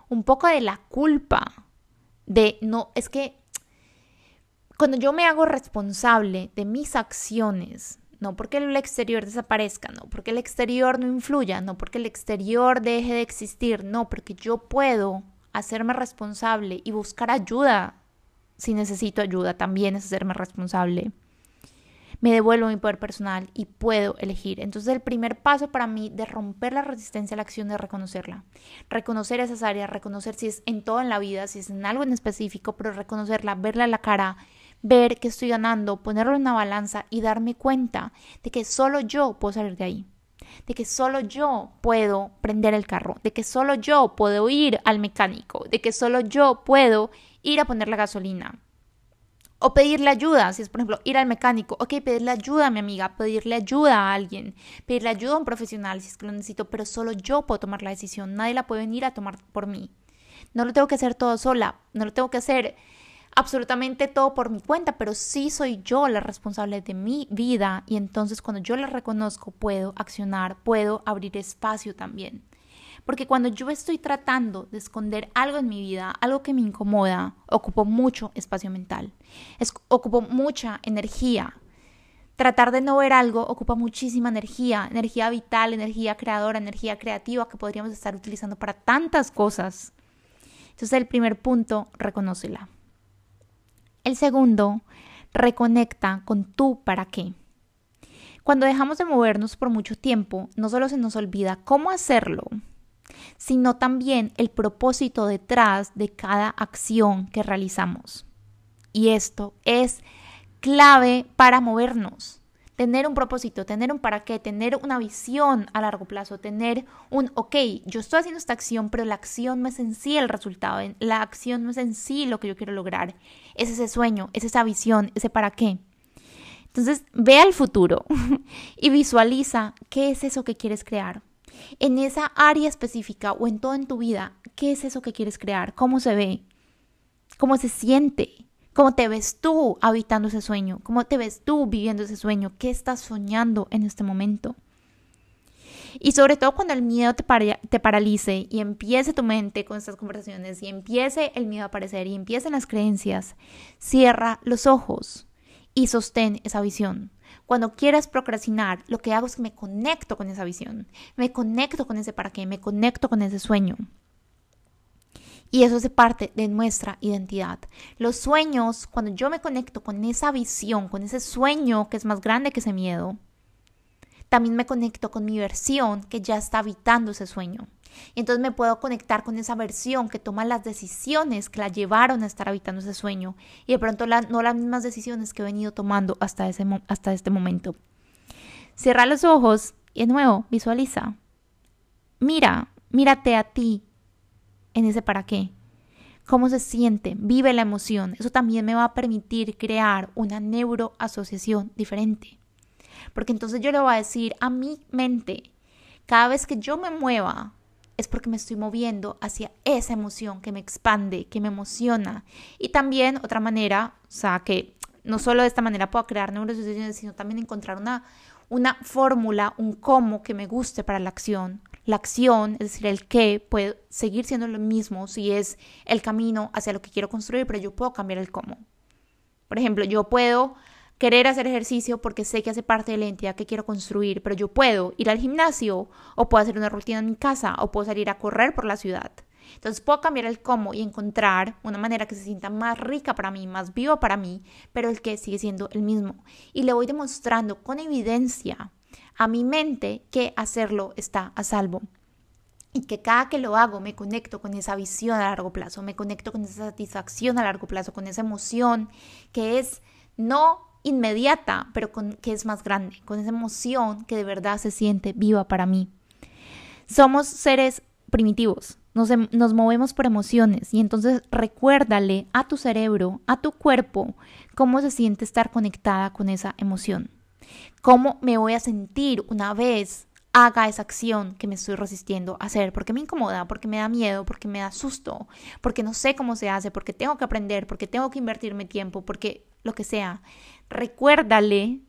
un 0.08 0.22
poco 0.22 0.46
de 0.46 0.60
la 0.60 0.78
culpa 0.88 1.66
de 2.24 2.58
no, 2.62 2.92
es 2.94 3.08
que 3.08 3.38
cuando 4.78 4.96
yo 4.96 5.12
me 5.12 5.26
hago 5.26 5.44
responsable 5.44 6.50
de 6.54 6.64
mis 6.64 6.96
acciones, 6.96 7.98
no 8.20 8.36
porque 8.36 8.58
el 8.58 8.76
exterior 8.76 9.24
desaparezca, 9.24 9.92
no 9.92 10.08
porque 10.08 10.30
el 10.30 10.38
exterior 10.38 10.98
no 10.98 11.08
influya, 11.08 11.60
no 11.60 11.76
porque 11.76 11.98
el 11.98 12.06
exterior 12.06 12.80
deje 12.80 13.14
de 13.14 13.22
existir, 13.22 13.84
no, 13.84 14.08
porque 14.08 14.34
yo 14.34 14.58
puedo 14.68 15.24
hacerme 15.52 15.92
responsable 15.92 16.80
y 16.84 16.92
buscar 16.92 17.30
ayuda 17.30 18.02
si 18.56 18.72
necesito 18.72 19.20
ayuda, 19.20 19.58
también 19.58 19.96
es 19.96 20.06
hacerme 20.06 20.32
responsable 20.32 21.12
me 22.20 22.32
devuelvo 22.32 22.68
mi 22.68 22.76
poder 22.76 22.98
personal 22.98 23.50
y 23.54 23.66
puedo 23.66 24.16
elegir. 24.18 24.60
Entonces 24.60 24.92
el 24.92 25.00
primer 25.00 25.40
paso 25.40 25.70
para 25.70 25.86
mí 25.86 26.10
de 26.10 26.24
romper 26.24 26.72
la 26.72 26.82
resistencia 26.82 27.34
a 27.34 27.36
la 27.36 27.42
acción 27.42 27.70
es 27.70 27.80
reconocerla. 27.80 28.44
Reconocer 28.88 29.40
esas 29.40 29.62
áreas, 29.62 29.90
reconocer 29.90 30.34
si 30.34 30.46
es 30.46 30.62
en 30.66 30.82
todo 30.82 31.02
la 31.02 31.18
vida, 31.18 31.46
si 31.46 31.60
es 31.60 31.70
en 31.70 31.84
algo 31.84 32.02
en 32.02 32.12
específico, 32.12 32.76
pero 32.76 32.92
reconocerla, 32.92 33.54
verla 33.54 33.84
a 33.84 33.88
la 33.88 33.98
cara, 33.98 34.36
ver 34.82 35.18
que 35.18 35.28
estoy 35.28 35.48
ganando, 35.48 36.02
ponerlo 36.02 36.34
en 36.34 36.42
una 36.42 36.52
balanza 36.52 37.06
y 37.10 37.20
darme 37.20 37.54
cuenta 37.54 38.12
de 38.42 38.50
que 38.50 38.64
solo 38.64 39.00
yo 39.00 39.38
puedo 39.38 39.52
salir 39.52 39.76
de 39.76 39.84
ahí. 39.84 40.06
De 40.66 40.74
que 40.74 40.84
solo 40.84 41.20
yo 41.20 41.72
puedo 41.80 42.30
prender 42.40 42.72
el 42.72 42.86
carro, 42.86 43.16
de 43.22 43.32
que 43.32 43.42
solo 43.42 43.74
yo 43.74 44.14
puedo 44.16 44.48
ir 44.48 44.78
al 44.84 45.00
mecánico, 45.00 45.64
de 45.70 45.80
que 45.80 45.92
solo 45.92 46.20
yo 46.20 46.62
puedo 46.64 47.10
ir 47.42 47.58
a 47.58 47.64
poner 47.64 47.88
la 47.88 47.96
gasolina, 47.96 48.60
o 49.58 49.72
pedirle 49.72 50.10
ayuda, 50.10 50.52
si 50.52 50.62
es 50.62 50.68
por 50.68 50.80
ejemplo 50.80 51.00
ir 51.04 51.16
al 51.16 51.26
mecánico, 51.26 51.76
ok, 51.80 52.02
pedirle 52.04 52.30
ayuda 52.30 52.66
a 52.66 52.70
mi 52.70 52.80
amiga, 52.80 53.16
pedirle 53.16 53.54
ayuda 53.54 53.98
a 53.98 54.14
alguien, 54.14 54.54
pedirle 54.84 55.08
ayuda 55.08 55.34
a 55.34 55.38
un 55.38 55.44
profesional 55.44 56.00
si 56.00 56.08
es 56.08 56.16
que 56.16 56.26
lo 56.26 56.32
necesito, 56.32 56.68
pero 56.68 56.84
solo 56.84 57.12
yo 57.12 57.46
puedo 57.46 57.60
tomar 57.60 57.82
la 57.82 57.90
decisión, 57.90 58.34
nadie 58.34 58.54
la 58.54 58.66
puede 58.66 58.82
venir 58.82 59.04
a 59.04 59.14
tomar 59.14 59.38
por 59.52 59.66
mí. 59.66 59.90
No 60.52 60.64
lo 60.64 60.72
tengo 60.72 60.86
que 60.86 60.96
hacer 60.96 61.14
todo 61.14 61.38
sola, 61.38 61.76
no 61.94 62.04
lo 62.04 62.12
tengo 62.12 62.30
que 62.30 62.38
hacer 62.38 62.76
absolutamente 63.34 64.08
todo 64.08 64.34
por 64.34 64.50
mi 64.50 64.60
cuenta, 64.60 64.98
pero 64.98 65.14
sí 65.14 65.50
soy 65.50 65.80
yo 65.82 66.08
la 66.08 66.20
responsable 66.20 66.80
de 66.80 66.94
mi 66.94 67.28
vida 67.30 67.84
y 67.86 67.96
entonces 67.96 68.42
cuando 68.42 68.62
yo 68.62 68.76
la 68.76 68.86
reconozco 68.86 69.50
puedo 69.52 69.92
accionar, 69.96 70.56
puedo 70.62 71.02
abrir 71.06 71.36
espacio 71.36 71.94
también. 71.94 72.42
Porque 73.06 73.28
cuando 73.28 73.48
yo 73.48 73.70
estoy 73.70 73.98
tratando 73.98 74.64
de 74.64 74.78
esconder 74.78 75.30
algo 75.32 75.58
en 75.58 75.68
mi 75.68 75.80
vida, 75.80 76.10
algo 76.20 76.42
que 76.42 76.52
me 76.52 76.60
incomoda, 76.60 77.36
ocupo 77.48 77.84
mucho 77.84 78.32
espacio 78.34 78.68
mental, 78.68 79.12
ocupo 79.86 80.22
mucha 80.22 80.80
energía. 80.82 81.54
Tratar 82.34 82.72
de 82.72 82.80
no 82.80 82.96
ver 82.96 83.12
algo 83.12 83.46
ocupa 83.46 83.76
muchísima 83.76 84.28
energía, 84.28 84.88
energía 84.90 85.30
vital, 85.30 85.72
energía 85.72 86.16
creadora, 86.16 86.58
energía 86.58 86.98
creativa 86.98 87.48
que 87.48 87.56
podríamos 87.56 87.92
estar 87.92 88.16
utilizando 88.16 88.56
para 88.56 88.74
tantas 88.74 89.30
cosas. 89.30 89.92
Entonces 90.70 90.92
el 90.92 91.06
primer 91.06 91.40
punto, 91.40 91.88
reconócela. 91.96 92.68
El 94.02 94.16
segundo, 94.16 94.82
reconecta 95.32 96.22
con 96.24 96.44
tú 96.44 96.82
para 96.82 97.06
qué. 97.06 97.34
Cuando 98.42 98.66
dejamos 98.66 98.98
de 98.98 99.04
movernos 99.04 99.56
por 99.56 99.70
mucho 99.70 99.94
tiempo, 99.94 100.50
no 100.56 100.68
solo 100.68 100.88
se 100.88 100.96
nos 100.96 101.14
olvida 101.14 101.60
cómo 101.64 101.90
hacerlo, 101.90 102.44
sino 103.36 103.76
también 103.76 104.32
el 104.36 104.50
propósito 104.50 105.26
detrás 105.26 105.92
de 105.94 106.08
cada 106.08 106.48
acción 106.48 107.28
que 107.28 107.42
realizamos. 107.42 108.26
Y 108.92 109.10
esto 109.10 109.54
es 109.64 110.02
clave 110.60 111.26
para 111.36 111.60
movernos. 111.60 112.40
Tener 112.76 113.06
un 113.06 113.14
propósito, 113.14 113.64
tener 113.64 113.90
un 113.90 113.98
para 113.98 114.24
qué, 114.24 114.38
tener 114.38 114.78
una 114.82 114.98
visión 114.98 115.66
a 115.72 115.80
largo 115.80 116.04
plazo, 116.04 116.38
tener 116.38 116.84
un, 117.08 117.30
ok, 117.34 117.56
yo 117.86 118.00
estoy 118.00 118.20
haciendo 118.20 118.38
esta 118.38 118.52
acción, 118.52 118.90
pero 118.90 119.04
la 119.06 119.14
acción 119.14 119.62
no 119.62 119.68
es 119.68 119.78
en 119.78 119.94
sí 119.94 120.18
el 120.18 120.28
resultado, 120.28 120.80
la 120.98 121.22
acción 121.22 121.64
no 121.64 121.70
es 121.70 121.78
en 121.78 121.94
sí 121.94 122.26
lo 122.26 122.38
que 122.38 122.48
yo 122.48 122.56
quiero 122.56 122.74
lograr, 122.74 123.14
es 123.54 123.70
ese 123.70 123.88
sueño, 123.88 124.28
es 124.34 124.44
esa 124.44 124.62
visión, 124.62 125.10
ese 125.14 125.30
para 125.30 125.52
qué. 125.52 125.78
Entonces, 126.66 127.04
ve 127.14 127.38
al 127.38 127.54
futuro 127.54 128.04
y 128.76 128.90
visualiza 128.90 129.74
qué 129.88 130.10
es 130.10 130.22
eso 130.24 130.44
que 130.44 130.56
quieres 130.56 130.84
crear 130.84 131.22
en 131.78 131.98
esa 131.98 132.26
área 132.34 132.68
específica 132.68 133.32
o 133.32 133.46
en 133.46 133.58
todo 133.58 133.74
en 133.74 133.86
tu 133.86 133.98
vida, 133.98 134.32
¿qué 134.54 134.72
es 134.72 134.84
eso 134.84 135.02
que 135.02 135.12
quieres 135.12 135.38
crear? 135.38 135.74
¿Cómo 135.74 136.00
se 136.00 136.14
ve? 136.14 136.42
¿Cómo 137.38 137.56
se 137.56 137.68
siente? 137.68 138.46
¿Cómo 138.72 138.94
te 138.94 139.08
ves 139.08 139.40
tú 139.40 139.78
habitando 139.80 140.28
ese 140.28 140.42
sueño? 140.42 140.80
¿Cómo 140.82 141.04
te 141.04 141.16
ves 141.16 141.42
tú 141.44 141.66
viviendo 141.66 142.02
ese 142.02 142.16
sueño? 142.16 142.52
¿Qué 142.58 142.70
estás 142.70 143.00
soñando 143.00 143.68
en 143.70 143.82
este 143.82 144.04
momento? 144.04 144.54
Y 145.98 146.12
sobre 146.12 146.36
todo 146.36 146.54
cuando 146.54 146.74
el 146.74 146.82
miedo 146.82 147.14
te, 147.14 147.24
te, 147.70 147.80
paralice 147.80 148.46
y 148.50 148.60
empiece 148.60 149.14
tu 149.14 149.22
mente 149.22 149.64
con 149.64 149.78
estas 149.78 149.96
conversaciones 149.96 150.62
y 150.62 150.68
empiece 150.68 151.32
el 151.34 151.46
miedo 151.46 151.64
a 151.64 151.68
aparecer 151.68 152.06
y 152.06 152.14
empiecen 152.14 152.52
las 152.52 152.66
creencias, 152.66 153.34
cierra 153.78 154.40
los 154.42 154.66
ojos 154.66 155.26
y 155.74 155.86
sostén 155.86 156.40
esa 156.44 156.60
visión. 156.60 157.10
Cuando 157.46 157.74
quieras 157.74 158.08
procrastinar, 158.08 158.82
lo 158.88 158.98
que 158.98 159.14
hago 159.14 159.26
es 159.26 159.36
que 159.36 159.42
me 159.42 159.54
conecto 159.54 160.16
con 160.16 160.28
esa 160.28 160.44
visión, 160.44 160.88
me 161.16 161.32
conecto 161.32 161.86
con 161.86 161.96
ese 161.96 162.12
para 162.12 162.30
qué, 162.30 162.44
me 162.44 162.60
conecto 162.60 163.08
con 163.08 163.22
ese 163.22 163.38
sueño. 163.38 163.76
Y 165.52 165.62
eso 165.62 165.76
hace 165.76 165.90
parte 165.90 166.32
de 166.34 166.48
nuestra 166.48 166.98
identidad. 167.00 167.60
Los 167.98 168.16
sueños, 168.16 168.88
cuando 168.88 169.14
yo 169.14 169.30
me 169.30 169.40
conecto 169.40 169.82
con 169.82 170.04
esa 170.04 170.32
visión, 170.32 170.88
con 170.88 171.04
ese 171.04 171.20
sueño 171.20 171.88
que 171.88 171.96
es 171.96 172.04
más 172.04 172.20
grande 172.20 172.50
que 172.50 172.58
ese 172.60 172.72
miedo, 172.72 173.16
también 174.28 174.56
me 174.56 174.66
conecto 174.66 175.12
con 175.12 175.24
mi 175.24 175.38
versión 175.38 176.02
que 176.02 176.20
ya 176.20 176.36
está 176.36 176.58
habitando 176.58 177.12
ese 177.12 177.28
sueño. 177.28 177.68
Y 178.14 178.20
entonces 178.20 178.42
me 178.42 178.52
puedo 178.52 178.80
conectar 178.80 179.22
con 179.22 179.38
esa 179.38 179.54
versión 179.54 180.08
que 180.08 180.18
toma 180.18 180.44
las 180.44 180.64
decisiones 180.64 181.48
que 181.48 181.60
la 181.60 181.68
llevaron 181.68 182.22
a 182.22 182.26
estar 182.26 182.48
habitando 182.48 182.80
ese 182.80 182.94
sueño. 182.94 183.36
Y 183.66 183.72
de 183.72 183.78
pronto 183.78 184.06
no 184.06 184.42
las 184.42 184.54
mismas 184.54 184.82
decisiones 184.82 185.32
que 185.32 185.42
he 185.42 185.44
venido 185.44 185.72
tomando 185.72 186.16
hasta, 186.20 186.48
ese, 186.48 186.64
hasta 186.88 187.12
este 187.12 187.30
momento. 187.30 187.74
Cierra 188.74 189.06
los 189.06 189.24
ojos 189.24 189.74
y 189.94 190.00
de 190.00 190.06
nuevo 190.06 190.46
visualiza. 190.50 191.14
Mira, 192.18 192.72
mírate 192.90 193.36
a 193.36 193.44
ti 193.44 193.82
en 194.74 194.84
ese 194.84 195.02
para 195.02 195.24
qué. 195.24 195.52
¿Cómo 196.26 196.48
se 196.48 196.58
siente? 196.58 197.14
Vive 197.16 197.52
la 197.52 197.62
emoción. 197.62 198.16
Eso 198.18 198.30
también 198.30 198.64
me 198.64 198.74
va 198.74 198.84
a 198.84 198.94
permitir 198.94 199.56
crear 199.56 200.10
una 200.14 200.40
neuroasociación 200.40 201.72
diferente. 201.76 202.40
Porque 203.14 203.32
entonces 203.32 203.60
yo 203.60 203.70
le 203.70 203.80
voy 203.80 203.94
a 203.94 203.98
decir 203.98 204.34
a 204.40 204.50
mi 204.50 204.80
mente, 204.90 205.52
cada 206.04 206.28
vez 206.28 206.46
que 206.46 206.56
yo 206.56 206.76
me 206.76 206.90
mueva, 206.90 207.54
es 207.96 208.08
porque 208.08 208.30
me 208.30 208.36
estoy 208.36 208.56
moviendo 208.56 209.18
hacia 209.20 209.52
esa 209.64 209.92
emoción 209.92 210.40
que 210.40 210.52
me 210.52 210.60
expande, 210.60 211.26
que 211.26 211.40
me 211.40 211.48
emociona. 211.48 212.24
Y 212.58 212.68
también 212.68 213.16
otra 213.18 213.40
manera, 213.40 213.94
o 214.02 214.10
sea, 214.10 214.40
que 214.44 214.76
no 215.04 215.18
solo 215.18 215.42
de 215.42 215.48
esta 215.48 215.62
manera 215.62 215.90
puedo 215.90 216.06
crear 216.06 216.32
neuroasociaciones, 216.32 216.96
sino 216.96 217.14
también 217.14 217.38
encontrar 217.38 217.78
una, 217.78 218.04
una 218.48 218.74
fórmula, 218.82 219.54
un 219.56 219.72
cómo 219.72 220.22
que 220.22 220.34
me 220.34 220.46
guste 220.46 220.84
para 220.84 220.98
la 220.98 221.08
acción. 221.08 221.62
La 221.84 221.96
acción, 221.96 222.54
es 222.54 222.70
decir, 222.72 222.86
el 222.86 223.06
qué, 223.06 223.44
puede 223.48 223.80
seguir 223.88 224.24
siendo 224.24 224.48
lo 224.48 224.58
mismo 224.58 225.06
si 225.06 225.30
es 225.30 225.56
el 225.84 226.02
camino 226.02 226.50
hacia 226.52 226.72
lo 226.72 226.82
que 226.82 226.90
quiero 226.90 227.08
construir, 227.08 227.46
pero 227.46 227.58
yo 227.58 227.74
puedo 227.74 227.92
cambiar 227.92 228.18
el 228.18 228.32
cómo. 228.32 228.58
Por 229.48 229.58
ejemplo, 229.58 229.84
yo 229.84 230.08
puedo 230.08 230.56
querer 230.98 231.26
hacer 231.26 231.46
ejercicio 231.46 231.98
porque 231.98 232.24
sé 232.24 232.42
que 232.42 232.50
hace 232.50 232.62
parte 232.62 232.92
de 232.92 232.98
la 232.98 233.04
identidad 233.04 233.36
que 233.36 233.46
quiero 233.46 233.66
construir, 233.66 234.22
pero 234.22 234.34
yo 234.34 234.48
puedo 234.48 234.94
ir 234.96 235.10
al 235.10 235.18
gimnasio 235.18 235.88
o 236.14 236.28
puedo 236.28 236.42
hacer 236.42 236.56
una 236.56 236.68
rutina 236.68 236.98
en 236.98 237.06
mi 237.06 237.16
casa 237.16 237.54
o 237.58 237.70
puedo 237.70 237.86
salir 237.86 238.08
a 238.08 238.18
correr 238.18 238.54
por 238.54 238.64
la 238.64 238.76
ciudad. 238.76 239.12
Entonces 239.54 239.80
puedo 239.80 240.00
cambiar 240.00 240.26
el 240.26 240.40
cómo 240.40 240.74
y 240.74 240.82
encontrar 240.82 241.56
una 241.62 241.78
manera 241.78 242.06
que 242.06 242.14
se 242.14 242.24
sienta 242.24 242.50
más 242.50 242.78
rica 242.78 243.14
para 243.14 243.30
mí, 243.30 243.46
más 243.46 243.74
viva 243.74 244.00
para 244.00 244.16
mí, 244.16 244.42
pero 244.72 244.88
el 244.88 245.00
que 245.00 245.16
sigue 245.16 245.38
siendo 245.38 245.68
el 245.70 245.82
mismo. 245.82 246.24
Y 246.52 246.64
le 246.64 246.72
voy 246.72 246.86
demostrando 246.86 247.62
con 247.62 247.78
evidencia 247.78 248.72
a 249.16 249.28
mi 249.28 249.44
mente 249.44 250.04
que 250.10 250.32
hacerlo 250.36 250.92
está 250.96 251.32
a 251.36 251.44
salvo. 251.44 251.82
Y 252.72 252.82
que 252.82 253.00
cada 253.00 253.30
que 253.30 253.38
lo 253.38 253.56
hago 253.56 253.80
me 253.80 253.94
conecto 253.94 254.42
con 254.42 254.52
esa 254.52 254.76
visión 254.76 255.18
a 255.18 255.30
largo 255.30 255.52
plazo, 255.52 255.82
me 255.82 255.96
conecto 255.96 256.32
con 256.32 256.44
esa 256.44 256.66
satisfacción 256.66 257.38
a 257.38 257.44
largo 257.44 257.66
plazo, 257.66 257.92
con 257.92 258.06
esa 258.06 258.20
emoción 258.20 258.90
que 259.32 259.58
es 259.58 259.80
no 260.18 260.65
inmediata, 260.86 261.68
pero 261.74 261.90
con, 261.92 262.12
que 262.14 262.32
es 262.32 262.46
más 262.46 262.62
grande, 262.62 262.96
con 263.04 263.18
esa 263.18 263.30
emoción 263.30 264.04
que 264.04 264.16
de 264.16 264.24
verdad 264.24 264.58
se 264.58 264.70
siente 264.70 265.12
viva 265.12 265.48
para 265.48 265.66
mí. 265.66 265.90
Somos 266.86 267.26
seres 267.26 267.82
primitivos, 268.10 268.78
nos, 268.94 269.10
em, 269.10 269.28
nos, 269.32 269.52
movemos 269.52 269.92
por 269.92 270.06
emociones 270.06 270.72
y 270.72 270.80
entonces 270.80 271.22
recuérdale 271.30 272.28
a 272.32 272.46
tu 272.46 272.56
cerebro, 272.56 273.20
a 273.26 273.40
tu 273.40 273.50
cuerpo, 273.50 274.14
cómo 274.54 274.80
se 274.80 274.90
siente 274.90 275.24
estar 275.24 275.50
conectada 275.50 276.12
con 276.12 276.28
esa 276.28 276.54
emoción. 276.56 277.10
¿Cómo 277.82 278.18
me 278.22 278.38
voy 278.38 278.54
a 278.54 278.60
sentir 278.60 279.24
una 279.28 279.54
vez 279.54 280.06
haga 280.32 280.68
esa 280.68 280.82
acción 280.82 281.34
que 281.36 281.46
me 281.46 281.54
estoy 281.54 281.76
resistiendo 281.76 282.36
a 282.38 282.44
hacer, 282.44 282.70
porque 282.72 282.92
me 282.92 283.00
incomoda, 283.00 283.48
porque 283.48 283.68
me 283.68 283.78
da 283.78 283.88
miedo, 283.88 284.26
porque 284.26 284.48
me 284.48 284.58
da 284.58 284.70
susto, 284.70 285.26
porque 285.62 285.82
no 285.82 285.94
sé 285.94 286.14
cómo 286.14 286.36
se 286.36 286.50
hace, 286.50 286.70
porque 286.70 286.92
tengo 286.92 287.16
que 287.16 287.24
aprender, 287.24 287.66
porque 287.66 287.86
tengo 287.86 288.10
que 288.10 288.18
invertirme 288.18 288.66
tiempo, 288.66 289.00
porque 289.00 289.46
lo 289.62 289.74
que 289.74 289.82
sea. 289.84 290.20
Recuérdale 290.68 291.80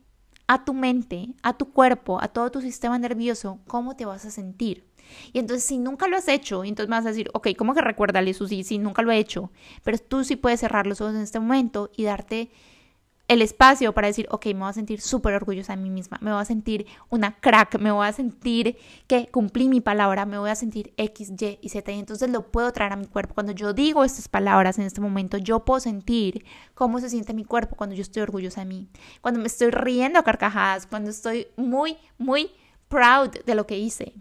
a 0.46 0.64
tu 0.64 0.72
mente, 0.74 1.34
a 1.42 1.56
tu 1.56 1.72
cuerpo, 1.72 2.20
a 2.22 2.28
todo 2.28 2.50
tu 2.50 2.60
sistema 2.60 2.98
nervioso, 2.98 3.60
cómo 3.66 3.96
te 3.96 4.06
vas 4.06 4.24
a 4.24 4.30
sentir. 4.30 4.88
Y 5.32 5.38
entonces 5.38 5.64
si 5.64 5.78
nunca 5.78 6.08
lo 6.08 6.16
has 6.16 6.28
hecho, 6.28 6.64
entonces 6.64 6.88
me 6.88 6.96
vas 6.96 7.06
a 7.06 7.10
decir, 7.10 7.30
ok, 7.32 7.48
¿cómo 7.56 7.74
que 7.74 7.80
recuérdale, 7.80 8.34
Susi? 8.34 8.64
Si 8.64 8.78
nunca 8.78 9.02
lo 9.02 9.10
he 9.10 9.18
hecho. 9.18 9.50
Pero 9.84 9.98
tú 9.98 10.24
sí 10.24 10.36
puedes 10.36 10.60
cerrar 10.60 10.86
los 10.86 11.00
ojos 11.00 11.14
en 11.14 11.22
este 11.22 11.40
momento 11.40 11.90
y 11.96 12.04
darte 12.04 12.50
el 13.28 13.42
espacio 13.42 13.92
para 13.92 14.08
decir, 14.08 14.26
ok, 14.30 14.46
me 14.46 14.60
voy 14.60 14.70
a 14.70 14.72
sentir 14.72 15.02
súper 15.02 15.34
orgullosa 15.34 15.76
de 15.76 15.82
mí 15.82 15.90
misma, 15.90 16.18
me 16.22 16.32
voy 16.32 16.40
a 16.40 16.46
sentir 16.46 16.86
una 17.10 17.38
crack, 17.38 17.78
me 17.78 17.92
voy 17.92 18.06
a 18.06 18.12
sentir 18.12 18.78
que 19.06 19.28
cumplí 19.28 19.68
mi 19.68 19.82
palabra, 19.82 20.24
me 20.24 20.38
voy 20.38 20.48
a 20.48 20.54
sentir 20.54 20.94
X, 20.96 21.32
Y 21.38 21.58
y 21.60 21.68
Z. 21.68 21.92
Y 21.92 21.98
entonces 21.98 22.30
lo 22.30 22.50
puedo 22.50 22.72
traer 22.72 22.94
a 22.94 22.96
mi 22.96 23.06
cuerpo. 23.06 23.34
Cuando 23.34 23.52
yo 23.52 23.74
digo 23.74 24.02
estas 24.02 24.28
palabras 24.28 24.78
en 24.78 24.86
este 24.86 25.02
momento, 25.02 25.36
yo 25.36 25.64
puedo 25.64 25.78
sentir 25.78 26.44
cómo 26.74 27.00
se 27.00 27.10
siente 27.10 27.34
mi 27.34 27.44
cuerpo 27.44 27.76
cuando 27.76 27.94
yo 27.94 28.02
estoy 28.02 28.22
orgullosa 28.22 28.62
de 28.62 28.66
mí, 28.66 28.88
cuando 29.20 29.40
me 29.40 29.46
estoy 29.46 29.70
riendo 29.70 30.18
a 30.18 30.24
carcajadas, 30.24 30.86
cuando 30.86 31.10
estoy 31.10 31.48
muy, 31.56 31.98
muy 32.16 32.50
proud 32.88 33.30
de 33.44 33.54
lo 33.54 33.66
que 33.66 33.78
hice 33.78 34.14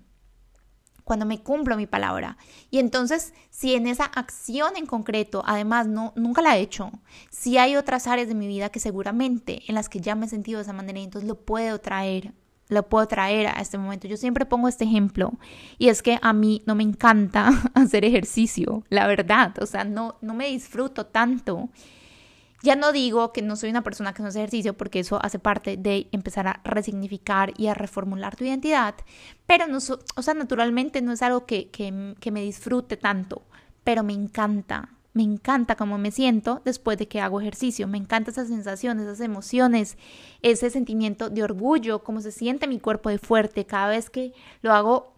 cuando 1.08 1.26
me 1.26 1.42
cumplo 1.42 1.78
mi 1.78 1.88
palabra. 1.88 2.38
Y 2.70 2.80
entonces, 2.80 3.34
si 3.50 3.74
en 3.74 3.88
esa 3.88 4.04
acción 4.04 4.76
en 4.76 4.86
concreto, 4.86 5.42
además, 5.46 5.88
no, 5.88 6.14
nunca 6.18 6.42
la 6.42 6.58
he 6.58 6.62
hecho, 6.62 6.92
si 7.32 7.58
hay 7.58 7.78
otras 7.78 8.08
áreas 8.08 8.28
de 8.28 8.36
mi 8.36 8.46
vida 8.46 8.70
que 8.70 8.82
seguramente 8.82 9.64
en 9.68 9.76
las 9.76 9.88
que 9.88 10.02
ya 10.02 10.16
me 10.16 10.26
he 10.26 10.30
sentido 10.30 10.60
de 10.60 10.64
esa 10.64 10.74
manera, 10.74 11.00
entonces 11.00 11.28
lo 11.28 11.36
puedo 11.36 11.80
traer 11.80 12.34
lo 12.70 12.90
puedo 12.90 13.08
traer 13.08 13.48
a 13.48 13.62
este 13.62 13.78
momento. 13.78 14.10
Yo 14.10 14.18
siempre 14.18 14.46
pongo 14.46 14.68
este 14.68 14.84
ejemplo 14.84 15.32
y 15.78 15.88
es 15.88 16.02
que 16.02 16.20
a 16.22 16.34
mí 16.34 16.64
no 16.66 16.76
me 16.76 16.84
encanta 16.84 17.50
hacer 17.74 18.04
ejercicio, 18.04 18.84
la 18.90 19.08
verdad, 19.08 19.54
o 19.62 19.66
sea, 19.66 19.86
no, 19.86 20.18
no 20.22 20.34
me 20.34 20.50
disfruto 20.50 21.06
tanto 21.06 21.70
ya 22.64 22.76
no 22.76 22.92
digo 22.92 23.32
que 23.34 23.42
no 23.42 23.56
soy 23.56 23.70
una 23.70 23.84
persona 23.84 24.14
que 24.14 24.24
no 24.24 24.30
hace 24.30 24.40
ejercicio 24.40 24.76
porque 24.76 25.00
eso 25.00 25.20
hace 25.24 25.40
parte 25.40 25.78
de 25.78 26.08
empezar 26.12 26.48
a 26.48 26.62
resignificar 26.64 27.54
y 27.58 27.68
a 27.68 27.74
reformular 27.74 28.36
tu 28.36 28.46
identidad, 28.46 28.96
pero 29.46 29.68
no, 29.68 29.78
o 29.78 30.22
sea, 30.22 30.34
naturalmente 30.34 31.02
no 31.02 31.12
es 31.12 31.22
algo 31.22 31.46
que, 31.46 31.70
que, 31.70 32.16
que 32.20 32.32
me 32.32 32.42
disfrute 32.42 32.98
tanto, 32.98 33.44
pero 33.84 34.04
me 34.04 34.14
encanta, 34.14 34.98
me 35.14 35.24
encanta 35.24 35.76
cómo 35.76 35.98
me 35.98 36.12
siento 36.12 36.62
después 36.66 36.98
de 36.98 37.08
que 37.08 37.22
hago 37.22 37.42
ejercicio, 37.42 37.88
me 37.88 37.98
encanta 37.98 38.32
esas 38.32 38.48
sensaciones, 38.48 39.06
esas 39.06 39.22
emociones, 39.22 39.98
ese 40.42 40.70
sentimiento 40.70 41.30
de 41.30 41.44
orgullo, 41.44 42.04
cómo 42.04 42.22
se 42.22 42.32
siente 42.32 42.68
mi 42.68 42.80
cuerpo 42.80 43.10
de 43.10 43.18
fuerte 43.18 43.66
cada 43.66 43.90
vez 43.90 44.10
que 44.10 44.34
lo 44.62 44.74
hago 44.74 45.18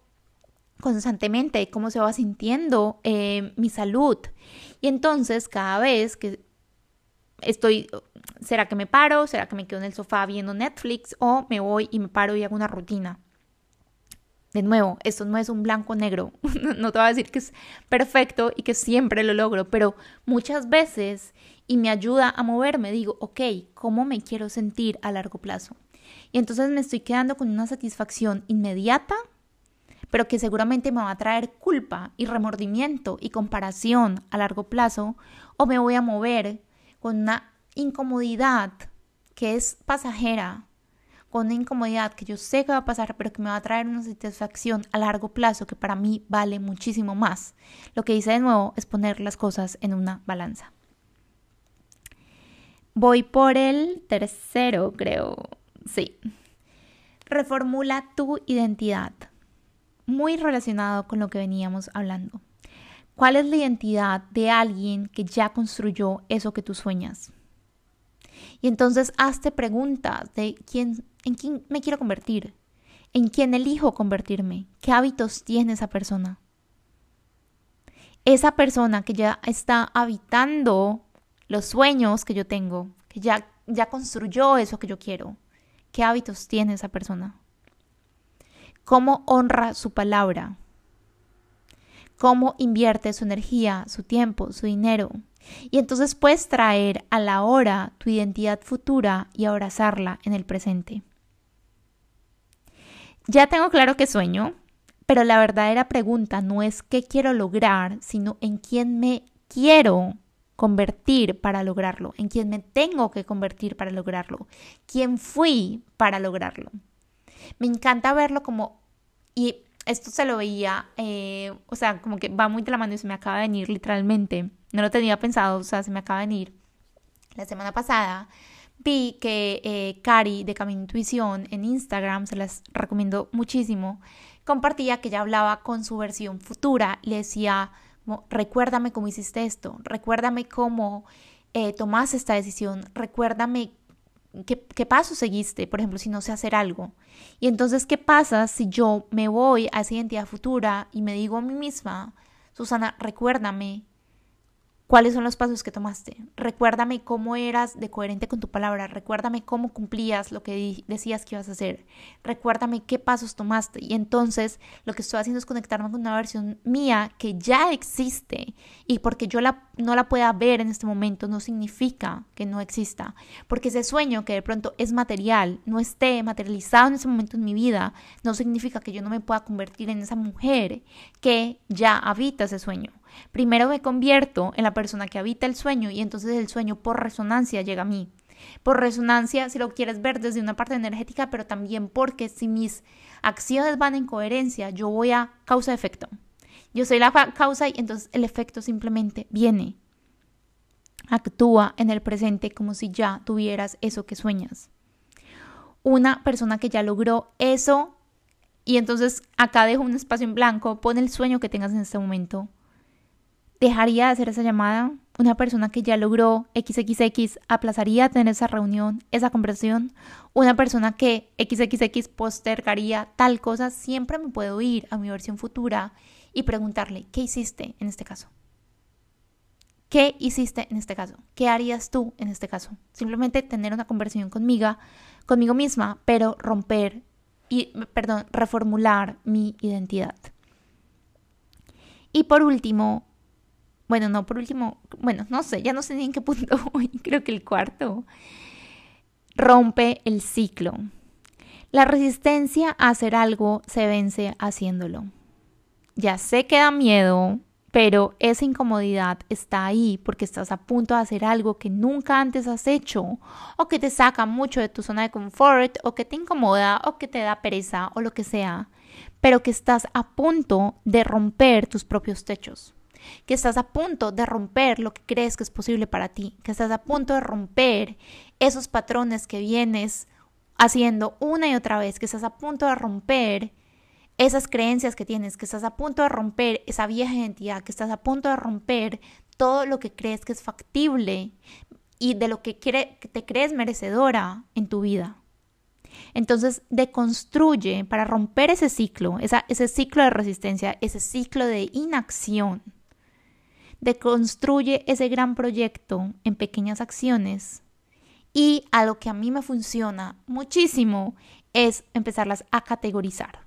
constantemente, 0.79 1.69
cómo 1.69 1.91
se 1.91 1.99
va 1.99 2.13
sintiendo 2.13 2.99
eh, 3.03 3.53
mi 3.57 3.69
salud. 3.69 4.17
Y 4.81 4.87
entonces 4.87 5.49
cada 5.49 5.79
vez 5.79 6.15
que 6.15 6.39
estoy, 7.41 7.87
¿será 8.41 8.67
que 8.67 8.75
me 8.75 8.87
paro? 8.87 9.27
¿Será 9.27 9.47
que 9.47 9.55
me 9.55 9.67
quedo 9.67 9.79
en 9.79 9.85
el 9.85 9.93
sofá 9.93 10.25
viendo 10.25 10.53
Netflix? 10.53 11.15
O 11.19 11.45
me 11.49 11.59
voy 11.59 11.87
y 11.91 11.99
me 11.99 12.07
paro 12.07 12.35
y 12.35 12.43
hago 12.43 12.55
una 12.55 12.67
rutina. 12.67 13.19
De 14.53 14.63
nuevo, 14.63 14.97
esto 15.03 15.25
no 15.25 15.37
es 15.37 15.47
un 15.49 15.61
blanco 15.61 15.95
negro. 15.95 16.33
no 16.77 16.91
te 16.91 16.97
voy 16.97 17.05
a 17.05 17.09
decir 17.09 17.29
que 17.29 17.39
es 17.39 17.53
perfecto 17.87 18.51
y 18.55 18.63
que 18.63 18.73
siempre 18.73 19.23
lo 19.23 19.33
logro, 19.33 19.69
pero 19.69 19.95
muchas 20.25 20.69
veces 20.69 21.33
y 21.67 21.77
me 21.77 21.91
ayuda 21.91 22.33
a 22.35 22.41
moverme, 22.41 22.91
digo, 22.91 23.17
ok, 23.19 23.41
¿cómo 23.75 24.05
me 24.05 24.21
quiero 24.21 24.49
sentir 24.49 24.97
a 25.03 25.11
largo 25.11 25.37
plazo? 25.37 25.75
Y 26.31 26.39
entonces 26.39 26.69
me 26.71 26.81
estoy 26.81 27.01
quedando 27.01 27.35
con 27.35 27.49
una 27.49 27.67
satisfacción 27.67 28.43
inmediata, 28.47 29.13
pero 30.09 30.27
que 30.27 30.39
seguramente 30.39 30.91
me 30.91 31.01
va 31.01 31.11
a 31.11 31.17
traer 31.17 31.51
culpa 31.51 32.11
y 32.17 32.25
remordimiento 32.25 33.17
y 33.21 33.29
comparación 33.29 34.23
a 34.31 34.39
largo 34.39 34.63
plazo, 34.63 35.15
o 35.57 35.67
me 35.67 35.77
voy 35.77 35.93
a 35.93 36.01
mover 36.01 36.63
con 36.99 37.17
una 37.17 37.51
incomodidad 37.75 38.73
que 39.35 39.55
es 39.55 39.77
pasajera, 39.85 40.65
con 41.29 41.45
una 41.45 41.55
incomodidad 41.55 42.13
que 42.13 42.25
yo 42.25 42.37
sé 42.37 42.65
que 42.65 42.71
va 42.71 42.79
a 42.79 42.85
pasar, 42.85 43.15
pero 43.15 43.31
que 43.31 43.41
me 43.41 43.49
va 43.49 43.55
a 43.55 43.61
traer 43.61 43.87
una 43.87 44.01
satisfacción 44.01 44.85
a 44.91 44.97
largo 44.97 45.29
plazo 45.29 45.67
que 45.67 45.75
para 45.75 45.95
mí 45.95 46.25
vale 46.27 46.59
muchísimo 46.59 47.15
más. 47.15 47.53
Lo 47.95 48.03
que 48.03 48.15
hice 48.15 48.31
de 48.31 48.39
nuevo 48.39 48.73
es 48.75 48.85
poner 48.85 49.19
las 49.19 49.37
cosas 49.37 49.77
en 49.81 49.93
una 49.93 50.21
balanza. 50.25 50.73
Voy 52.95 53.23
por 53.23 53.57
el 53.57 54.03
tercero, 54.09 54.91
creo. 54.93 55.37
Sí. 55.85 56.17
Reformula 57.27 58.09
tu 58.15 58.39
identidad. 58.47 59.13
Muy 60.05 60.35
relacionado 60.35 61.07
con 61.07 61.19
lo 61.19 61.29
que 61.29 61.37
veníamos 61.37 61.91
hablando. 61.93 62.41
¿Cuál 63.19 63.35
es 63.35 63.45
la 63.47 63.57
identidad 63.57 64.21
de 64.31 64.49
alguien 64.49 65.07
que 65.07 65.25
ya 65.25 65.49
construyó 65.49 66.21
eso 66.29 66.53
que 66.53 66.63
tú 66.63 66.73
sueñas? 66.73 67.33
Y 68.61 68.69
entonces 68.69 69.11
hazte 69.17 69.51
preguntas 69.51 70.33
de 70.35 70.55
quién, 70.65 71.03
en 71.25 71.33
quién 71.33 71.65
me 71.67 71.81
quiero 71.81 71.99
convertir, 71.99 72.53
en 73.11 73.27
quién 73.27 73.53
elijo 73.53 73.93
convertirme, 73.93 74.67
qué 74.79 74.93
hábitos 74.93 75.43
tiene 75.43 75.73
esa 75.73 75.89
persona. 75.89 76.39
Esa 78.23 78.53
persona 78.53 79.01
que 79.01 79.11
ya 79.11 79.41
está 79.43 79.91
habitando 79.93 81.03
los 81.49 81.65
sueños 81.65 82.23
que 82.23 82.33
yo 82.33 82.47
tengo, 82.47 82.87
que 83.09 83.19
ya, 83.19 83.49
ya 83.67 83.87
construyó 83.87 84.55
eso 84.55 84.79
que 84.79 84.87
yo 84.87 84.97
quiero, 84.97 85.35
qué 85.91 86.05
hábitos 86.05 86.47
tiene 86.47 86.75
esa 86.75 86.87
persona. 86.87 87.35
¿Cómo 88.85 89.23
honra 89.27 89.73
su 89.73 89.91
palabra? 89.91 90.58
Cómo 92.19 92.55
invierte 92.59 93.13
su 93.13 93.23
energía, 93.23 93.85
su 93.87 94.03
tiempo, 94.03 94.51
su 94.51 94.67
dinero. 94.67 95.09
Y 95.71 95.79
entonces 95.79 96.15
puedes 96.15 96.49
traer 96.49 97.05
a 97.09 97.19
la 97.19 97.43
hora 97.43 97.93
tu 97.97 98.09
identidad 98.09 98.59
futura 98.61 99.29
y 99.33 99.45
abrazarla 99.45 100.19
en 100.23 100.33
el 100.33 100.43
presente. 100.43 101.01
Ya 103.27 103.47
tengo 103.47 103.69
claro 103.69 103.95
que 103.95 104.05
sueño, 104.05 104.53
pero 105.05 105.23
la 105.23 105.39
verdadera 105.39 105.87
pregunta 105.87 106.41
no 106.41 106.61
es 106.61 106.83
qué 106.83 107.03
quiero 107.03 107.33
lograr, 107.33 107.97
sino 108.01 108.37
en 108.41 108.57
quién 108.57 108.99
me 108.99 109.23
quiero 109.47 110.15
convertir 110.57 111.39
para 111.39 111.63
lograrlo, 111.63 112.13
en 112.17 112.27
quién 112.27 112.49
me 112.49 112.59
tengo 112.59 113.11
que 113.11 113.23
convertir 113.23 113.77
para 113.77 113.91
lograrlo, 113.91 114.45
quién 114.85 115.17
fui 115.17 115.83
para 115.95 116.19
lograrlo. 116.19 116.69
Me 117.59 117.67
encanta 117.67 118.13
verlo 118.13 118.43
como, 118.43 118.81
y 119.35 119.63
esto 119.89 120.11
se 120.11 120.23
lo 120.25 120.37
veía, 120.37 120.87
eh, 120.97 121.51
o 121.65 121.75
sea, 121.75 122.01
como 122.01 122.17
que 122.17 122.29
va 122.29 122.47
muy 122.47 122.61
de 122.61 122.71
la 122.71 122.77
mano 122.77 122.93
y 122.93 122.97
se 122.97 123.07
me 123.07 123.15
acaba 123.15 123.37
de 123.37 123.43
venir 123.43 123.69
literalmente. 123.69 124.51
No 124.71 124.81
lo 124.83 124.91
tenía 124.91 125.19
pensado, 125.19 125.59
o 125.59 125.63
sea, 125.63 125.81
se 125.81 125.89
me 125.89 125.99
acaba 125.99 126.19
de 126.19 126.27
venir. 126.27 126.53
La 127.35 127.45
semana 127.45 127.71
pasada 127.71 128.29
vi 128.77 129.17
que 129.19 129.61
eh, 129.63 129.99
Cari 130.03 130.43
de 130.43 130.53
Camino 130.53 130.81
Intuición 130.81 131.47
en 131.49 131.65
Instagram, 131.65 132.27
se 132.27 132.35
las 132.35 132.61
recomiendo 132.71 133.29
muchísimo, 133.31 133.99
compartía 134.45 135.01
que 135.01 135.09
ella 135.09 135.21
hablaba 135.21 135.61
con 135.61 135.83
su 135.83 135.97
versión 135.97 136.39
futura, 136.39 136.99
le 137.01 137.17
decía, 137.17 137.71
recuérdame 138.29 138.91
cómo 138.91 139.07
hiciste 139.07 139.43
esto, 139.43 139.79
recuérdame 139.83 140.47
cómo 140.47 141.05
eh, 141.53 141.73
tomaste 141.73 142.17
esta 142.17 142.35
decisión, 142.35 142.89
recuérdame 142.93 143.71
¿Qué, 144.45 144.85
paso 144.85 145.15
seguiste, 145.15 145.65
por 145.65 145.79
ejemplo, 145.79 145.97
si 145.97 146.09
no 146.09 146.21
sé 146.21 146.31
hacer 146.31 146.53
algo? 146.53 146.93
Y 147.39 147.47
entonces, 147.47 147.85
¿qué 147.85 147.97
pasa 147.97 148.47
si 148.47 148.69
yo 148.69 149.07
me 149.09 149.27
voy 149.27 149.69
a 149.71 149.81
esa 149.81 149.95
identidad 149.95 150.27
futura 150.27 150.87
y 150.91 151.01
me 151.01 151.13
digo 151.13 151.37
a 151.37 151.41
mí 151.41 151.55
misma, 151.55 152.13
Susana, 152.53 152.95
recuérdame 152.99 153.85
cuáles 154.89 155.13
son 155.13 155.23
los 155.23 155.35
pasos 155.35 155.61
que 155.61 155.71
tomaste. 155.71 156.17
Recuérdame 156.35 157.03
cómo 157.03 157.35
eras 157.35 157.79
de 157.79 157.91
coherente 157.91 158.27
con 158.27 158.39
tu 158.39 158.47
palabra. 158.47 158.87
Recuérdame 158.87 159.45
cómo 159.45 159.71
cumplías 159.71 160.31
lo 160.31 160.41
que 160.41 160.83
decías 160.87 161.25
que 161.25 161.35
ibas 161.35 161.47
a 161.47 161.51
hacer. 161.51 161.85
Recuérdame 162.23 162.81
qué 162.81 162.97
pasos 162.97 163.35
tomaste. 163.35 163.77
Y 163.83 163.93
entonces 163.93 164.59
lo 164.85 164.93
que 164.93 165.03
estoy 165.03 165.19
haciendo 165.19 165.37
es 165.37 165.45
conectarme 165.45 165.91
con 165.91 166.01
una 166.01 166.15
versión 166.15 166.59
mía 166.63 167.11
que 167.19 167.37
ya 167.37 167.71
existe. 167.71 168.55
Y 168.87 168.97
porque 168.97 169.27
yo 169.27 169.41
la, 169.41 169.69
no 169.77 169.93
la 169.93 170.09
pueda 170.09 170.33
ver 170.33 170.59
en 170.59 170.69
este 170.69 170.87
momento 170.87 171.27
no 171.27 171.39
significa 171.39 172.25
que 172.33 172.47
no 172.47 172.59
exista. 172.59 173.13
Porque 173.47 173.69
ese 173.69 173.83
sueño 173.83 174.25
que 174.25 174.33
de 174.33 174.41
pronto 174.41 174.73
es 174.79 174.91
material, 174.91 175.61
no 175.67 175.79
esté 175.79 176.23
materializado 176.23 176.87
en 176.87 176.95
ese 176.95 177.07
momento 177.07 177.37
en 177.37 177.45
mi 177.45 177.53
vida, 177.53 177.93
no 178.23 178.33
significa 178.33 178.79
que 178.79 178.91
yo 178.91 179.03
no 179.03 179.11
me 179.11 179.19
pueda 179.19 179.43
convertir 179.43 179.91
en 179.91 179.99
esa 179.99 180.15
mujer 180.15 180.81
que 181.21 181.59
ya 181.67 181.95
habita 181.95 182.45
ese 182.45 182.57
sueño. 182.57 182.91
Primero 183.31 183.69
me 183.69 183.81
convierto 183.81 184.53
en 184.55 184.63
la 184.63 184.73
persona 184.73 185.07
que 185.07 185.19
habita 185.19 185.45
el 185.45 185.55
sueño 185.55 185.89
y 185.89 186.01
entonces 186.01 186.37
el 186.37 186.47
sueño 186.47 186.75
por 186.75 187.01
resonancia 187.01 187.61
llega 187.61 187.83
a 187.83 187.85
mí. 187.85 188.09
Por 188.63 188.79
resonancia, 188.79 189.49
si 189.49 189.59
lo 189.59 189.73
quieres 189.73 190.01
ver 190.01 190.19
desde 190.19 190.41
una 190.41 190.55
parte 190.55 190.73
energética, 190.73 191.29
pero 191.29 191.45
también 191.45 191.89
porque 191.89 192.29
si 192.29 192.47
mis 192.47 192.83
acciones 193.21 193.77
van 193.77 193.95
en 193.95 194.05
coherencia, 194.05 194.69
yo 194.69 194.89
voy 194.89 195.11
a 195.11 195.33
causa-efecto. 195.45 196.07
Yo 196.73 196.85
soy 196.85 196.99
la 196.99 197.11
causa 197.33 197.67
y 197.67 197.73
entonces 197.75 198.09
el 198.13 198.23
efecto 198.23 198.61
simplemente 198.61 199.27
viene. 199.29 199.75
Actúa 201.09 201.73
en 201.77 201.89
el 201.89 202.01
presente 202.01 202.51
como 202.51 202.73
si 202.73 202.91
ya 202.91 203.21
tuvieras 203.25 203.77
eso 203.81 204.05
que 204.05 204.15
sueñas. 204.15 204.69
Una 205.81 206.23
persona 206.23 206.57
que 206.57 206.69
ya 206.69 206.83
logró 206.83 207.31
eso 207.39 207.97
y 208.65 208.77
entonces 208.77 209.23
acá 209.37 209.65
dejo 209.65 209.81
un 209.81 209.95
espacio 209.95 210.25
en 210.27 210.35
blanco, 210.35 210.81
pon 210.81 210.97
el 210.97 211.09
sueño 211.09 211.39
que 211.39 211.49
tengas 211.49 211.71
en 211.71 211.79
este 211.79 211.97
momento 211.97 212.49
dejaría 213.59 214.07
de 214.07 214.11
hacer 214.11 214.29
esa 214.29 214.43
llamada. 214.43 214.91
Una 215.17 215.35
persona 215.35 215.69
que 215.69 215.83
ya 215.83 215.97
logró 215.97 216.47
XXX 216.55 217.39
aplazaría 217.47 218.09
tener 218.09 218.31
esa 218.31 218.47
reunión, 218.47 219.03
esa 219.11 219.29
conversación. 219.29 219.93
Una 220.33 220.55
persona 220.55 220.93
que 220.93 221.31
XXX 221.37 222.07
postergaría 222.07 223.09
tal 223.15 223.41
cosa, 223.41 223.69
siempre 223.69 224.17
me 224.17 224.29
puedo 224.29 224.61
ir 224.61 224.87
a 224.91 224.97
mi 224.97 225.09
versión 225.09 225.37
futura 225.37 225.93
y 226.33 226.43
preguntarle, 226.43 227.07
¿qué 227.11 227.21
hiciste 227.21 227.75
en 227.79 227.87
este 227.87 228.05
caso? 228.05 228.29
¿Qué 229.89 230.15
hiciste 230.19 230.67
en 230.69 230.77
este 230.77 230.95
caso? 230.95 231.15
¿Qué 231.33 231.49
harías 231.49 231.89
tú 231.89 232.13
en 232.17 232.27
este 232.27 232.47
caso? 232.47 232.77
Simplemente 232.93 233.41
tener 233.41 233.73
una 233.73 233.87
conversación 233.87 234.29
conmigo, 234.29 234.77
conmigo 235.25 235.55
misma, 235.55 235.99
pero 236.05 236.35
romper 236.37 237.01
y, 237.49 237.73
perdón, 237.93 238.27
reformular 238.31 239.17
mi 239.23 239.57
identidad. 239.61 240.15
Y 242.13 242.23
por 242.23 242.43
último, 242.43 243.08
bueno, 243.89 244.07
no, 244.07 244.27
por 244.27 244.37
último, 244.37 244.77
bueno, 244.99 245.25
no 245.29 245.41
sé, 245.41 245.63
ya 245.63 245.73
no 245.73 245.81
sé 245.81 245.95
ni 245.95 246.05
en 246.05 246.11
qué 246.11 246.21
punto 246.21 246.57
creo 247.01 247.23
que 247.23 247.31
el 247.31 247.43
cuarto. 247.43 248.05
Rompe 249.35 250.01
el 250.05 250.21
ciclo. 250.21 250.75
La 251.71 251.85
resistencia 251.85 252.75
a 252.77 252.89
hacer 252.89 253.15
algo 253.15 253.63
se 253.65 253.87
vence 253.87 254.35
haciéndolo. 254.37 255.05
Ya 255.95 256.19
sé 256.19 256.45
que 256.45 256.59
da 256.59 256.69
miedo, 256.69 257.39
pero 257.71 258.15
esa 258.19 258.45
incomodidad 258.45 259.19
está 259.27 259.65
ahí 259.65 259.97
porque 259.97 260.25
estás 260.25 260.51
a 260.51 260.57
punto 260.57 260.93
de 260.93 261.01
hacer 261.01 261.25
algo 261.25 261.57
que 261.57 261.71
nunca 261.71 262.21
antes 262.21 262.47
has 262.47 262.67
hecho 262.67 263.17
o 263.57 263.67
que 263.67 263.79
te 263.79 263.89
saca 263.89 264.27
mucho 264.27 264.61
de 264.61 264.69
tu 264.69 264.83
zona 264.83 265.01
de 265.01 265.11
confort 265.11 265.77
o 265.83 265.95
que 265.95 266.05
te 266.05 266.15
incomoda 266.15 266.79
o 266.85 266.99
que 266.99 267.07
te 267.07 267.19
da 267.19 267.41
pereza 267.41 267.91
o 267.95 268.01
lo 268.01 268.13
que 268.13 268.23
sea, 268.23 268.69
pero 269.19 269.41
que 269.41 269.49
estás 269.49 269.87
a 269.93 270.15
punto 270.15 270.75
de 270.85 271.03
romper 271.03 271.65
tus 271.65 271.83
propios 271.85 272.23
techos 272.23 272.75
que 273.25 273.33
estás 273.33 273.57
a 273.57 273.67
punto 273.71 274.11
de 274.11 274.25
romper 274.25 274.79
lo 274.79 274.93
que 274.93 275.01
crees 275.05 275.37
que 275.37 275.43
es 275.43 275.51
posible 275.51 275.87
para 275.87 276.09
ti, 276.09 276.37
que 276.43 276.51
estás 276.51 276.71
a 276.71 276.83
punto 276.83 277.13
de 277.13 277.21
romper 277.21 277.97
esos 278.39 278.67
patrones 278.67 279.27
que 279.27 279.39
vienes 279.39 280.07
haciendo 280.57 281.17
una 281.19 281.47
y 281.47 281.55
otra 281.55 281.79
vez, 281.79 281.99
que 281.99 282.05
estás 282.05 282.23
a 282.23 282.37
punto 282.37 282.65
de 282.67 282.75
romper 282.75 283.53
esas 284.17 284.47
creencias 284.47 284.95
que 284.95 285.05
tienes, 285.05 285.37
que 285.37 285.45
estás 285.45 285.63
a 285.63 285.77
punto 285.77 286.03
de 286.03 286.09
romper 286.09 286.61
esa 286.67 286.85
vieja 286.87 287.13
identidad, 287.13 287.63
que 287.63 287.71
estás 287.71 287.89
a 287.89 288.03
punto 288.03 288.27
de 288.29 288.35
romper 288.35 288.99
todo 289.37 289.65
lo 289.65 289.79
que 289.79 289.93
crees 289.93 290.25
que 290.25 290.33
es 290.33 290.43
factible 290.43 291.31
y 291.97 292.15
de 292.15 292.27
lo 292.27 292.41
que, 292.41 292.53
te 292.53 293.25
crees 293.25 293.53
merecedora 293.53 294.43
en 294.55 294.67
tu 294.67 294.81
vida. 294.81 295.17
Entonces, 296.13 296.61
deconstruye 296.69 297.85
para 297.85 298.03
romper 298.03 298.51
ese 298.51 298.69
ciclo, 298.69 299.17
ese 299.19 299.67
ciclo 299.69 300.03
de 300.03 300.09
resistencia, 300.09 300.77
ese 300.81 300.99
ciclo 300.99 301.45
de 301.45 301.69
inacción 301.71 302.61
deconstruye 303.81 304.83
ese 304.87 305.09
gran 305.09 305.35
proyecto 305.35 306.13
en 306.23 306.35
pequeñas 306.35 306.81
acciones 306.81 307.63
y 308.33 308.65
a 308.71 308.85
lo 308.85 308.99
que 308.99 309.09
a 309.09 309.13
mí 309.13 309.31
me 309.31 309.41
funciona 309.41 310.15
muchísimo 310.27 311.15
es 311.53 311.83
empezarlas 311.93 312.45
a 312.51 312.61
categorizar. 312.61 313.39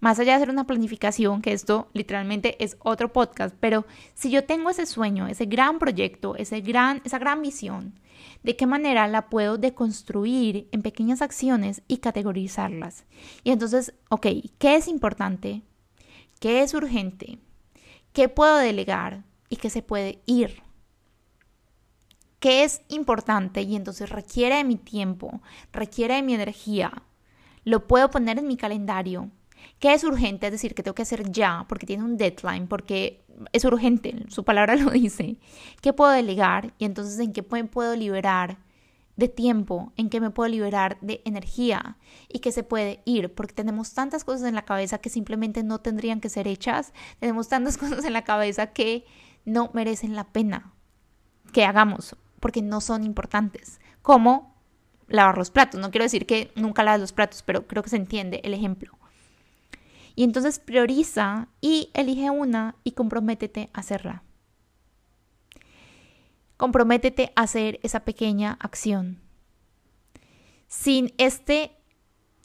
Más 0.00 0.18
allá 0.18 0.32
de 0.32 0.36
hacer 0.36 0.50
una 0.50 0.66
planificación, 0.66 1.42
que 1.42 1.52
esto 1.52 1.88
literalmente 1.92 2.62
es 2.64 2.76
otro 2.80 3.12
podcast, 3.12 3.54
pero 3.60 3.84
si 4.14 4.30
yo 4.30 4.44
tengo 4.44 4.70
ese 4.70 4.86
sueño, 4.86 5.26
ese 5.26 5.44
gran 5.44 5.78
proyecto, 5.78 6.36
ese 6.36 6.60
gran, 6.62 7.02
esa 7.04 7.18
gran 7.18 7.42
visión, 7.42 8.00
¿de 8.42 8.56
qué 8.56 8.66
manera 8.66 9.06
la 9.08 9.28
puedo 9.28 9.58
deconstruir 9.58 10.68
en 10.72 10.80
pequeñas 10.80 11.20
acciones 11.20 11.82
y 11.86 11.98
categorizarlas? 11.98 13.04
Y 13.44 13.50
entonces, 13.50 13.92
ok, 14.08 14.26
¿qué 14.58 14.76
es 14.76 14.88
importante? 14.88 15.62
¿Qué 16.40 16.62
es 16.62 16.72
urgente? 16.72 17.38
¿Qué 18.14 18.30
puedo 18.30 18.56
delegar? 18.56 19.24
Y 19.50 19.56
que 19.56 19.68
se 19.68 19.82
puede 19.82 20.22
ir. 20.24 20.62
Que 22.38 22.64
es 22.64 22.80
importante 22.88 23.60
y 23.60 23.76
entonces 23.76 24.08
requiere 24.08 24.56
de 24.56 24.64
mi 24.64 24.76
tiempo, 24.76 25.42
requiere 25.72 26.14
de 26.14 26.22
mi 26.22 26.32
energía. 26.32 27.02
Lo 27.64 27.86
puedo 27.86 28.10
poner 28.10 28.38
en 28.38 28.48
mi 28.48 28.56
calendario. 28.56 29.30
Que 29.78 29.92
es 29.92 30.04
urgente, 30.04 30.46
es 30.46 30.52
decir, 30.52 30.74
que 30.74 30.82
tengo 30.82 30.94
que 30.94 31.02
hacer 31.02 31.30
ya 31.30 31.66
porque 31.68 31.84
tiene 31.84 32.02
un 32.02 32.16
deadline, 32.16 32.66
porque 32.66 33.26
es 33.52 33.62
urgente, 33.66 34.24
su 34.28 34.42
palabra 34.42 34.74
lo 34.76 34.90
dice. 34.90 35.36
¿Qué 35.82 35.92
puedo 35.92 36.12
delegar? 36.12 36.72
Y 36.78 36.86
entonces 36.86 37.18
en 37.18 37.34
qué 37.34 37.42
puedo 37.42 37.94
liberar 37.94 38.58
de 39.20 39.28
tiempo, 39.28 39.92
en 39.96 40.08
qué 40.08 40.18
me 40.18 40.30
puedo 40.30 40.48
liberar 40.48 40.98
de 41.02 41.20
energía 41.24 41.98
y 42.28 42.38
que 42.38 42.52
se 42.52 42.62
puede 42.62 43.02
ir, 43.04 43.34
porque 43.34 43.54
tenemos 43.54 43.92
tantas 43.92 44.24
cosas 44.24 44.48
en 44.48 44.54
la 44.54 44.64
cabeza 44.64 44.98
que 44.98 45.10
simplemente 45.10 45.62
no 45.62 45.78
tendrían 45.78 46.20
que 46.20 46.30
ser 46.30 46.48
hechas, 46.48 46.92
tenemos 47.18 47.48
tantas 47.48 47.76
cosas 47.78 48.04
en 48.04 48.14
la 48.14 48.24
cabeza 48.24 48.68
que 48.68 49.04
no 49.44 49.70
merecen 49.74 50.14
la 50.14 50.24
pena 50.24 50.72
que 51.52 51.64
hagamos 51.64 52.16
porque 52.40 52.62
no 52.62 52.80
son 52.80 53.04
importantes, 53.04 53.80
como 54.02 54.54
lavar 55.08 55.36
los 55.36 55.50
platos. 55.50 55.80
No 55.80 55.90
quiero 55.90 56.04
decir 56.04 56.26
que 56.26 56.50
nunca 56.56 56.82
lavas 56.82 57.00
los 57.00 57.12
platos, 57.12 57.42
pero 57.42 57.66
creo 57.66 57.82
que 57.82 57.90
se 57.90 57.96
entiende 57.96 58.40
el 58.44 58.54
ejemplo. 58.54 58.96
Y 60.14 60.24
entonces 60.24 60.58
prioriza 60.58 61.48
y 61.60 61.90
elige 61.94 62.30
una 62.30 62.76
y 62.84 62.92
comprométete 62.92 63.70
a 63.72 63.80
hacerla. 63.80 64.22
Comprométete 66.56 67.32
a 67.36 67.42
hacer 67.42 67.80
esa 67.82 68.00
pequeña 68.00 68.58
acción. 68.60 69.20
Sin 70.68 71.12
este 71.18 71.79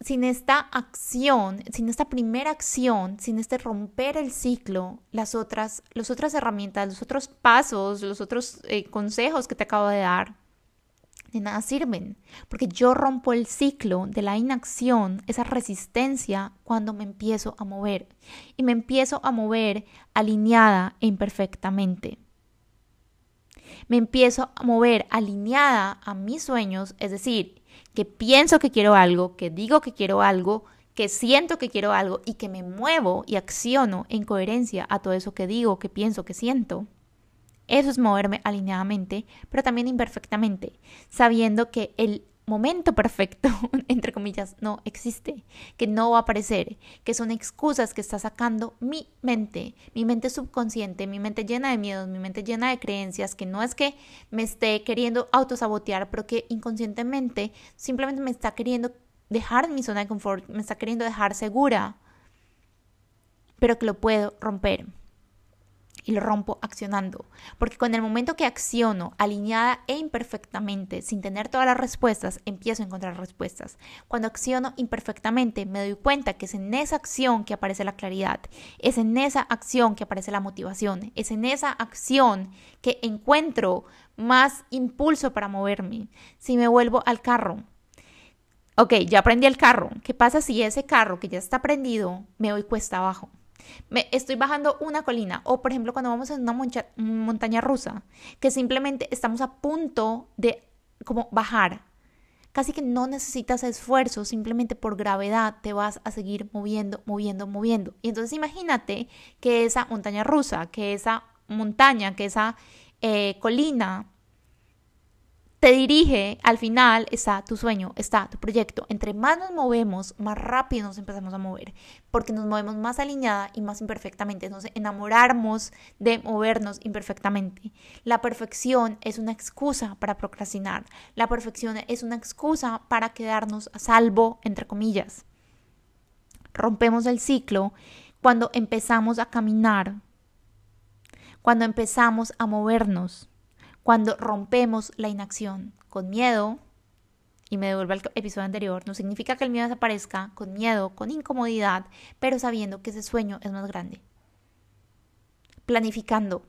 sin 0.02 0.24
esta 0.24 0.60
acción, 0.60 1.64
sin 1.72 1.90
esta 1.90 2.10
primera 2.10 2.52
acción, 2.52 3.20
sin 3.20 3.40
este 3.40 3.58
romper 3.58 4.18
el 4.18 4.32
ciclo, 4.32 5.00
las 5.12 5.36
otras, 5.36 5.84
las 5.94 6.10
otras 6.10 6.34
herramientas, 6.34 6.88
los 6.88 7.02
otros 7.02 7.28
pasos, 7.28 8.02
los 8.02 8.22
otros 8.22 8.60
eh, 8.68 8.86
consejos 8.86 9.48
que 9.48 9.56
te 9.56 9.64
acabo 9.64 9.88
de 9.88 10.00
dar, 10.00 10.36
de 11.32 11.42
nada 11.42 11.62
sirven, 11.62 12.18
porque 12.48 12.68
yo 12.68 12.94
rompo 12.94 13.34
el 13.34 13.46
ciclo 13.46 14.06
de 14.08 14.22
la 14.22 14.38
inacción, 14.38 15.22
esa 15.28 15.44
resistencia, 15.44 16.54
cuando 16.64 16.94
me 16.94 17.04
empiezo 17.04 17.56
a 17.58 17.66
mover. 17.66 18.08
Y 18.58 18.64
me 18.64 18.72
empiezo 18.72 19.22
a 19.24 19.32
mover 19.32 19.86
alineada 20.14 20.96
e 21.02 21.08
imperfectamente. 21.08 22.20
Me 23.88 23.98
empiezo 23.98 24.52
a 24.56 24.64
mover 24.64 25.06
alineada 25.10 26.00
a 26.04 26.14
mis 26.14 26.44
sueños, 26.44 26.96
es 27.00 27.12
decir, 27.12 27.62
que 27.96 28.06
pienso 28.06 28.60
que 28.60 28.70
quiero 28.70 28.94
algo, 28.94 29.36
que 29.36 29.50
digo 29.50 29.82
que 29.82 29.94
quiero 29.94 30.22
algo, 30.22 30.66
que 30.94 31.10
siento 31.10 31.58
que 31.58 31.70
quiero 31.70 31.92
algo 31.92 32.22
y 32.26 32.36
que 32.36 32.50
me 32.50 32.62
muevo 32.62 33.24
y 33.26 33.36
acciono 33.36 34.06
en 34.10 34.24
coherencia 34.24 34.86
a 34.90 35.00
todo 35.00 35.14
eso 35.14 35.34
que 35.34 35.48
digo, 35.48 35.80
que 35.80 35.90
pienso, 35.90 36.24
que 36.24 36.34
siento. 36.34 36.86
Eso 37.68 37.90
es 37.90 37.98
moverme 37.98 38.42
alineadamente, 38.44 39.26
pero 39.50 39.64
también 39.64 39.88
imperfectamente, 39.88 40.80
sabiendo 41.10 41.72
que 41.72 41.96
el 41.98 42.24
momento 42.46 42.94
perfecto, 42.94 43.50
entre 43.88 44.12
comillas, 44.12 44.56
no 44.60 44.82
existe, 44.86 45.44
que 45.78 45.88
no 45.88 46.12
va 46.12 46.18
a 46.18 46.22
aparecer, 46.22 46.78
que 47.04 47.14
son 47.14 47.32
excusas 47.32 47.94
que 47.94 48.02
está 48.02 48.20
sacando 48.20 48.76
mi 48.80 49.10
mente, 49.22 49.76
mi 49.94 50.06
mente 50.06 50.30
subconsciente, 50.30 51.08
mi 51.08 51.20
mente 51.20 51.46
llena 51.46 51.72
de 51.72 51.78
miedos, 51.78 52.08
mi 52.08 52.20
mente 52.20 52.44
llena 52.44 52.70
de 52.70 52.80
creencias, 52.80 53.36
que 53.36 53.46
no 53.46 53.64
es 53.64 53.76
que 53.76 53.96
me 54.30 54.44
esté 54.44 54.84
queriendo 54.84 55.28
autosabotear, 55.32 56.10
pero 56.10 56.28
que 56.28 56.46
inconscientemente 56.50 57.52
simplemente 57.76 58.22
me 58.22 58.32
está 58.32 58.52
queriendo 58.52 58.92
dejar 59.30 59.66
en 59.66 59.76
mi 59.76 59.84
zona 59.84 60.02
de 60.02 60.08
confort, 60.08 60.48
me 60.48 60.62
está 60.62 60.76
queriendo 60.76 61.06
dejar 61.06 61.34
segura, 61.34 61.98
pero 63.60 63.80
que 63.80 63.86
lo 63.86 63.96
puedo 63.96 64.36
romper 64.40 64.86
y 66.06 66.12
lo 66.12 66.22
rompo 66.22 66.60
accionando. 66.62 67.26
Porque 67.58 67.78
con 67.78 67.94
el 67.96 68.02
momento 68.02 68.36
que 68.36 68.46
acciono 68.46 69.14
alineada 69.18 69.82
e 69.88 69.98
imperfectamente, 69.98 71.02
sin 71.02 71.22
tener 71.22 71.50
todas 71.50 71.66
las 71.66 71.78
respuestas, 71.78 72.40
empiezo 72.46 72.84
a 72.84 72.86
encontrar 72.86 73.18
respuestas. 73.18 73.78
Cuando 74.08 74.28
acciono 74.28 74.74
imperfectamente, 74.78 75.66
me 75.66 75.80
doy 75.80 75.96
cuenta 75.96 76.34
que 76.34 76.46
es 76.46 76.54
en 76.54 76.74
esa 76.74 76.96
acción 76.96 77.44
que 77.44 77.56
aparece 77.56 77.84
la 77.84 77.96
claridad, 77.96 78.40
es 78.80 78.98
en 78.98 79.18
esa 79.18 79.42
acción 79.42 79.96
que 79.96 80.04
aparece 80.04 80.32
la 80.32 80.40
motivación, 80.40 81.12
es 81.16 81.32
en 81.32 81.44
esa 81.44 81.72
acción 81.72 82.52
que 82.82 83.00
encuentro 83.02 83.86
más 84.16 84.64
impulso 84.70 85.34
para 85.34 85.48
moverme. 85.48 86.08
Si 86.38 86.56
me 86.56 86.68
vuelvo 86.68 87.02
al 87.06 87.22
carro, 87.22 87.64
ok, 88.78 88.94
ya 89.08 89.20
aprendí 89.20 89.48
el 89.48 89.58
carro. 89.58 89.90
¿Qué 90.04 90.14
pasa 90.14 90.42
si 90.42 90.62
ese 90.62 90.86
carro 90.86 91.20
que 91.20 91.30
ya 91.30 91.40
está 91.40 91.62
prendido 91.62 92.24
me 92.38 92.52
voy 92.52 92.64
cuesta 92.64 92.98
abajo? 92.98 93.30
Me 93.90 94.08
estoy 94.12 94.36
bajando 94.36 94.78
una 94.80 95.04
colina 95.04 95.42
o 95.44 95.62
por 95.62 95.72
ejemplo 95.72 95.94
cuando 95.94 96.10
vamos 96.10 96.30
en 96.30 96.42
una 96.42 96.54
montaña 96.98 97.62
rusa, 97.62 98.04
que 98.40 98.52
simplemente 98.52 99.08
estamos 99.12 99.42
a 99.42 99.56
punto 99.56 100.30
de 100.38 100.64
como 101.04 101.30
bajar. 101.32 101.86
Casi 102.52 102.72
que 102.72 102.82
no 102.82 103.06
necesitas 103.06 103.64
esfuerzo, 103.64 104.24
simplemente 104.24 104.76
por 104.76 104.96
gravedad 104.96 105.58
te 105.62 105.74
vas 105.74 106.00
a 106.06 106.12
seguir 106.12 106.50
moviendo, 106.54 107.04
moviendo, 107.06 107.48
moviendo. 107.48 107.96
Y 108.02 108.10
entonces 108.10 108.32
imagínate 108.32 109.10
que 109.42 109.66
esa 109.66 109.86
montaña 109.88 110.24
rusa, 110.24 110.68
que 110.68 110.94
esa 110.94 111.24
montaña, 111.48 112.16
que 112.16 112.26
esa 112.26 112.56
eh, 113.02 113.38
colina 113.42 114.15
te 115.66 115.72
dirige, 115.72 116.38
al 116.44 116.60
final 116.60 117.08
está 117.10 117.42
tu 117.42 117.58
sueño, 117.58 117.94
está 117.96 118.30
tu 118.30 118.38
proyecto. 118.38 118.86
Entre 118.88 119.16
más 119.16 119.40
nos 119.40 119.50
movemos, 119.52 120.14
más 120.20 120.38
rápido 120.38 120.86
nos 120.86 121.00
empezamos 121.00 121.34
a 121.34 121.40
mover, 121.40 121.74
porque 122.12 122.34
nos 122.34 122.46
movemos 122.46 122.76
más 122.76 123.00
alineada 123.00 123.50
y 123.52 123.62
más 123.62 123.82
imperfectamente. 123.82 124.48
Nos 124.48 124.66
enamoramos 124.76 125.74
de 125.98 126.20
movernos 126.20 126.80
imperfectamente. 126.84 127.72
La 128.04 128.22
perfección 128.22 129.00
es 129.02 129.18
una 129.18 129.32
excusa 129.32 129.96
para 129.96 130.18
procrastinar. 130.18 130.86
La 131.16 131.28
perfección 131.28 131.78
es 131.88 132.04
una 132.04 132.16
excusa 132.16 132.84
para 132.88 133.16
quedarnos 133.16 133.72
a 133.74 133.80
salvo, 133.80 134.40
entre 134.44 134.68
comillas. 134.68 135.26
Rompemos 136.54 137.08
el 137.08 137.20
ciclo 137.20 137.74
cuando 138.22 138.52
empezamos 138.54 139.18
a 139.18 139.32
caminar, 139.32 139.96
cuando 141.42 141.66
empezamos 141.66 142.34
a 142.38 142.46
movernos 142.46 143.32
cuando 143.86 144.16
rompemos 144.18 144.92
la 144.96 145.10
inacción 145.10 145.72
con 145.90 146.10
miedo, 146.10 146.58
y 147.52 147.58
me 147.58 147.68
devuelvo 147.68 147.94
al 147.94 148.02
episodio 148.16 148.46
anterior, 148.46 148.82
no 148.88 148.96
significa 148.96 149.36
que 149.36 149.44
el 149.44 149.52
miedo 149.52 149.68
desaparezca 149.68 150.32
con 150.34 150.54
miedo, 150.54 150.96
con 150.96 151.12
incomodidad, 151.12 151.86
pero 152.18 152.40
sabiendo 152.40 152.82
que 152.82 152.90
ese 152.90 153.04
sueño 153.04 153.38
es 153.44 153.52
más 153.52 153.68
grande. 153.68 154.02
Planificando, 155.68 156.48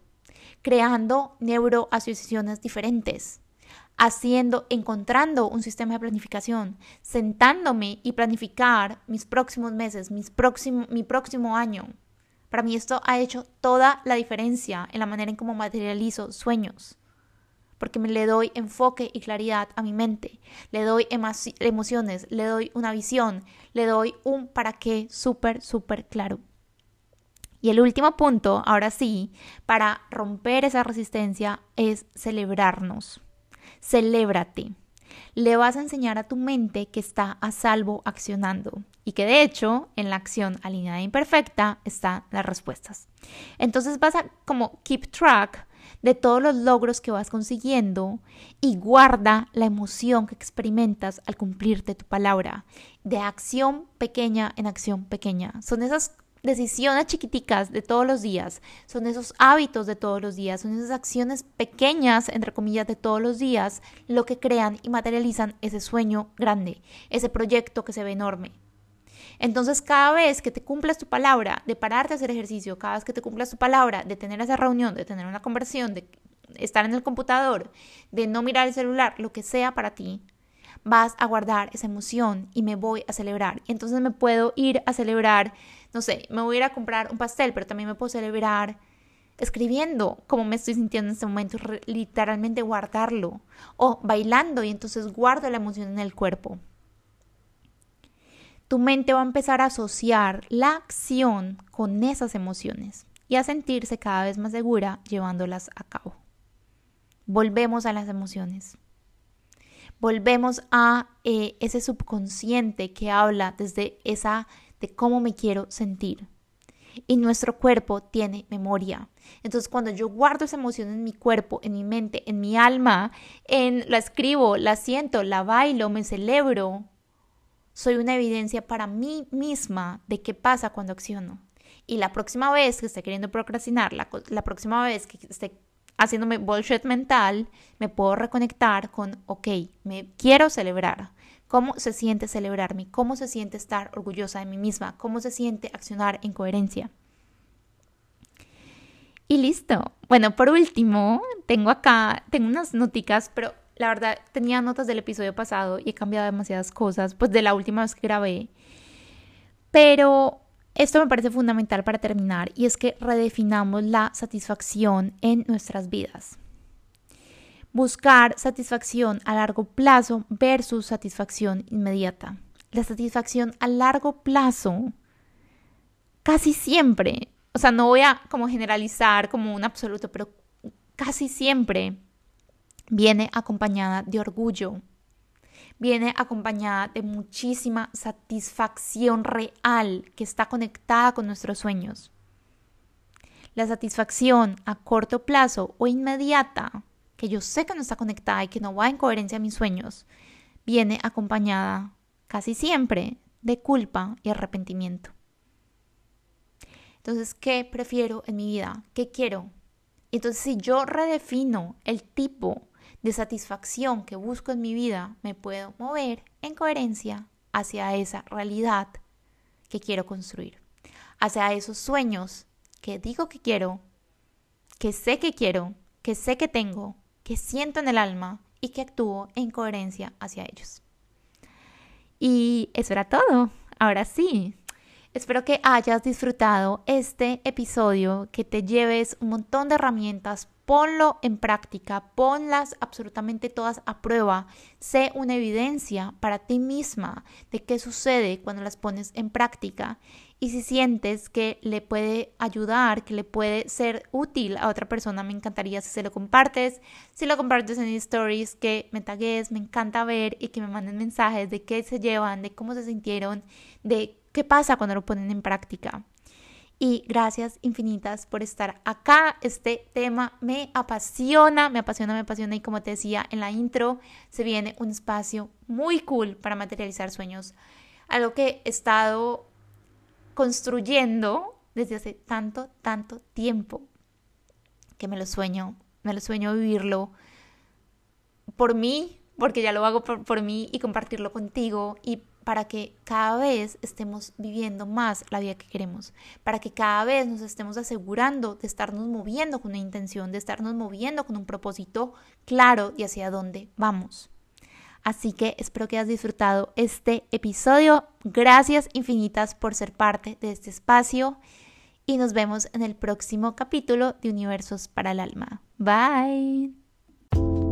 creando 0.62 1.36
neuroasociaciones 1.38 2.62
diferentes, 2.62 3.42
haciendo, 3.98 4.66
encontrando 4.70 5.46
un 5.46 5.62
sistema 5.62 5.92
de 5.92 6.00
planificación, 6.00 6.78
sentándome 7.02 8.00
y 8.02 8.12
planificar 8.12 9.02
mis 9.08 9.26
próximos 9.26 9.72
meses, 9.72 10.10
mis 10.10 10.30
próximo, 10.30 10.86
mi 10.88 11.02
próximo 11.02 11.54
año. 11.54 11.88
Para 12.48 12.62
mí 12.62 12.74
esto 12.74 13.02
ha 13.04 13.18
hecho 13.18 13.44
toda 13.60 14.00
la 14.06 14.14
diferencia 14.14 14.88
en 14.90 15.00
la 15.00 15.06
manera 15.06 15.30
en 15.30 15.36
cómo 15.36 15.52
materializo 15.52 16.32
sueños 16.32 16.96
porque 17.78 17.98
me 17.98 18.08
le 18.08 18.26
doy 18.26 18.52
enfoque 18.54 19.10
y 19.12 19.20
claridad 19.20 19.68
a 19.76 19.82
mi 19.82 19.92
mente, 19.92 20.40
le 20.70 20.82
doy 20.82 21.06
emociones, 21.10 22.26
le 22.30 22.44
doy 22.44 22.70
una 22.74 22.92
visión, 22.92 23.44
le 23.72 23.86
doy 23.86 24.14
un 24.24 24.48
para 24.48 24.72
qué 24.72 25.06
súper, 25.10 25.62
súper 25.62 26.06
claro. 26.06 26.40
Y 27.60 27.70
el 27.70 27.80
último 27.80 28.16
punto, 28.16 28.62
ahora 28.64 28.90
sí, 28.90 29.32
para 29.64 30.02
romper 30.10 30.64
esa 30.64 30.82
resistencia 30.82 31.60
es 31.74 32.06
celebrarnos. 32.14 33.20
Celébrate. 33.80 34.72
Le 35.34 35.56
vas 35.56 35.76
a 35.76 35.80
enseñar 35.80 36.18
a 36.18 36.28
tu 36.28 36.36
mente 36.36 36.86
que 36.86 37.00
está 37.00 37.38
a 37.40 37.50
salvo 37.50 38.02
accionando 38.04 38.82
y 39.04 39.12
que 39.12 39.26
de 39.26 39.42
hecho 39.42 39.88
en 39.96 40.10
la 40.10 40.16
acción 40.16 40.58
alineada 40.62 41.00
e 41.00 41.02
imperfecta 41.02 41.78
están 41.84 42.24
las 42.30 42.44
respuestas. 42.44 43.08
Entonces 43.58 43.98
vas 43.98 44.14
a 44.14 44.26
como 44.44 44.80
keep 44.82 45.10
track 45.10 45.66
de 46.02 46.14
todos 46.14 46.42
los 46.42 46.54
logros 46.54 47.00
que 47.00 47.10
vas 47.10 47.30
consiguiendo 47.30 48.20
y 48.60 48.76
guarda 48.76 49.48
la 49.52 49.66
emoción 49.66 50.26
que 50.26 50.34
experimentas 50.34 51.20
al 51.26 51.36
cumplirte 51.36 51.94
tu 51.94 52.04
palabra, 52.04 52.64
de 53.04 53.18
acción 53.18 53.86
pequeña 53.98 54.52
en 54.56 54.66
acción 54.66 55.04
pequeña. 55.04 55.60
Son 55.62 55.82
esas 55.82 56.12
decisiones 56.42 57.06
chiquiticas 57.06 57.72
de 57.72 57.82
todos 57.82 58.06
los 58.06 58.22
días, 58.22 58.62
son 58.86 59.06
esos 59.06 59.34
hábitos 59.38 59.86
de 59.86 59.96
todos 59.96 60.22
los 60.22 60.36
días, 60.36 60.62
son 60.62 60.78
esas 60.78 60.90
acciones 60.90 61.42
pequeñas, 61.42 62.28
entre 62.28 62.52
comillas, 62.52 62.86
de 62.86 62.96
todos 62.96 63.20
los 63.20 63.38
días, 63.38 63.82
lo 64.06 64.24
que 64.24 64.38
crean 64.38 64.78
y 64.82 64.88
materializan 64.88 65.56
ese 65.60 65.80
sueño 65.80 66.28
grande, 66.36 66.82
ese 67.10 67.28
proyecto 67.28 67.84
que 67.84 67.92
se 67.92 68.04
ve 68.04 68.12
enorme. 68.12 68.52
Entonces, 69.38 69.82
cada 69.82 70.12
vez 70.12 70.42
que 70.42 70.50
te 70.50 70.62
cumplas 70.62 70.98
tu 70.98 71.06
palabra 71.06 71.62
de 71.66 71.76
pararte 71.76 72.14
a 72.14 72.16
hacer 72.16 72.30
ejercicio, 72.30 72.78
cada 72.78 72.94
vez 72.94 73.04
que 73.04 73.12
te 73.12 73.22
cumplas 73.22 73.50
tu 73.50 73.56
palabra 73.56 74.04
de 74.04 74.16
tener 74.16 74.40
esa 74.40 74.56
reunión, 74.56 74.94
de 74.94 75.04
tener 75.04 75.26
una 75.26 75.42
conversión, 75.42 75.94
de 75.94 76.08
estar 76.54 76.84
en 76.84 76.94
el 76.94 77.02
computador, 77.02 77.70
de 78.12 78.26
no 78.26 78.42
mirar 78.42 78.68
el 78.68 78.74
celular, 78.74 79.14
lo 79.18 79.32
que 79.32 79.42
sea 79.42 79.74
para 79.74 79.94
ti, 79.94 80.22
vas 80.84 81.14
a 81.18 81.26
guardar 81.26 81.70
esa 81.72 81.86
emoción 81.86 82.48
y 82.54 82.62
me 82.62 82.76
voy 82.76 83.04
a 83.08 83.12
celebrar. 83.12 83.62
Y 83.66 83.72
entonces 83.72 84.00
me 84.00 84.10
puedo 84.10 84.52
ir 84.56 84.82
a 84.86 84.92
celebrar, 84.92 85.52
no 85.92 86.00
sé, 86.00 86.26
me 86.30 86.42
voy 86.42 86.56
a 86.56 86.58
ir 86.58 86.64
a 86.64 86.72
comprar 86.72 87.08
un 87.10 87.18
pastel, 87.18 87.52
pero 87.52 87.66
también 87.66 87.88
me 87.88 87.94
puedo 87.94 88.08
celebrar 88.08 88.78
escribiendo 89.38 90.22
como 90.26 90.44
me 90.44 90.56
estoy 90.56 90.74
sintiendo 90.74 91.08
en 91.08 91.14
este 91.14 91.26
momento, 91.26 91.58
literalmente 91.86 92.62
guardarlo, 92.62 93.40
o 93.76 94.00
bailando 94.02 94.62
y 94.62 94.70
entonces 94.70 95.12
guardo 95.12 95.50
la 95.50 95.58
emoción 95.58 95.88
en 95.88 95.98
el 95.98 96.14
cuerpo 96.14 96.58
tu 98.68 98.78
mente 98.78 99.12
va 99.12 99.20
a 99.20 99.24
empezar 99.24 99.60
a 99.60 99.66
asociar 99.66 100.44
la 100.48 100.70
acción 100.70 101.62
con 101.70 102.02
esas 102.02 102.34
emociones 102.34 103.06
y 103.28 103.36
a 103.36 103.44
sentirse 103.44 103.98
cada 103.98 104.24
vez 104.24 104.38
más 104.38 104.52
segura 104.52 105.00
llevándolas 105.08 105.70
a 105.74 105.84
cabo. 105.84 106.16
Volvemos 107.26 107.86
a 107.86 107.92
las 107.92 108.08
emociones. 108.08 108.78
Volvemos 109.98 110.62
a 110.70 111.08
eh, 111.24 111.56
ese 111.60 111.80
subconsciente 111.80 112.92
que 112.92 113.10
habla 113.10 113.54
desde 113.56 113.98
esa 114.04 114.46
de 114.80 114.94
cómo 114.94 115.20
me 115.20 115.34
quiero 115.34 115.66
sentir. 115.70 116.28
Y 117.06 117.16
nuestro 117.16 117.58
cuerpo 117.58 118.02
tiene 118.02 118.46
memoria. 118.48 119.08
Entonces, 119.42 119.68
cuando 119.68 119.90
yo 119.90 120.08
guardo 120.08 120.44
esa 120.44 120.56
emoción 120.56 120.88
en 120.88 121.04
mi 121.04 121.12
cuerpo, 121.12 121.60
en 121.62 121.72
mi 121.72 121.84
mente, 121.84 122.28
en 122.28 122.40
mi 122.40 122.56
alma, 122.56 123.12
en 123.44 123.84
la 123.88 123.98
escribo, 123.98 124.56
la 124.56 124.76
siento, 124.76 125.22
la 125.22 125.42
bailo, 125.42 125.90
me 125.90 126.04
celebro, 126.04 126.84
soy 127.76 127.96
una 127.96 128.14
evidencia 128.14 128.66
para 128.66 128.86
mí 128.86 129.28
misma 129.30 130.00
de 130.06 130.22
qué 130.22 130.32
pasa 130.32 130.70
cuando 130.70 130.94
acciono. 130.94 131.42
Y 131.86 131.98
la 131.98 132.10
próxima 132.10 132.50
vez 132.50 132.80
que 132.80 132.86
esté 132.86 133.02
queriendo 133.02 133.30
procrastinar, 133.30 133.92
la, 133.92 134.08
próxima 134.42 134.82
vez 134.82 135.06
que 135.06 135.18
esté 135.28 135.60
haciéndome 135.98 136.38
bullshit 136.38 136.84
mental, 136.84 137.50
me 137.78 137.90
puedo 137.90 138.16
reconectar 138.16 138.90
con, 138.90 139.22
ok, 139.26 139.48
me 139.84 140.10
quiero 140.16 140.48
celebrar, 140.48 141.12
cómo 141.48 141.74
se 141.76 141.92
siente 141.92 142.28
celebrarme, 142.28 142.90
cómo 142.90 143.14
se 143.14 143.28
siente 143.28 143.58
estar 143.58 143.90
orgullosa 143.92 144.38
de 144.38 144.46
mí 144.46 144.56
misma, 144.56 144.96
cómo 144.96 145.20
se 145.20 145.30
siente 145.30 145.70
accionar 145.74 146.18
en 146.22 146.32
coherencia. 146.32 146.90
Y 149.28 149.36
listo. 149.36 149.92
Bueno, 150.08 150.34
por 150.34 150.48
último, 150.48 151.20
tengo 151.44 151.68
acá, 151.68 152.24
tengo 152.30 152.48
unas 152.48 152.72
noticas, 152.72 153.30
pero 153.34 153.52
la 153.76 153.88
verdad 153.88 154.18
tenía 154.32 154.62
notas 154.62 154.86
del 154.86 154.98
episodio 154.98 155.34
pasado 155.34 155.78
y 155.78 155.90
he 155.90 155.94
cambiado 155.94 156.24
demasiadas 156.24 156.70
cosas, 156.70 157.14
pues 157.14 157.30
de 157.30 157.42
la 157.42 157.54
última 157.54 157.82
vez 157.82 157.94
que 157.94 158.06
grabé. 158.06 158.48
Pero 159.70 160.40
esto 160.74 160.98
me 160.98 161.06
parece 161.06 161.30
fundamental 161.30 161.84
para 161.84 161.98
terminar 161.98 162.50
y 162.54 162.64
es 162.64 162.76
que 162.76 162.96
redefinamos 163.00 163.82
la 163.82 164.10
satisfacción 164.14 165.14
en 165.20 165.44
nuestras 165.46 165.90
vidas. 165.90 166.38
Buscar 167.72 168.34
satisfacción 168.38 169.20
a 169.26 169.34
largo 169.34 169.64
plazo 169.64 170.24
versus 170.30 170.86
satisfacción 170.86 171.66
inmediata. 171.70 172.38
La 172.72 172.82
satisfacción 172.82 173.54
a 173.60 173.68
largo 173.68 174.22
plazo 174.22 174.92
casi 176.22 176.54
siempre, 176.54 177.28
o 177.52 177.58
sea, 177.58 177.72
no 177.72 177.86
voy 177.86 178.00
a 178.00 178.22
como 178.30 178.48
generalizar 178.48 179.28
como 179.28 179.54
un 179.54 179.64
absoluto, 179.64 180.10
pero 180.10 180.30
casi 180.96 181.28
siempre 181.28 181.98
viene 182.88 183.30
acompañada 183.32 184.02
de 184.02 184.20
orgullo, 184.20 184.80
viene 185.78 186.14
acompañada 186.16 186.88
de 186.88 187.02
muchísima 187.02 187.90
satisfacción 187.92 189.24
real 189.24 190.10
que 190.14 190.24
está 190.24 190.46
conectada 190.48 191.12
con 191.12 191.26
nuestros 191.26 191.58
sueños. 191.58 192.12
La 193.54 193.66
satisfacción 193.66 194.56
a 194.64 194.76
corto 194.76 195.24
plazo 195.24 195.74
o 195.78 195.86
inmediata, 195.86 196.84
que 197.16 197.28
yo 197.28 197.40
sé 197.40 197.64
que 197.64 197.74
no 197.74 197.80
está 197.80 197.96
conectada 197.96 198.44
y 198.44 198.48
que 198.48 198.60
no 198.60 198.74
va 198.74 198.88
en 198.88 198.98
coherencia 198.98 199.36
a 199.36 199.40
mis 199.40 199.54
sueños, 199.54 200.06
viene 200.66 200.98
acompañada 201.02 201.94
casi 202.26 202.54
siempre 202.54 203.16
de 203.42 203.60
culpa 203.60 204.16
y 204.22 204.30
arrepentimiento. 204.30 205.10
Entonces, 206.96 207.34
¿qué 207.34 207.64
prefiero 207.64 208.24
en 208.26 208.36
mi 208.36 208.46
vida? 208.46 208.82
¿Qué 208.92 209.10
quiero? 209.10 209.50
Entonces, 210.10 210.42
si 210.42 210.56
yo 210.56 210.84
redefino 210.84 211.76
el 211.84 212.02
tipo 212.02 212.68
de 213.06 213.12
satisfacción 213.12 214.02
que 214.02 214.16
busco 214.16 214.50
en 214.50 214.60
mi 214.60 214.74
vida, 214.74 215.14
me 215.22 215.36
puedo 215.36 215.74
mover 215.78 216.24
en 216.42 216.56
coherencia 216.56 217.28
hacia 217.52 217.94
esa 217.94 218.22
realidad 218.22 218.88
que 219.68 219.78
quiero 219.78 220.06
construir, 220.06 220.60
hacia 221.20 221.52
esos 221.52 221.78
sueños 221.78 222.46
que 222.80 222.98
digo 222.98 223.28
que 223.28 223.38
quiero, 223.38 223.80
que 224.80 224.92
sé 224.92 225.20
que 225.20 225.32
quiero, 225.32 225.74
que 226.02 226.16
sé 226.16 226.36
que 226.36 226.48
tengo, 226.48 226.96
que 227.22 227.36
siento 227.36 227.78
en 227.78 227.86
el 227.86 227.96
alma 227.96 228.40
y 228.60 228.70
que 228.70 228.82
actúo 228.82 229.28
en 229.36 229.52
coherencia 229.52 230.12
hacia 230.18 230.42
ellos. 230.42 230.82
Y 232.18 232.70
eso 232.74 232.92
era 232.92 233.08
todo. 233.08 233.50
Ahora 233.78 234.04
sí, 234.04 234.56
Espero 235.14 235.46
que 235.46 235.60
hayas 235.62 236.02
disfrutado 236.02 236.82
este 236.84 237.40
episodio, 237.44 238.28
que 238.32 238.44
te 238.44 238.64
lleves 238.64 239.16
un 239.18 239.30
montón 239.30 239.70
de 239.70 239.76
herramientas, 239.76 240.50
ponlo 240.66 241.18
en 241.22 241.38
práctica, 241.38 242.12
ponlas 242.14 242.76
absolutamente 242.80 243.48
todas 243.48 243.80
a 243.86 244.02
prueba, 244.02 244.48
sé 244.80 245.12
una 245.14 245.36
evidencia 245.36 246.12
para 246.20 246.40
ti 246.40 246.58
misma 246.58 247.24
de 247.52 247.62
qué 247.64 247.78
sucede 247.78 248.42
cuando 248.42 248.62
las 248.62 248.76
pones 248.76 249.12
en 249.14 249.30
práctica 249.30 249.98
y 250.38 250.50
si 250.50 250.62
sientes 250.62 251.30
que 251.30 251.58
le 251.62 251.80
puede 251.80 252.34
ayudar, 252.38 253.04
que 253.04 253.14
le 253.14 253.24
puede 253.24 253.68
ser 253.68 254.08
útil 254.12 254.56
a 254.58 254.68
otra 254.68 254.88
persona, 254.88 255.22
me 255.22 255.32
encantaría 255.32 255.80
si 255.80 255.88
se 255.88 256.02
lo 256.02 256.12
compartes, 256.12 256.80
si 257.14 257.26
lo 257.26 257.36
compartes 257.36 257.78
en 257.78 257.86
stories, 257.94 258.56
que 258.56 258.90
me 258.92 259.00
tagues, 259.00 259.50
me 259.50 259.58
encanta 259.58 260.04
ver 260.04 260.36
y 260.40 260.48
que 260.48 260.60
me 260.60 260.66
manden 260.66 260.98
mensajes 260.98 261.48
de 261.48 261.62
qué 261.62 261.82
se 261.84 262.00
llevan, 262.00 262.42
de 262.42 262.54
cómo 262.54 262.74
se 262.74 262.84
sintieron, 262.84 263.44
de 263.82 264.20
qué 264.32 264.44
pasa 264.44 264.76
cuando 264.76 264.96
lo 264.96 265.06
ponen 265.06 265.30
en 265.30 265.40
práctica. 265.42 266.04
Y 266.78 267.04
gracias 267.08 267.58
infinitas 267.62 268.26
por 268.26 268.42
estar 268.42 268.82
acá. 268.84 269.38
Este 269.40 269.88
tema 269.94 270.36
me 270.42 270.70
apasiona, 270.74 271.70
me 271.70 271.78
apasiona, 271.78 272.12
me 272.12 272.20
apasiona. 272.20 272.54
Y 272.54 272.60
como 272.60 272.82
te 272.82 272.90
decía 272.90 273.24
en 273.30 273.40
la 273.40 273.50
intro, 273.50 273.98
se 274.28 274.44
viene 274.44 274.76
un 274.78 274.90
espacio 274.90 275.48
muy 275.66 276.00
cool 276.00 276.36
para 276.36 276.54
materializar 276.54 277.10
sueños. 277.10 277.54
Algo 278.08 278.34
que 278.34 278.60
he 278.64 278.68
estado 278.68 279.46
construyendo 280.34 281.58
desde 281.74 281.96
hace 281.96 282.12
tanto, 282.12 282.68
tanto 282.82 283.20
tiempo 283.32 283.80
que 284.98 285.08
me 285.08 285.16
lo 285.16 285.24
sueño, 285.24 285.76
me 286.02 286.12
lo 286.12 286.20
sueño 286.20 286.54
vivirlo 286.54 287.10
por 288.56 288.74
mí, 288.74 289.20
porque 289.38 289.62
ya 289.62 289.72
lo 289.72 289.84
hago 289.84 290.04
por, 290.04 290.24
por 290.24 290.42
mí 290.42 290.68
y 290.72 290.78
compartirlo 290.78 291.32
contigo 291.32 291.96
y 292.02 292.22
para 292.46 292.66
que 292.66 292.94
cada 293.02 293.38
vez 293.38 293.76
estemos 293.82 294.32
viviendo 294.38 294.86
más 294.86 295.24
la 295.30 295.40
vida 295.40 295.56
que 295.56 295.66
queremos, 295.66 296.14
para 296.44 296.60
que 296.60 296.70
cada 296.70 297.04
vez 297.04 297.26
nos 297.26 297.40
estemos 297.40 297.76
asegurando 297.76 298.54
de 298.54 298.68
estarnos 298.68 299.04
moviendo 299.08 299.60
con 299.60 299.72
una 299.72 299.78
intención, 299.78 300.30
de 300.30 300.38
estarnos 300.38 300.72
moviendo 300.72 301.26
con 301.26 301.36
un 301.36 301.44
propósito 301.44 302.12
claro 302.44 302.92
y 302.96 303.02
hacia 303.02 303.32
dónde 303.32 303.68
vamos. 303.76 304.30
Así 305.02 305.32
que 305.32 305.56
espero 305.58 305.88
que 305.88 305.98
hayas 305.98 306.06
disfrutado 306.06 306.72
este 306.76 307.24
episodio. 307.32 308.04
Gracias 308.22 308.88
infinitas 308.92 309.56
por 309.56 309.74
ser 309.74 309.92
parte 309.92 310.38
de 310.40 310.52
este 310.52 310.70
espacio 310.70 311.38
y 312.06 312.16
nos 312.16 312.32
vemos 312.32 312.68
en 312.74 312.82
el 312.82 312.94
próximo 312.94 313.56
capítulo 313.56 314.14
de 314.22 314.30
Universos 314.30 314.86
para 314.86 315.10
el 315.10 315.18
Alma. 315.18 315.62
Bye. 315.78 317.65